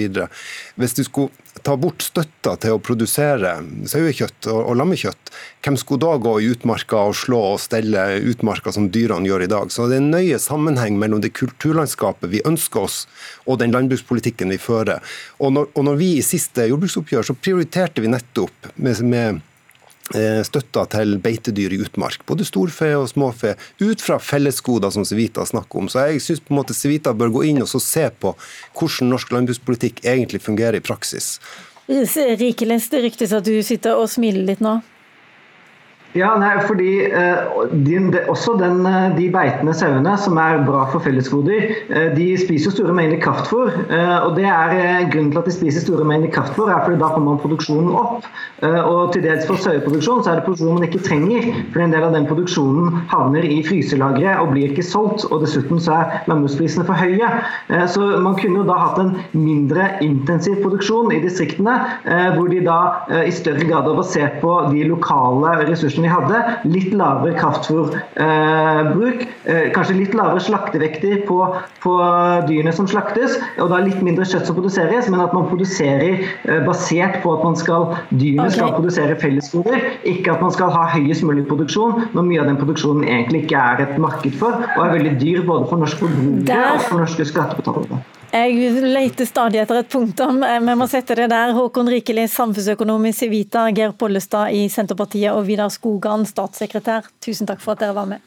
Hvis 0.80 0.96
du 0.96 1.04
skulle 1.04 1.64
ta 1.68 1.74
bort 1.76 2.06
støtta 2.06 2.54
til 2.64 2.78
å 2.78 2.80
produsere 2.80 3.58
sauekjøtt 3.92 4.48
og, 4.54 4.72
lammekjøtt, 4.80 5.34
hvem 5.66 5.76
skulle 5.82 6.06
da 6.06 6.14
gå 6.24 6.38
i 6.40 6.48
utmarka 6.54 7.04
og 7.10 7.18
slå 7.20 7.42
og 7.50 7.60
stelle 7.60 8.06
utmarka 8.32 8.72
som 8.72 8.88
dyrene 8.88 9.28
gjør 9.28 9.44
i 9.44 9.52
dag? 9.52 9.76
Så 9.76 9.90
det 9.92 10.00
er 10.00 10.06
en 10.06 10.14
nøye 10.16 10.40
sammenheng 10.40 10.96
mellom 11.02 11.20
det 11.20 11.34
kulturlandskapet 11.36 12.32
vi 12.32 12.46
ønsker 12.48 12.88
oss, 12.88 13.02
og 13.44 13.60
den 13.60 13.76
landbrukspolitikken 13.76 14.56
vi 14.56 14.62
fører. 14.64 15.04
Og 15.44 15.52
når, 15.58 15.70
og 15.76 15.90
når 15.92 16.00
vi 16.00 16.14
i 16.22 16.26
siste 16.26 16.72
jordbruksoppgjør 16.72 17.28
så 17.34 17.36
prioriterte 17.36 18.06
vi 18.06 18.16
nettopp 18.16 18.72
med, 18.80 19.04
med 19.04 19.44
Eh, 19.44 19.49
støtta 20.46 20.86
til 20.96 21.18
beitedyr 21.22 21.76
i 21.76 21.82
utmark, 21.86 22.24
både 22.30 22.48
storfe 22.48 22.90
og 22.98 23.08
småfe, 23.12 23.56
ut 23.80 24.02
fra 24.02 24.20
fellesgoder 24.20 24.94
som 24.94 25.06
Civita 25.06 25.46
snakker 25.46 25.82
om. 25.84 25.90
Så 25.92 26.06
jeg 26.10 26.24
syns 26.26 26.76
Civita 26.78 27.14
bør 27.14 27.34
gå 27.40 27.44
inn 27.52 27.62
og 27.62 27.70
se 27.70 28.08
på 28.20 28.36
hvordan 28.78 29.12
norsk 29.14 29.34
landbrukspolitikk 29.36 30.04
egentlig 30.06 30.42
fungerer 30.42 30.80
i 30.80 30.86
praksis. 30.86 31.38
Rikeles, 31.90 32.90
det 32.90 33.04
ryktes 33.04 33.34
at 33.34 33.46
du 33.46 33.56
sitter 33.66 33.98
og 33.98 34.10
smiler 34.12 34.46
litt 34.46 34.62
nå? 34.62 34.80
Ja, 36.18 36.32
nei, 36.42 36.56
fordi 36.66 36.94
uh, 37.14 37.68
de, 37.70 37.98
de, 38.10 38.22
Også 38.34 38.56
den, 38.58 38.82
uh, 38.82 39.12
de 39.14 39.28
beitende 39.30 39.76
sauene, 39.78 40.16
som 40.18 40.40
er 40.42 40.64
bra 40.66 40.88
for 40.90 41.06
fellesgoder, 41.06 41.68
uh, 41.92 42.08
de 42.16 42.32
spiser 42.42 42.74
store 42.74 42.96
mengder 42.98 43.22
kraftfôr. 43.22 43.70
og 44.26 44.36
det 44.38 44.48
er 44.50 45.06
Grunnen 45.12 45.30
til 45.32 45.40
at 45.40 45.46
de 45.46 45.54
spiser 45.54 45.84
store 45.86 46.06
mengder 46.10 46.32
kraftfôr, 46.34 46.72
er 46.74 46.82
fordi 46.84 46.98
da 46.98 47.12
kommer 47.14 47.36
man 47.36 47.42
produksjonen 47.44 47.94
opp. 47.94 48.26
og 48.62 49.14
til 49.14 49.24
dels 49.24 49.46
for 49.48 49.56
saueproduksjon 49.62 50.24
så 50.24 50.32
er 50.32 50.40
det 50.40 50.44
produksjon 50.48 50.74
man 50.74 50.84
ikke 50.84 51.02
trenger, 51.06 51.46
for 51.74 51.84
en 51.84 51.94
del 51.94 52.04
av 52.04 52.16
den 52.16 52.26
produksjonen 52.28 52.98
havner 53.12 53.46
i 53.46 53.62
fryselagre 53.64 54.34
og 54.42 54.52
blir 54.54 54.74
ikke 54.74 54.84
solgt. 54.84 55.24
Og 55.30 55.44
dessuten 55.46 55.80
så 55.80 55.94
er 55.96 56.18
landbruksprisene 56.28 56.86
for 56.88 56.98
høye. 57.00 57.30
så 57.88 58.10
man 58.20 58.36
kunne 58.40 58.62
jo 58.62 58.66
da 58.68 58.80
hatt 58.82 59.00
en 59.00 59.14
mindre 59.32 59.88
intensiv 60.06 60.60
produksjon 60.64 61.14
i 61.16 61.22
distriktene, 61.24 61.78
hvor 62.36 62.52
de 62.52 62.60
da 62.66 62.80
i 63.24 63.32
større 63.32 63.70
grad 63.70 63.88
har 63.88 64.00
basert 64.02 64.42
på 64.44 64.58
de 64.74 64.84
lokale 64.90 65.56
ressursene 65.70 65.99
vi 66.04 66.12
hadde. 66.12 66.42
Litt 66.70 66.94
lavere 66.98 67.36
kraftfôrbruk, 67.38 69.24
eh, 69.46 69.70
kanskje 69.76 69.98
litt 69.98 70.16
lavere 70.18 70.44
slaktevekter 70.44 71.24
på, 71.28 71.40
på, 71.84 71.96
dyrene 72.50 72.74
som 72.76 72.88
slaktes, 72.90 73.38
og 73.60 73.72
da 73.74 73.82
litt 73.84 74.02
mindre 74.06 74.28
kjøtt 74.28 74.50
som 74.50 74.58
produseres, 74.58 75.10
men 75.12 75.24
at 75.24 75.36
man 75.36 75.50
produserer 75.52 76.22
eh, 76.22 76.62
basert 76.68 77.20
på 77.24 77.34
at 77.38 77.46
man 77.48 77.58
skal, 77.60 77.90
dyrene 78.12 78.48
okay. 78.48 78.58
skal 78.58 78.76
produsere 78.78 79.18
fellesgoder, 79.22 79.90
ikke 80.10 80.36
at 80.36 80.46
man 80.46 80.56
skal 80.56 80.74
ha 80.76 80.86
høyest 80.96 81.26
mulig 81.28 81.48
produksjon, 81.50 82.10
når 82.14 82.30
mye 82.30 82.44
av 82.46 82.52
den 82.52 82.62
produksjonen 82.62 83.08
egentlig 83.08 83.46
ikke 83.46 83.66
er 83.74 83.86
et 83.88 84.00
marked 84.02 84.40
for, 84.40 84.64
og 84.76 84.86
er 84.86 84.96
veldig 84.98 85.18
dyr 85.22 85.44
både 85.48 85.70
for 85.72 85.86
norske 85.86 86.06
forbrukere 86.06 86.72
og 86.76 86.88
for 86.88 87.04
norske 87.04 87.28
skattebetalere. 87.30 88.04
Jeg 88.30 88.84
leter 88.86 89.26
stadig 89.26 89.58
etter 89.64 89.80
et 89.80 89.88
punktum. 89.90 90.44
Vi 90.46 90.74
må 90.78 90.86
sette 90.90 91.16
det 91.18 91.32
der. 91.32 91.56
Håkon 91.58 91.90
Rikeli, 91.90 92.28
samfunnsøkonom 92.30 93.08
i 93.10 93.14
Civita, 93.16 93.64
Geir 93.74 93.96
Pollestad 93.98 94.54
i 94.54 94.68
Senterpartiet 94.70 95.34
og 95.34 95.48
Vidar 95.48 95.72
Skogan, 95.74 96.28
statssekretær. 96.30 97.10
Tusen 97.26 97.50
takk 97.50 97.64
for 97.64 97.74
at 97.74 97.82
dere 97.82 97.98
var 97.98 98.06
med. 98.12 98.22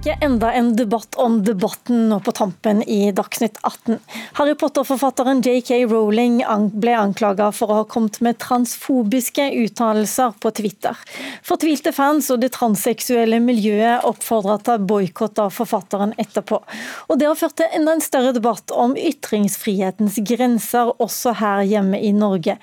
Ikke 0.00 0.24
enda 0.24 0.48
en 0.56 0.70
debatt 0.76 1.16
om 1.20 1.34
debatten 1.44 2.06
nå 2.08 2.16
på 2.24 2.32
tampen 2.32 2.78
i 2.88 3.10
Dagsnytt 3.12 3.58
18. 3.60 3.98
Harry 4.38 4.54
Potter-forfatteren 4.56 5.42
JK 5.44 5.82
Rowling 5.90 6.38
ble 6.80 6.94
anklaga 6.96 7.50
for 7.52 7.68
å 7.68 7.80
ha 7.82 7.84
kommet 7.84 8.16
med 8.24 8.38
transfobiske 8.40 9.50
uttalelser 9.60 10.32
på 10.40 10.54
Twitter. 10.56 10.96
Fortvilte 11.44 11.92
fans 11.92 12.30
og 12.32 12.40
det 12.40 12.54
transseksuelle 12.54 13.42
miljøet 13.44 14.06
oppfordra 14.08 14.56
til 14.64 14.86
boikott 14.88 15.42
av 15.44 15.52
forfatteren 15.52 16.16
etterpå. 16.16 16.62
Og 17.10 17.20
Det 17.20 17.28
har 17.28 17.36
ført 17.36 17.58
til 17.60 17.76
enda 17.76 17.98
en 17.98 18.04
større 18.04 18.32
debatt 18.32 18.72
om 18.72 18.96
ytringsfrihetens 18.96 20.16
grenser 20.24 20.94
også 20.96 21.36
her 21.42 21.60
hjemme 21.68 22.00
i 22.00 22.14
Norge. 22.16 22.56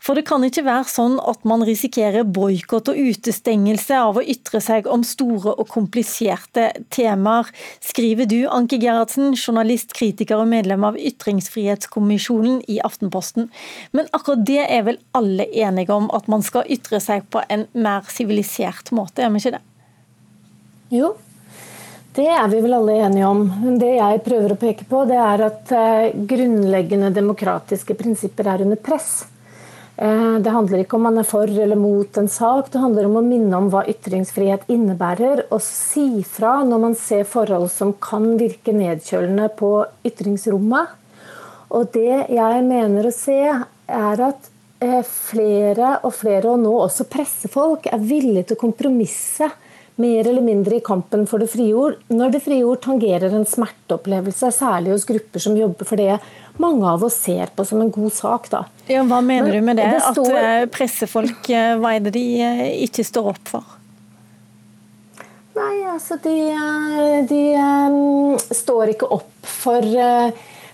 For 0.00 0.16
det 0.16 0.24
kan 0.26 0.42
ikke 0.42 0.64
være 0.64 0.88
sånn 0.88 1.18
at 1.28 1.44
man 1.46 1.62
risikerer 1.68 2.24
boikott 2.24 2.88
og 2.88 2.98
utestengelse 2.98 3.98
av 4.00 4.16
å 4.16 4.24
ytre 4.24 4.62
seg 4.64 4.88
om 4.88 5.04
store 5.04 5.52
og 5.52 5.68
kompliserte 5.68 6.70
temaer, 6.88 7.48
skriver 7.84 8.28
du, 8.30 8.38
Anke 8.48 8.78
Gerhardsen, 8.80 9.34
journalist, 9.36 9.94
kritiker 9.96 10.40
og 10.40 10.50
medlem 10.50 10.84
av 10.88 10.98
Ytringsfrihetskommisjonen 10.98 12.60
i 12.70 12.80
Aftenposten. 12.84 13.50
Men 13.96 14.10
akkurat 14.16 14.44
det 14.48 14.62
er 14.66 14.84
vel 14.88 15.00
alle 15.16 15.46
enige 15.50 15.94
om, 15.94 16.10
at 16.16 16.30
man 16.32 16.44
skal 16.46 16.68
ytre 16.70 17.02
seg 17.02 17.26
på 17.30 17.42
en 17.48 17.66
mer 17.72 18.06
sivilisert 18.12 18.92
måte, 18.96 19.24
er 19.24 19.34
vi 19.34 19.42
ikke 19.42 19.58
det? 19.58 19.64
Jo, 20.90 21.14
det 22.16 22.26
er 22.26 22.48
vi 22.50 22.60
vel 22.64 22.74
alle 22.74 22.96
enige 23.06 23.26
om. 23.26 23.44
Det 23.78 23.92
jeg 23.94 24.22
prøver 24.26 24.54
å 24.54 24.58
peke 24.58 24.86
på, 24.88 25.04
det 25.06 25.18
er 25.22 25.44
at 25.46 25.70
eh, 25.76 26.16
grunnleggende 26.32 27.12
demokratiske 27.14 27.94
prinsipper 27.98 28.50
er 28.50 28.64
under 28.64 28.80
press. 28.82 29.20
Eh, 30.00 30.36
det 30.40 30.52
handler 30.54 30.80
ikke 30.80 30.96
om 30.96 31.02
man 31.04 31.20
er 31.20 31.26
for 31.28 31.50
eller 31.50 31.76
mot 31.76 32.16
en 32.16 32.28
sak, 32.32 32.70
det 32.72 32.80
handler 32.80 33.04
om 33.04 33.18
å 33.20 33.24
minne 33.24 33.58
om 33.58 33.66
hva 33.72 33.82
ytringsfrihet 33.90 34.64
innebærer, 34.72 35.44
og 35.52 35.60
si 35.60 36.22
fra 36.24 36.54
når 36.64 36.80
man 36.86 36.96
ser 36.96 37.26
forhold 37.28 37.68
som 37.74 37.92
kan 38.00 38.30
virke 38.40 38.72
nedkjølende 38.72 39.50
på 39.58 39.74
ytringsrommet. 40.08 40.96
Og 41.76 41.92
det 41.92 42.32
jeg 42.32 42.64
mener 42.64 43.10
å 43.10 43.12
se, 43.12 43.42
er 43.90 44.24
at 44.24 44.48
eh, 44.80 45.02
flere 45.04 45.98
og 46.00 46.16
flere, 46.16 46.48
og 46.48 46.64
nå 46.64 46.72
også 46.86 47.04
pressefolk, 47.12 47.90
er 47.92 48.00
villige 48.00 48.48
til 48.48 48.56
å 48.56 48.64
kompromisse 48.64 49.50
mer 50.00 50.24
eller 50.24 50.40
mindre 50.40 50.78
i 50.78 50.84
kampen 50.84 51.26
for 51.28 51.44
det 51.44 51.50
frie 51.52 51.76
ord, 51.76 51.98
når 52.08 52.32
det 52.32 52.44
frie 52.46 52.64
ord 52.64 52.80
tangerer 52.86 53.34
en 53.36 53.44
smerteopplevelse, 53.44 54.48
særlig 54.56 54.94
hos 54.94 55.04
grupper 55.04 55.44
som 55.44 55.60
jobber 55.60 55.84
for 55.84 56.00
det 56.00 56.16
mange 56.60 56.86
av 56.88 57.04
oss 57.04 57.16
ser 57.24 57.50
på 57.56 57.64
som 57.64 57.80
en 57.80 57.90
god 57.90 58.12
sak. 58.12 58.48
Da. 58.52 58.64
Ja, 58.90 59.02
hva 59.02 59.20
mener 59.20 59.48
Men, 59.48 59.56
du 59.56 59.66
med 59.66 59.80
det? 59.80 59.88
det 59.96 60.00
står... 60.12 60.30
At 60.36 60.44
eh, 60.44 60.68
pressefolk, 60.72 61.50
eh, 61.50 61.74
hva 61.80 61.94
er 61.96 62.06
det 62.06 62.14
de 62.16 62.24
eh, 62.44 62.64
ikke 62.86 63.04
står 63.06 63.32
opp 63.34 63.52
for? 63.54 63.76
Nei, 65.56 65.74
altså 65.90 66.16
de, 66.22 66.36
de 67.28 67.42
står 68.54 68.94
ikke 68.94 69.08
opp 69.12 69.50
for 69.50 69.84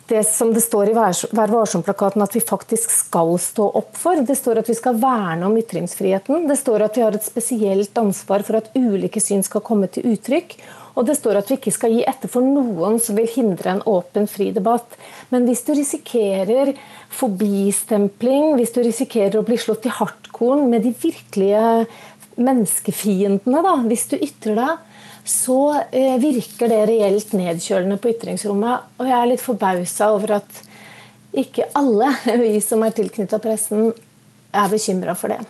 det 0.07 0.21
som 0.29 0.53
det 0.55 0.63
står 0.63 0.93
i 0.93 0.95
Vær 0.95 1.51
varsom-plakaten 1.51 2.23
at 2.23 2.35
vi 2.37 2.43
faktisk 2.45 2.93
skal 2.95 3.33
stå 3.43 3.67
opp 3.81 3.97
for. 3.99 4.21
Det 4.23 4.37
står 4.39 4.61
at 4.61 4.71
vi 4.71 4.77
skal 4.79 5.01
verne 5.03 5.49
om 5.49 5.57
ytringsfriheten. 5.59 6.47
Det 6.47 6.59
står 6.61 6.87
at 6.87 6.99
vi 6.99 7.03
har 7.03 7.17
et 7.17 7.27
spesielt 7.27 7.99
ansvar 7.99 8.45
for 8.47 8.61
at 8.61 8.71
ulike 8.79 9.23
syn 9.23 9.43
skal 9.47 9.65
komme 9.67 9.91
til 9.91 10.07
uttrykk. 10.13 10.55
Og 10.97 11.05
det 11.05 11.19
står 11.19 11.41
at 11.41 11.51
vi 11.51 11.59
ikke 11.59 11.75
skal 11.75 11.93
gi 11.93 12.05
etter 12.09 12.31
for 12.33 12.45
noen 12.45 12.97
som 13.03 13.19
vil 13.19 13.29
hindre 13.29 13.75
en 13.75 13.85
åpen, 13.89 14.29
fri 14.31 14.49
debatt. 14.57 14.97
Men 15.29 15.45
hvis 15.49 15.63
du 15.67 15.75
risikerer 15.77 16.73
fobistempling, 17.13 18.55
hvis 18.57 18.73
du 18.73 18.81
risikerer 18.85 19.37
å 19.39 19.45
bli 19.47 19.59
slått 19.61 19.89
i 19.89 19.93
hardkorn 19.93 20.65
med 20.73 20.87
de 20.87 20.95
virkelige 20.97 21.85
menneskefiendene, 22.41 23.63
da, 23.65 23.75
hvis 23.85 24.07
du 24.13 24.17
ytrer 24.17 24.57
deg, 24.61 25.03
så 25.27 25.61
eh, 25.91 26.17
virker 26.23 26.71
det 26.71 26.83
reelt 26.89 27.33
nedkjølende 27.35 27.99
på 28.01 28.13
ytringsrommet. 28.15 28.89
Og 28.97 29.11
jeg 29.11 29.19
er 29.19 29.31
litt 29.33 29.45
forbausa 29.45 30.13
over 30.15 30.39
at 30.39 30.63
ikke 31.37 31.69
alle 31.77 32.13
vi 32.41 32.57
som 32.65 32.85
er 32.87 32.97
tilknytta 32.97 33.41
pressen, 33.43 33.91
er 34.57 34.73
bekymra 34.73 35.17
for 35.19 35.35
det. 35.35 35.43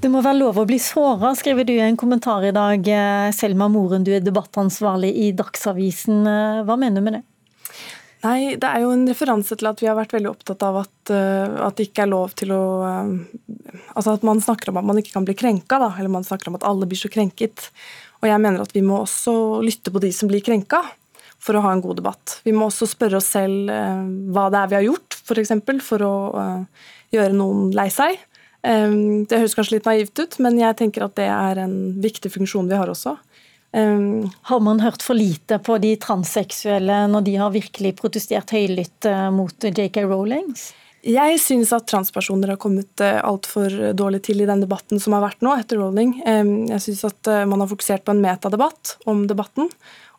Det 0.00 0.08
må 0.08 0.22
være 0.24 0.38
lov 0.38 0.56
å 0.56 0.64
bli 0.64 0.78
såra, 0.80 1.34
skriver 1.36 1.66
du 1.68 1.74
i 1.74 1.82
en 1.84 1.96
kommentar 2.00 2.40
i 2.48 2.54
dag. 2.56 2.86
Selma 3.36 3.66
Moren, 3.68 4.00
du 4.06 4.14
er 4.16 4.22
debattansvarlig 4.24 5.10
i 5.12 5.26
Dagsavisen. 5.36 6.22
Hva 6.64 6.76
mener 6.80 7.02
du 7.02 7.04
med 7.04 7.18
det? 7.18 7.20
Nei, 8.24 8.56
Det 8.56 8.68
er 8.68 8.80
jo 8.80 8.94
en 8.94 9.04
referanse 9.08 9.56
til 9.56 9.68
at 9.68 9.80
vi 9.80 9.88
har 9.88 9.98
vært 9.98 10.14
veldig 10.16 10.30
opptatt 10.30 10.64
av 10.64 10.78
at, 10.82 11.12
uh, 11.12 11.66
at 11.66 11.76
det 11.76 11.88
ikke 11.88 12.04
er 12.04 12.12
lov 12.12 12.32
til 12.36 12.52
å 12.52 12.62
Altså 13.94 14.14
at 14.16 14.24
man 14.24 14.40
snakker 14.40 14.70
om 14.70 14.80
at 14.80 14.86
man 14.88 15.00
ikke 15.00 15.12
kan 15.14 15.26
bli 15.28 15.36
krenka, 15.36 15.78
da, 15.80 15.90
eller 15.98 16.12
man 16.12 16.24
snakker 16.24 16.48
om 16.48 16.56
at 16.56 16.64
alle 16.68 16.88
blir 16.88 17.00
så 17.00 17.10
krenket. 17.12 17.68
Og 18.20 18.28
jeg 18.28 18.40
mener 18.40 18.64
at 18.64 18.72
vi 18.76 18.84
må 18.84 19.02
også 19.02 19.60
lytte 19.64 19.92
på 19.92 20.00
de 20.02 20.12
som 20.16 20.30
blir 20.32 20.44
krenka, 20.44 20.80
for 21.40 21.56
å 21.56 21.62
ha 21.64 21.74
en 21.74 21.84
god 21.84 22.00
debatt. 22.00 22.38
Vi 22.44 22.52
må 22.56 22.68
også 22.68 22.88
spørre 22.88 23.20
oss 23.20 23.30
selv 23.32 23.70
hva 24.32 24.48
det 24.52 24.60
er 24.60 24.72
vi 24.72 24.78
har 24.78 24.88
gjort, 24.88 25.20
f.eks. 25.24 25.54
For, 25.64 25.84
for 25.86 26.08
å 26.08 26.14
gjøre 27.14 27.36
noen 27.36 27.70
lei 27.76 27.88
seg. 27.94 28.18
Det 28.60 29.38
høres 29.38 29.54
kanskje 29.56 29.78
litt 29.78 29.86
naivt 29.88 30.20
ut, 30.20 30.34
men 30.44 30.58
jeg 30.60 30.76
tenker 30.76 31.06
at 31.06 31.14
det 31.16 31.28
er 31.32 31.62
en 31.62 31.76
viktig 32.02 32.28
funksjon 32.34 32.68
vi 32.68 32.76
har 32.76 32.90
også. 32.92 33.14
Har 34.42 34.60
man 34.60 34.80
hørt 34.80 35.02
for 35.02 35.14
lite 35.14 35.58
på 35.62 35.78
de 35.78 35.94
transseksuelle 35.96 37.04
når 37.10 37.26
de 37.26 37.36
har 37.38 37.54
virkelig 37.54 37.94
protestert 38.00 38.50
høylytt 38.50 39.06
eh, 39.06 39.28
mot 39.30 39.54
JK 39.62 40.02
Rowlings? 40.10 40.72
Jeg 41.06 41.38
syns 41.40 41.70
at 41.72 41.86
transpersoner 41.88 42.50
har 42.52 42.58
kommet 42.60 43.00
eh, 43.04 43.20
altfor 43.22 43.94
dårlig 43.96 44.24
til 44.26 44.42
i 44.42 44.48
den 44.50 44.64
debatten 44.64 45.00
som 45.00 45.14
har 45.14 45.22
vært 45.22 45.46
nå 45.46 45.54
etter 45.54 45.78
Rowling. 45.78 46.16
Jeg 46.26 46.82
syns 46.82 47.04
at 47.12 47.30
eh, 47.30 47.46
man 47.46 47.62
har 47.62 47.70
fokusert 47.70 48.04
på 48.08 48.16
en 48.16 48.24
metadebatt 48.24 48.96
om 49.10 49.22
debatten, 49.30 49.70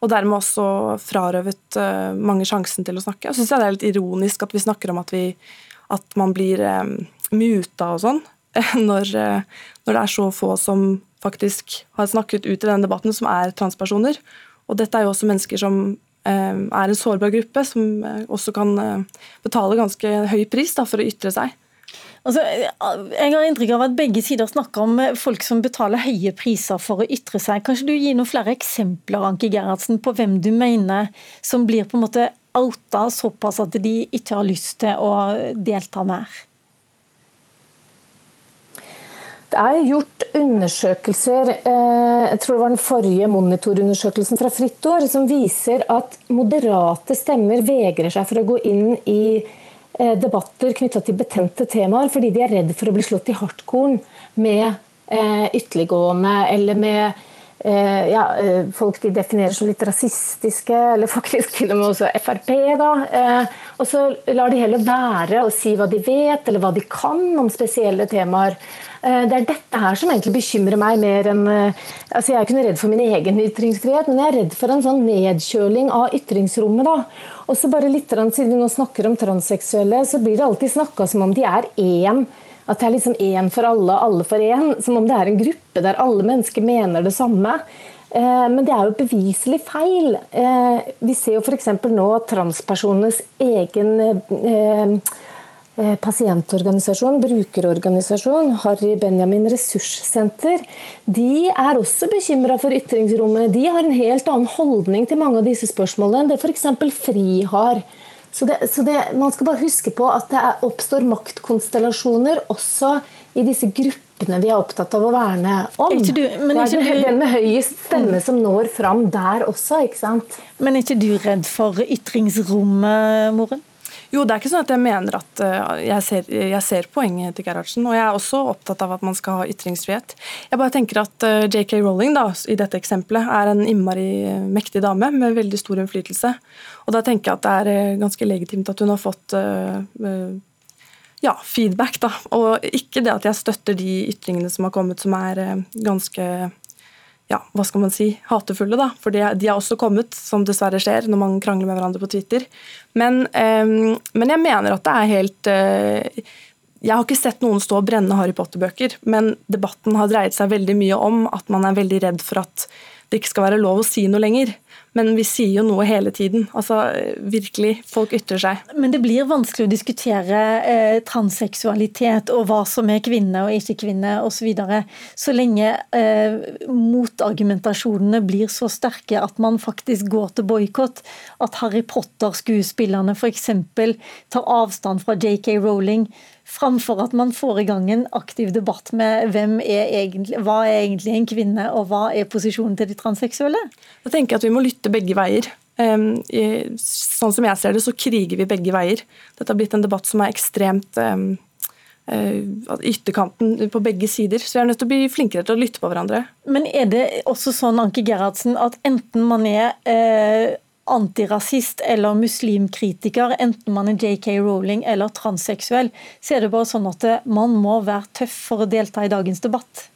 og 0.01 0.09
dermed 0.09 0.39
også 0.39 0.63
frarøvet 0.97 1.77
mange 2.17 2.47
sjansen 2.49 2.87
til 2.87 2.97
å 2.97 3.03
snakke. 3.03 3.27
Jeg 3.27 3.37
syns 3.37 3.51
det 3.51 3.59
er 3.61 3.75
litt 3.75 3.89
ironisk 3.91 4.47
at 4.47 4.55
vi 4.55 4.63
snakker 4.63 4.95
om 4.95 5.03
at 5.03 5.11
vi 5.13 5.27
at 5.91 6.15
man 6.17 6.31
blir 6.33 6.63
muta 7.35 7.93
og 7.95 8.03
sånn, 8.03 8.21
når, 8.89 9.15
eh, 9.15 9.65
når, 9.85 9.93
det 9.93 10.01
er 10.03 10.13
så 10.13 10.29
få 10.35 10.55
som 10.59 11.01
faktisk 11.21 11.81
har 11.99 12.09
snakket 12.09 12.47
ut 12.47 12.57
i 12.57 12.67
denne 12.67 12.85
debatten, 12.85 13.13
som 13.13 13.29
er 13.29 13.53
transpersoner. 13.55 14.17
Og 14.69 14.79
dette 14.79 14.97
er 14.97 15.05
jo 15.05 15.13
også 15.13 15.29
mennesker 15.29 15.59
som 15.61 15.81
eh, 16.27 16.55
er 16.57 16.91
en 16.91 16.97
sårbar 16.97 17.33
gruppe, 17.33 17.63
som 17.67 18.03
eh, 18.07 18.23
også 18.31 18.53
kan 18.55 18.77
eh, 18.81 19.25
betale 19.45 19.79
ganske 19.79 20.13
høy 20.31 20.45
pris 20.51 20.73
da, 20.77 20.87
for 20.89 21.01
å 21.01 21.07
ytre 21.07 21.33
seg. 21.35 21.57
Altså, 22.21 22.43
jeg 22.45 23.33
har 23.33 23.47
inntrykk 23.47 23.71
av 23.73 23.87
at 23.87 23.95
begge 23.97 24.21
sider 24.21 24.45
snakker 24.45 24.83
om 24.85 24.99
folk 25.17 25.41
som 25.41 25.63
betaler 25.65 26.03
høye 26.03 26.29
priser 26.37 26.77
for 26.81 27.01
å 27.01 27.07
ytre 27.09 27.41
seg. 27.41 27.63
Kanskje 27.65 27.87
du 27.89 27.95
gir 27.95 28.13
noen 28.13 28.29
flere 28.29 28.53
eksempler 28.53 29.25
Anke 29.25 29.49
Gerhardsen, 29.49 29.97
på 30.03 30.13
hvem 30.19 30.37
du 30.43 30.51
mener 30.53 31.09
som 31.41 31.65
blir 31.65 31.89
på 31.89 31.97
en 31.97 32.05
måte 32.05 32.29
outa 32.57 33.07
såpass 33.09 33.61
at 33.63 33.73
de 33.81 33.95
ikke 34.13 34.37
har 34.37 34.45
lyst 34.45 34.83
til 34.83 35.01
å 35.01 35.11
delta 35.57 36.05
mer? 36.05 36.29
Det 39.51 39.59
er 39.59 39.81
gjort 39.83 40.27
undersøkelser, 40.37 41.49
eh, 41.67 42.27
jeg 42.31 42.39
tror 42.39 42.55
det 42.55 42.61
var 42.61 42.69
den 42.71 42.85
forrige 42.85 43.27
monitorundersøkelsen 43.27 44.39
fra 44.39 44.51
Fritt 44.53 44.85
År, 44.87 45.07
som 45.11 45.27
viser 45.27 45.83
at 45.91 46.15
moderate 46.31 47.17
stemmer 47.19 47.59
vegrer 47.67 48.13
seg 48.13 48.29
for 48.29 48.39
å 48.39 48.47
gå 48.53 48.61
inn 48.71 48.95
i 49.11 49.23
Eh, 50.01 50.13
debatter 50.17 50.71
knytta 50.73 51.01
til 51.03 51.17
betente 51.19 51.65
temaer, 51.69 52.07
fordi 52.09 52.31
de 52.31 52.41
er 52.41 52.53
redd 52.55 52.71
for 52.77 52.89
å 52.89 52.93
bli 52.95 53.03
slått 53.03 53.27
i 53.29 53.35
hardkorn 53.35 53.97
med 54.39 54.63
eh, 55.11 55.49
ytterliggående 55.51 56.37
eller 56.53 56.79
med 56.79 57.27
ja, 57.61 58.23
folk 58.73 58.95
de 59.03 59.11
definerer 59.13 59.53
som 59.53 59.67
litt 59.69 59.83
rasistiske, 59.85 60.73
eller 60.95 61.05
faktisk 61.05 61.51
til 61.59 61.69
og 61.69 61.77
med 61.77 61.91
også 61.91 62.07
Frp. 62.17 62.47
da. 62.79 62.87
Og 63.77 63.85
så 63.85 64.01
lar 64.33 64.49
de 64.49 64.63
heller 64.63 64.81
være 64.81 65.43
å 65.45 65.51
si 65.53 65.75
hva 65.77 65.85
de 65.85 65.99
vet 66.01 66.49
eller 66.49 66.63
hva 66.63 66.71
de 66.73 66.81
kan 66.89 67.21
om 67.37 67.51
spesielle 67.53 68.07
temaer. 68.09 68.57
Det 69.01 69.33
er 69.33 69.45
dette 69.49 69.79
her 69.81 69.95
som 69.97 70.11
egentlig 70.13 70.35
bekymrer 70.35 70.77
meg 70.77 70.99
mer 71.01 71.27
enn 71.31 71.47
altså 71.49 72.31
Jeg 72.31 72.35
er 72.37 72.45
ikke 72.45 72.53
noe 72.53 72.65
redd 72.67 72.77
for 72.77 72.91
min 72.91 73.01
egen 73.01 73.39
ytringsfrihet, 73.41 74.09
men 74.11 74.19
jeg 74.21 74.29
er 74.29 74.37
redd 74.37 74.53
for 74.59 74.73
en 74.73 74.83
sånn 74.85 75.01
nedkjøling 75.07 75.89
av 75.89 76.13
ytringsrommet. 76.13 76.85
da. 76.85 77.25
Og 77.49 77.57
så 77.57 77.71
bare 77.71 77.89
litt, 77.89 78.13
Siden 78.13 78.53
vi 78.53 78.59
nå 78.61 78.69
snakker 78.69 79.09
om 79.09 79.17
transseksuelle, 79.17 80.03
så 80.05 80.21
blir 80.21 80.37
det 80.37 80.45
alltid 80.45 80.75
snakka 80.75 81.07
som 81.09 81.25
om 81.25 81.33
de 81.33 81.47
er 81.47 81.65
én. 81.81 82.25
At 82.69 82.79
det 82.79 82.87
er 82.87 82.93
liksom 82.93 83.17
én 83.19 83.49
for 83.51 83.67
alle, 83.67 83.97
alle 83.97 84.27
for 84.27 84.37
én. 84.37 84.75
Som 84.83 84.99
om 84.99 85.07
det 85.07 85.17
er 85.17 85.31
en 85.31 85.41
gruppe 85.41 85.83
der 85.83 85.99
alle 85.99 86.27
mennesker 86.27 86.61
mener 86.61 87.03
det 87.03 87.15
samme. 87.15 87.57
Eh, 88.11 88.47
men 88.51 88.63
det 88.67 88.73
er 88.75 88.87
jo 88.87 88.97
beviselig 88.99 89.61
feil. 89.67 90.15
Eh, 90.31 90.93
vi 90.99 91.15
ser 91.15 91.37
jo 91.37 91.43
f.eks. 91.43 91.69
nå 91.89 92.07
transpersonenes 92.29 93.21
egen 93.39 93.91
eh, 93.99 94.15
Eh, 94.51 94.97
pasientorganisasjon, 96.03 97.19
brukerorganisasjon, 97.23 98.53
Harry 98.63 98.93
Benjamin 99.01 99.47
ressurssenter, 99.51 100.63
de 101.05 101.49
er 101.49 101.79
også 101.79 102.09
bekymra 102.11 102.57
for 102.61 102.75
ytringsrommet. 102.75 103.51
De 103.55 103.65
har 103.67 103.81
en 103.83 103.95
helt 103.95 104.29
annen 104.31 104.49
holdning 104.57 105.07
til 105.09 105.21
mange 105.21 105.41
av 105.41 105.49
disse 105.49 105.69
spørsmålene 105.71 106.25
enn 106.25 106.31
det 106.33 106.39
f.eks. 106.41 106.67
FRI 107.01 107.43
har. 107.51 107.81
Så, 108.31 108.45
det, 108.47 108.61
så 108.71 108.85
det, 108.87 108.95
Man 109.19 109.33
skal 109.35 109.49
bare 109.49 109.63
huske 109.63 109.91
på 109.95 110.07
at 110.07 110.29
det 110.31 110.43
oppstår 110.63 111.03
maktkonstellasjoner 111.03 112.45
også 112.53 112.99
i 113.35 113.43
disse 113.47 113.67
gruppene 113.75 114.39
vi 114.43 114.51
er 114.51 114.59
opptatt 114.59 114.93
av 114.95 115.07
å 115.07 115.11
verne 115.13 115.55
om. 115.81 115.97
Du, 115.97 116.11
det 116.13 116.29
er 116.29 116.71
du... 116.71 117.01
den 117.01 117.19
med 117.19 117.31
høyest 117.31 117.79
stemme 117.87 118.21
som 118.23 118.37
når 118.39 118.69
fram 118.71 119.07
der 119.11 119.47
også. 119.47 119.81
ikke 119.87 119.99
sant? 119.99 120.39
Men 120.59 120.77
er 120.77 120.85
ikke 120.85 120.99
du 121.01 121.11
redd 121.17 121.47
for 121.49 121.81
ytringsrommet, 121.83 123.35
Moren? 123.35 123.65
Jo, 124.11 124.25
det 124.27 124.33
er 124.33 124.41
ikke 124.41 124.51
sånn 124.51 124.65
at 124.65 124.71
jeg 124.73 124.81
mener 124.83 125.15
at 125.21 125.41
uh, 125.43 125.77
jeg, 125.79 126.03
ser, 126.03 126.27
jeg, 126.27 126.61
ser, 126.65 126.89
poenget 126.91 127.37
til 127.37 127.47
Gerhardsen. 127.47 127.85
Og 127.87 127.95
jeg 127.95 128.03
er 128.03 128.17
også 128.17 128.41
opptatt 128.51 128.83
av 128.83 128.97
at 128.97 129.05
man 129.07 129.15
skal 129.17 129.39
ha 129.39 129.47
ytringsfrihet. 129.47 130.15
Jeg 130.51 130.59
bare 130.59 130.73
tenker 130.75 131.01
at 131.05 131.25
eh, 131.27 131.47
JK 131.47 131.77
Rowling 131.79 132.15
da, 132.17 132.25
i 132.51 132.57
dette 132.59 132.79
eksempelet 132.79 133.31
er 133.31 133.53
en 133.53 133.63
innmari 133.63 134.11
mektig 134.51 134.83
dame 134.83 135.11
med 135.15 135.37
veldig 135.39 135.59
stor 135.59 135.79
innflytelse. 135.79 136.33
Og 136.85 136.95
da 136.95 137.03
tenker 137.07 137.31
jeg 137.31 137.39
at 137.39 137.45
det 137.45 137.75
er 137.75 138.01
ganske 138.01 138.27
legitimt 138.27 138.71
at 138.71 138.83
hun 138.83 138.91
har 138.91 138.99
fått 138.99 139.35
ja, 141.21 141.33
feedback, 141.45 141.99
da. 142.01 142.09
Og 142.35 142.65
ikke 142.65 143.03
det 143.05 143.13
at 143.13 143.27
jeg 143.29 143.37
støtter 143.37 143.77
de 143.77 143.93
ytringene 144.11 144.49
som 144.51 144.67
har 144.67 144.73
kommet 144.75 145.03
som 145.03 145.15
er 145.15 145.63
ganske 145.77 146.25
ja, 147.31 147.39
hva 147.55 147.63
skal 147.67 147.85
man 147.85 147.93
si, 147.93 148.09
hatefulle, 148.27 148.77
da. 148.79 148.89
For 148.99 149.13
de, 149.13 149.23
har 149.23 149.55
også 149.55 149.77
kommet, 149.79 150.15
som 150.17 150.43
dessverre 150.47 150.81
skjer 150.81 151.07
når 151.09 151.21
man 151.21 151.39
krangler 151.43 151.69
med 151.69 151.77
hverandre 151.77 152.01
på 152.03 152.11
Twitter. 152.11 152.45
Men, 152.97 153.23
um, 153.31 153.93
men 154.17 154.33
jeg 154.33 154.41
mener 154.41 154.75
at 154.75 154.85
det 154.87 154.95
er 154.97 155.11
helt 155.11 155.49
uh, 155.51 156.23
Jeg 156.81 156.91
har 156.91 157.05
ikke 157.05 157.19
sett 157.19 157.43
noen 157.45 157.61
stå 157.63 157.79
og 157.79 157.87
brenne 157.87 158.17
Harry 158.19 158.35
Potter-bøker, 158.35 158.97
men 159.05 159.35
debatten 159.51 159.95
har 159.99 160.09
dreid 160.11 160.35
seg 160.35 160.51
veldig 160.51 160.75
mye 160.79 160.97
om 160.97 161.23
at 161.31 161.51
man 161.53 161.67
er 161.69 161.77
veldig 161.77 162.01
redd 162.07 162.25
for 162.25 162.41
at 162.43 162.67
det 163.11 163.19
ikke 163.19 163.33
skal 163.33 163.47
være 163.49 163.61
lov 163.61 163.81
å 163.81 163.87
si 163.87 164.07
noe 164.09 164.23
lenger. 164.23 164.53
Men 164.97 165.13
vi 165.15 165.23
sier 165.23 165.53
jo 165.55 165.63
noe 165.63 165.85
hele 165.87 166.11
tiden. 166.11 166.49
Altså, 166.57 166.81
virkelig, 167.31 167.77
folk 167.87 168.11
ytrer 168.17 168.41
seg. 168.43 168.71
Men 168.75 168.91
det 168.91 168.99
blir 169.03 169.29
vanskelig 169.29 169.69
å 169.69 169.71
diskutere 169.71 170.41
eh, 170.67 170.97
transseksualitet 171.07 172.31
og 172.35 172.49
hva 172.49 172.61
som 172.67 172.91
er 172.91 172.99
kvinne 173.05 173.45
og 173.45 173.55
ikke 173.55 173.77
kvinne 173.85 174.17
osv. 174.19 174.41
Så, 174.41 174.47
videre, 174.49 174.81
så 175.13 175.35
lenge 175.35 175.69
eh, 175.93 176.33
motargumentasjonene 176.65 178.23
blir 178.25 178.49
så 178.49 178.65
sterke 178.73 179.21
at 179.21 179.37
man 179.43 179.59
faktisk 179.61 180.09
går 180.11 180.33
til 180.35 180.47
boikott. 180.49 181.03
At 181.45 181.61
Harry 181.61 181.83
Potter-skuespillerne 181.85 183.13
f.eks. 183.13 183.51
tar 184.33 184.49
avstand 184.49 185.05
fra 185.05 185.15
JK 185.15 185.53
Rowling 185.61 186.09
framfor 186.51 186.99
at 187.05 187.13
man 187.17 187.31
får 187.35 187.61
i 187.61 187.67
gang 187.69 187.89
en 187.91 188.05
aktiv 188.17 188.51
debatt 188.55 188.91
med 188.97 189.31
hvem 189.35 189.59
er 189.63 189.91
egentlig, 190.01 190.39
hva 190.43 190.61
er 190.67 190.83
egentlig 190.83 191.15
en 191.15 191.27
kvinne, 191.29 191.67
og 191.75 191.87
hva 191.91 192.03
er 192.15 192.29
posisjonen 192.31 192.75
til 192.79 192.89
de 192.91 192.97
transseksuelle? 192.99 193.61
Da 194.03 194.11
tenker 194.13 194.35
jeg 194.35 194.41
at 194.41 194.47
Vi 194.49 194.55
må 194.55 194.63
lytte 194.65 194.91
begge 194.93 195.15
veier. 195.17 195.47
Sånn 195.81 197.33
som 197.33 197.47
jeg 197.47 197.59
ser 197.61 197.77
det, 197.77 197.83
så 197.85 197.95
kriger 197.95 198.39
vi 198.39 198.49
begge 198.49 198.73
veier. 198.75 199.05
Dette 199.37 199.49
har 199.49 199.59
blitt 199.59 199.73
en 199.77 199.85
debatt 199.85 200.09
som 200.09 200.21
er 200.21 200.33
ekstremt 200.33 200.99
eh, 200.99 201.23
ytterkanten 202.91 203.71
på 203.71 203.83
begge 203.83 204.09
sider. 204.11 204.43
Så 204.43 204.57
vi 204.57 204.63
er 204.63 204.69
nødt 204.69 204.81
til 204.81 204.89
å 204.89 204.91
bli 204.91 205.07
flinkere 205.13 205.47
til 205.47 205.55
å 205.55 205.61
lytte 205.61 205.81
på 205.81 205.91
hverandre. 205.91 206.25
Men 206.51 206.67
er 206.69 206.91
det 206.91 207.05
også 207.29 207.55
sånn, 207.55 207.79
Anke 207.81 208.03
Gerhardsen, 208.05 208.59
at 208.59 208.77
enten 208.87 209.25
man 209.29 209.47
er 209.49 209.71
eh, 209.89 210.59
antirasist 210.91 211.81
eller 211.85 212.17
muslimkritiker, 212.19 213.35
enten 213.39 213.75
man 213.75 213.91
er 213.91 213.97
JK 213.99 214.27
Rowling 214.41 214.83
eller 214.83 215.13
transseksuell, 215.15 215.91
så 216.19 216.35
er 216.37 216.45
det 216.45 216.51
bare 216.53 216.69
sånn 216.69 216.89
at 216.91 217.07
man 217.25 217.55
må 217.57 217.79
være 217.87 218.11
tøff 218.21 218.35
for 218.49 218.65
å 218.65 218.69
delta 218.69 219.05
i 219.05 219.11
dagens 219.11 219.43
debatt. 219.43 219.87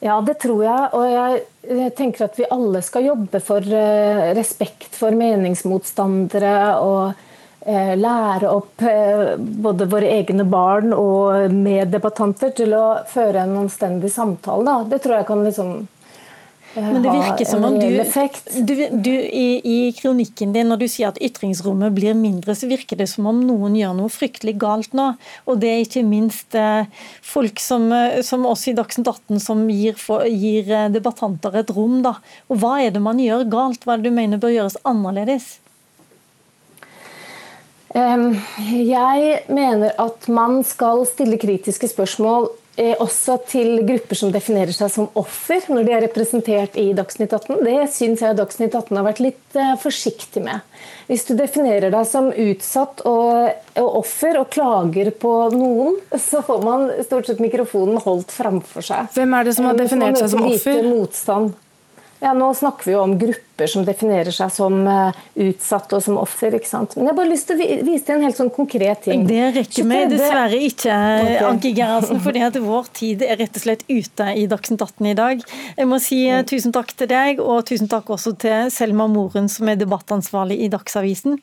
Ja, 0.00 0.20
det 0.24 0.38
tror 0.40 0.62
jeg. 0.64 0.84
Og 0.96 1.74
jeg 1.76 1.90
tenker 1.96 2.24
at 2.24 2.38
vi 2.40 2.48
alle 2.48 2.80
skal 2.84 3.10
jobbe 3.10 3.40
for 3.44 3.60
eh, 3.60 4.30
respekt 4.36 4.96
for 4.96 5.12
meningsmotstandere. 5.16 6.54
og 6.80 7.26
eh, 7.66 7.96
lære 8.00 8.48
opp 8.48 8.82
eh, 8.82 9.36
både 9.36 9.88
våre 9.92 10.08
egne 10.16 10.46
barn 10.48 10.94
og 10.96 11.52
meddebattanter 11.52 12.54
til 12.56 12.74
å 12.76 12.84
føre 13.08 13.44
en 13.44 13.56
anstendig 13.66 14.12
samtale. 14.12 14.64
Da. 14.64 14.76
Det 14.94 15.02
tror 15.04 15.18
jeg 15.18 15.28
kan 15.28 15.44
liksom 15.44 15.74
men 16.74 17.02
det 17.02 17.10
virker 17.10 17.44
som 17.48 17.64
om 17.66 17.76
du, 17.80 17.86
du, 18.62 18.74
du 18.92 19.10
i, 19.10 19.60
i, 19.64 19.78
kronikken 19.96 20.52
din, 20.54 20.68
når 20.70 20.84
du 20.84 20.86
sier 20.90 21.10
at 21.10 21.18
ytringsrommet 21.18 21.94
blir 21.96 22.14
mindre, 22.14 22.54
så 22.54 22.68
virker 22.70 23.00
det 23.00 23.08
som 23.10 23.26
om 23.26 23.40
noen 23.42 23.74
gjør 23.78 23.96
noe 23.98 24.12
fryktelig 24.12 24.54
galt 24.62 24.94
nå. 24.94 25.08
Og 25.50 25.58
det 25.62 25.72
er 25.72 25.82
ikke 25.82 26.04
minst 26.06 26.54
eh, 26.54 26.86
folk 27.26 27.58
som, 27.62 27.88
eh, 27.96 28.20
som 28.26 28.46
oss 28.46 28.68
i 28.70 28.76
Dagsnytt 28.78 29.10
18 29.10 29.42
som 29.42 29.64
gir, 29.66 29.98
for, 29.98 30.22
gir, 30.30 30.70
eh, 30.70 30.86
debattanter 30.94 31.58
et 31.58 31.74
rom. 31.74 31.98
Da. 32.06 32.14
Og 32.46 32.62
hva 32.62 32.76
er 32.84 32.94
det 32.94 33.02
man 33.02 33.18
gjør 33.18 33.48
galt? 33.50 33.82
Hva 33.82 33.96
er 33.96 34.04
det 34.04 34.12
du 34.12 34.20
mener 34.20 34.42
bør 34.42 34.54
gjøres 34.54 34.78
annerledes? 34.86 35.56
Jeg 37.90 39.38
mener 39.50 39.96
at 39.98 40.28
man 40.30 40.60
skal 40.62 41.02
stille 41.10 41.40
kritiske 41.42 41.88
spørsmål 41.90 42.46
også 43.02 43.36
til 43.50 43.82
grupper 43.84 44.16
som 44.16 44.30
definerer 44.32 44.72
seg 44.74 44.90
som 44.92 45.08
offer 45.18 45.64
når 45.68 45.86
de 45.86 45.94
er 45.96 46.04
representert 46.06 46.78
i 46.80 46.90
Dagsnytt 46.96 47.34
18. 47.36 47.58
Det 47.66 47.76
syns 47.92 48.22
jeg 48.24 48.38
Dagsnytt 48.38 48.76
18 48.78 48.96
har 48.96 49.06
vært 49.06 49.22
litt 49.24 49.58
eh, 49.58 49.74
forsiktig 49.80 50.42
med. 50.46 50.64
Hvis 51.10 51.26
du 51.28 51.34
definerer 51.38 51.92
deg 51.92 52.06
som 52.08 52.30
utsatt 52.30 53.02
og, 53.08 53.50
offer 53.80 54.38
og 54.40 54.48
klager 54.54 55.10
på 55.12 55.34
noen, 55.54 55.98
så 56.14 56.44
får 56.46 56.64
man 56.64 56.86
stort 57.04 57.28
sett 57.28 57.42
mikrofonen 57.42 58.00
holdt 58.04 58.32
framfor 58.32 58.86
seg. 58.86 59.10
Hvem 59.18 59.36
er 59.36 59.50
det 59.50 59.56
som 59.58 59.68
har 59.68 59.76
eh, 59.76 59.82
definert 59.84 60.22
seg 60.22 60.32
som 60.36 60.46
offer? 60.48 60.80
Motstand. 60.86 61.58
Ja, 62.20 62.34
nå 62.36 62.52
snakker 62.56 62.88
vi 62.88 62.96
jo 62.96 63.04
om 63.04 63.16
grupper 63.20 63.49
grupper 63.60 63.66
som 63.66 63.84
definerer 63.84 64.32
seg 64.32 64.50
som 64.52 64.86
uh, 64.86 65.12
utsatte 65.34 65.96
og 65.96 66.02
som 66.02 66.18
offer. 66.18 66.54
ikke 66.54 66.68
sant? 66.68 66.96
Men 66.96 67.06
jeg 67.06 67.12
har 67.12 67.18
bare 67.18 67.30
lyst 67.30 67.48
til 67.48 67.60
å 67.60 67.68
vise 67.84 68.04
til 68.06 68.16
en 68.16 68.24
helt 68.24 68.36
sånn 68.38 68.50
konkret 68.50 69.02
ting. 69.04 69.26
Det 69.26 69.52
rekker 69.56 69.88
vi 69.88 70.00
dessverre 70.10 70.60
ikke, 70.70 70.94
okay. 70.94 71.38
Anki 71.48 71.72
Gerhardsen, 71.76 72.20
fordi 72.26 72.44
at 72.46 72.56
vår 72.60 72.90
tid 72.96 73.22
er 73.22 73.38
rett 73.40 73.56
og 73.56 73.64
slett 73.64 73.84
ute 73.88 74.28
i 74.36 74.46
Dagsnytt 74.50 74.80
18 74.80 75.10
i 75.10 75.16
dag. 75.18 75.44
Jeg 75.76 75.88
må 75.88 76.00
si 76.02 76.22
uh, 76.30 76.42
tusen 76.44 76.74
takk 76.74 76.92
til 76.96 77.10
deg, 77.10 77.40
og 77.40 77.66
tusen 77.68 77.90
takk 77.90 78.10
også 78.10 78.34
til 78.40 78.70
Selma 78.72 79.08
Moren, 79.10 79.50
som 79.52 79.68
er 79.70 79.80
debattansvarlig 79.80 80.60
i 80.64 80.70
Dagsavisen. 80.72 81.38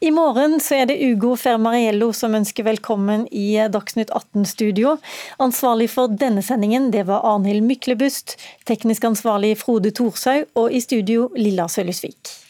I 0.00 0.12
morgen 0.14 0.58
så 0.62 0.82
er 0.82 0.90
det 0.90 1.00
Ugo 1.04 1.34
Fermariello 1.38 2.10
som 2.16 2.36
ønsker 2.38 2.66
velkommen 2.68 3.26
i 3.30 3.50
Dagsnytt 3.72 4.12
18-studio. 4.14 4.96
Ansvarlig 5.42 5.90
for 5.92 6.10
denne 6.12 6.44
sendingen 6.44 6.90
det 6.94 7.06
var 7.08 7.26
Arnhild 7.28 7.66
Myklebust, 7.66 8.36
teknisk 8.68 9.04
ansvarlig 9.08 9.54
Frode 9.60 9.92
Thorshaug, 9.94 10.48
og 10.58 10.72
i 10.72 10.80
studio 10.82 11.28
Lilla 11.36 11.57
Sølhusvik. 11.66 12.47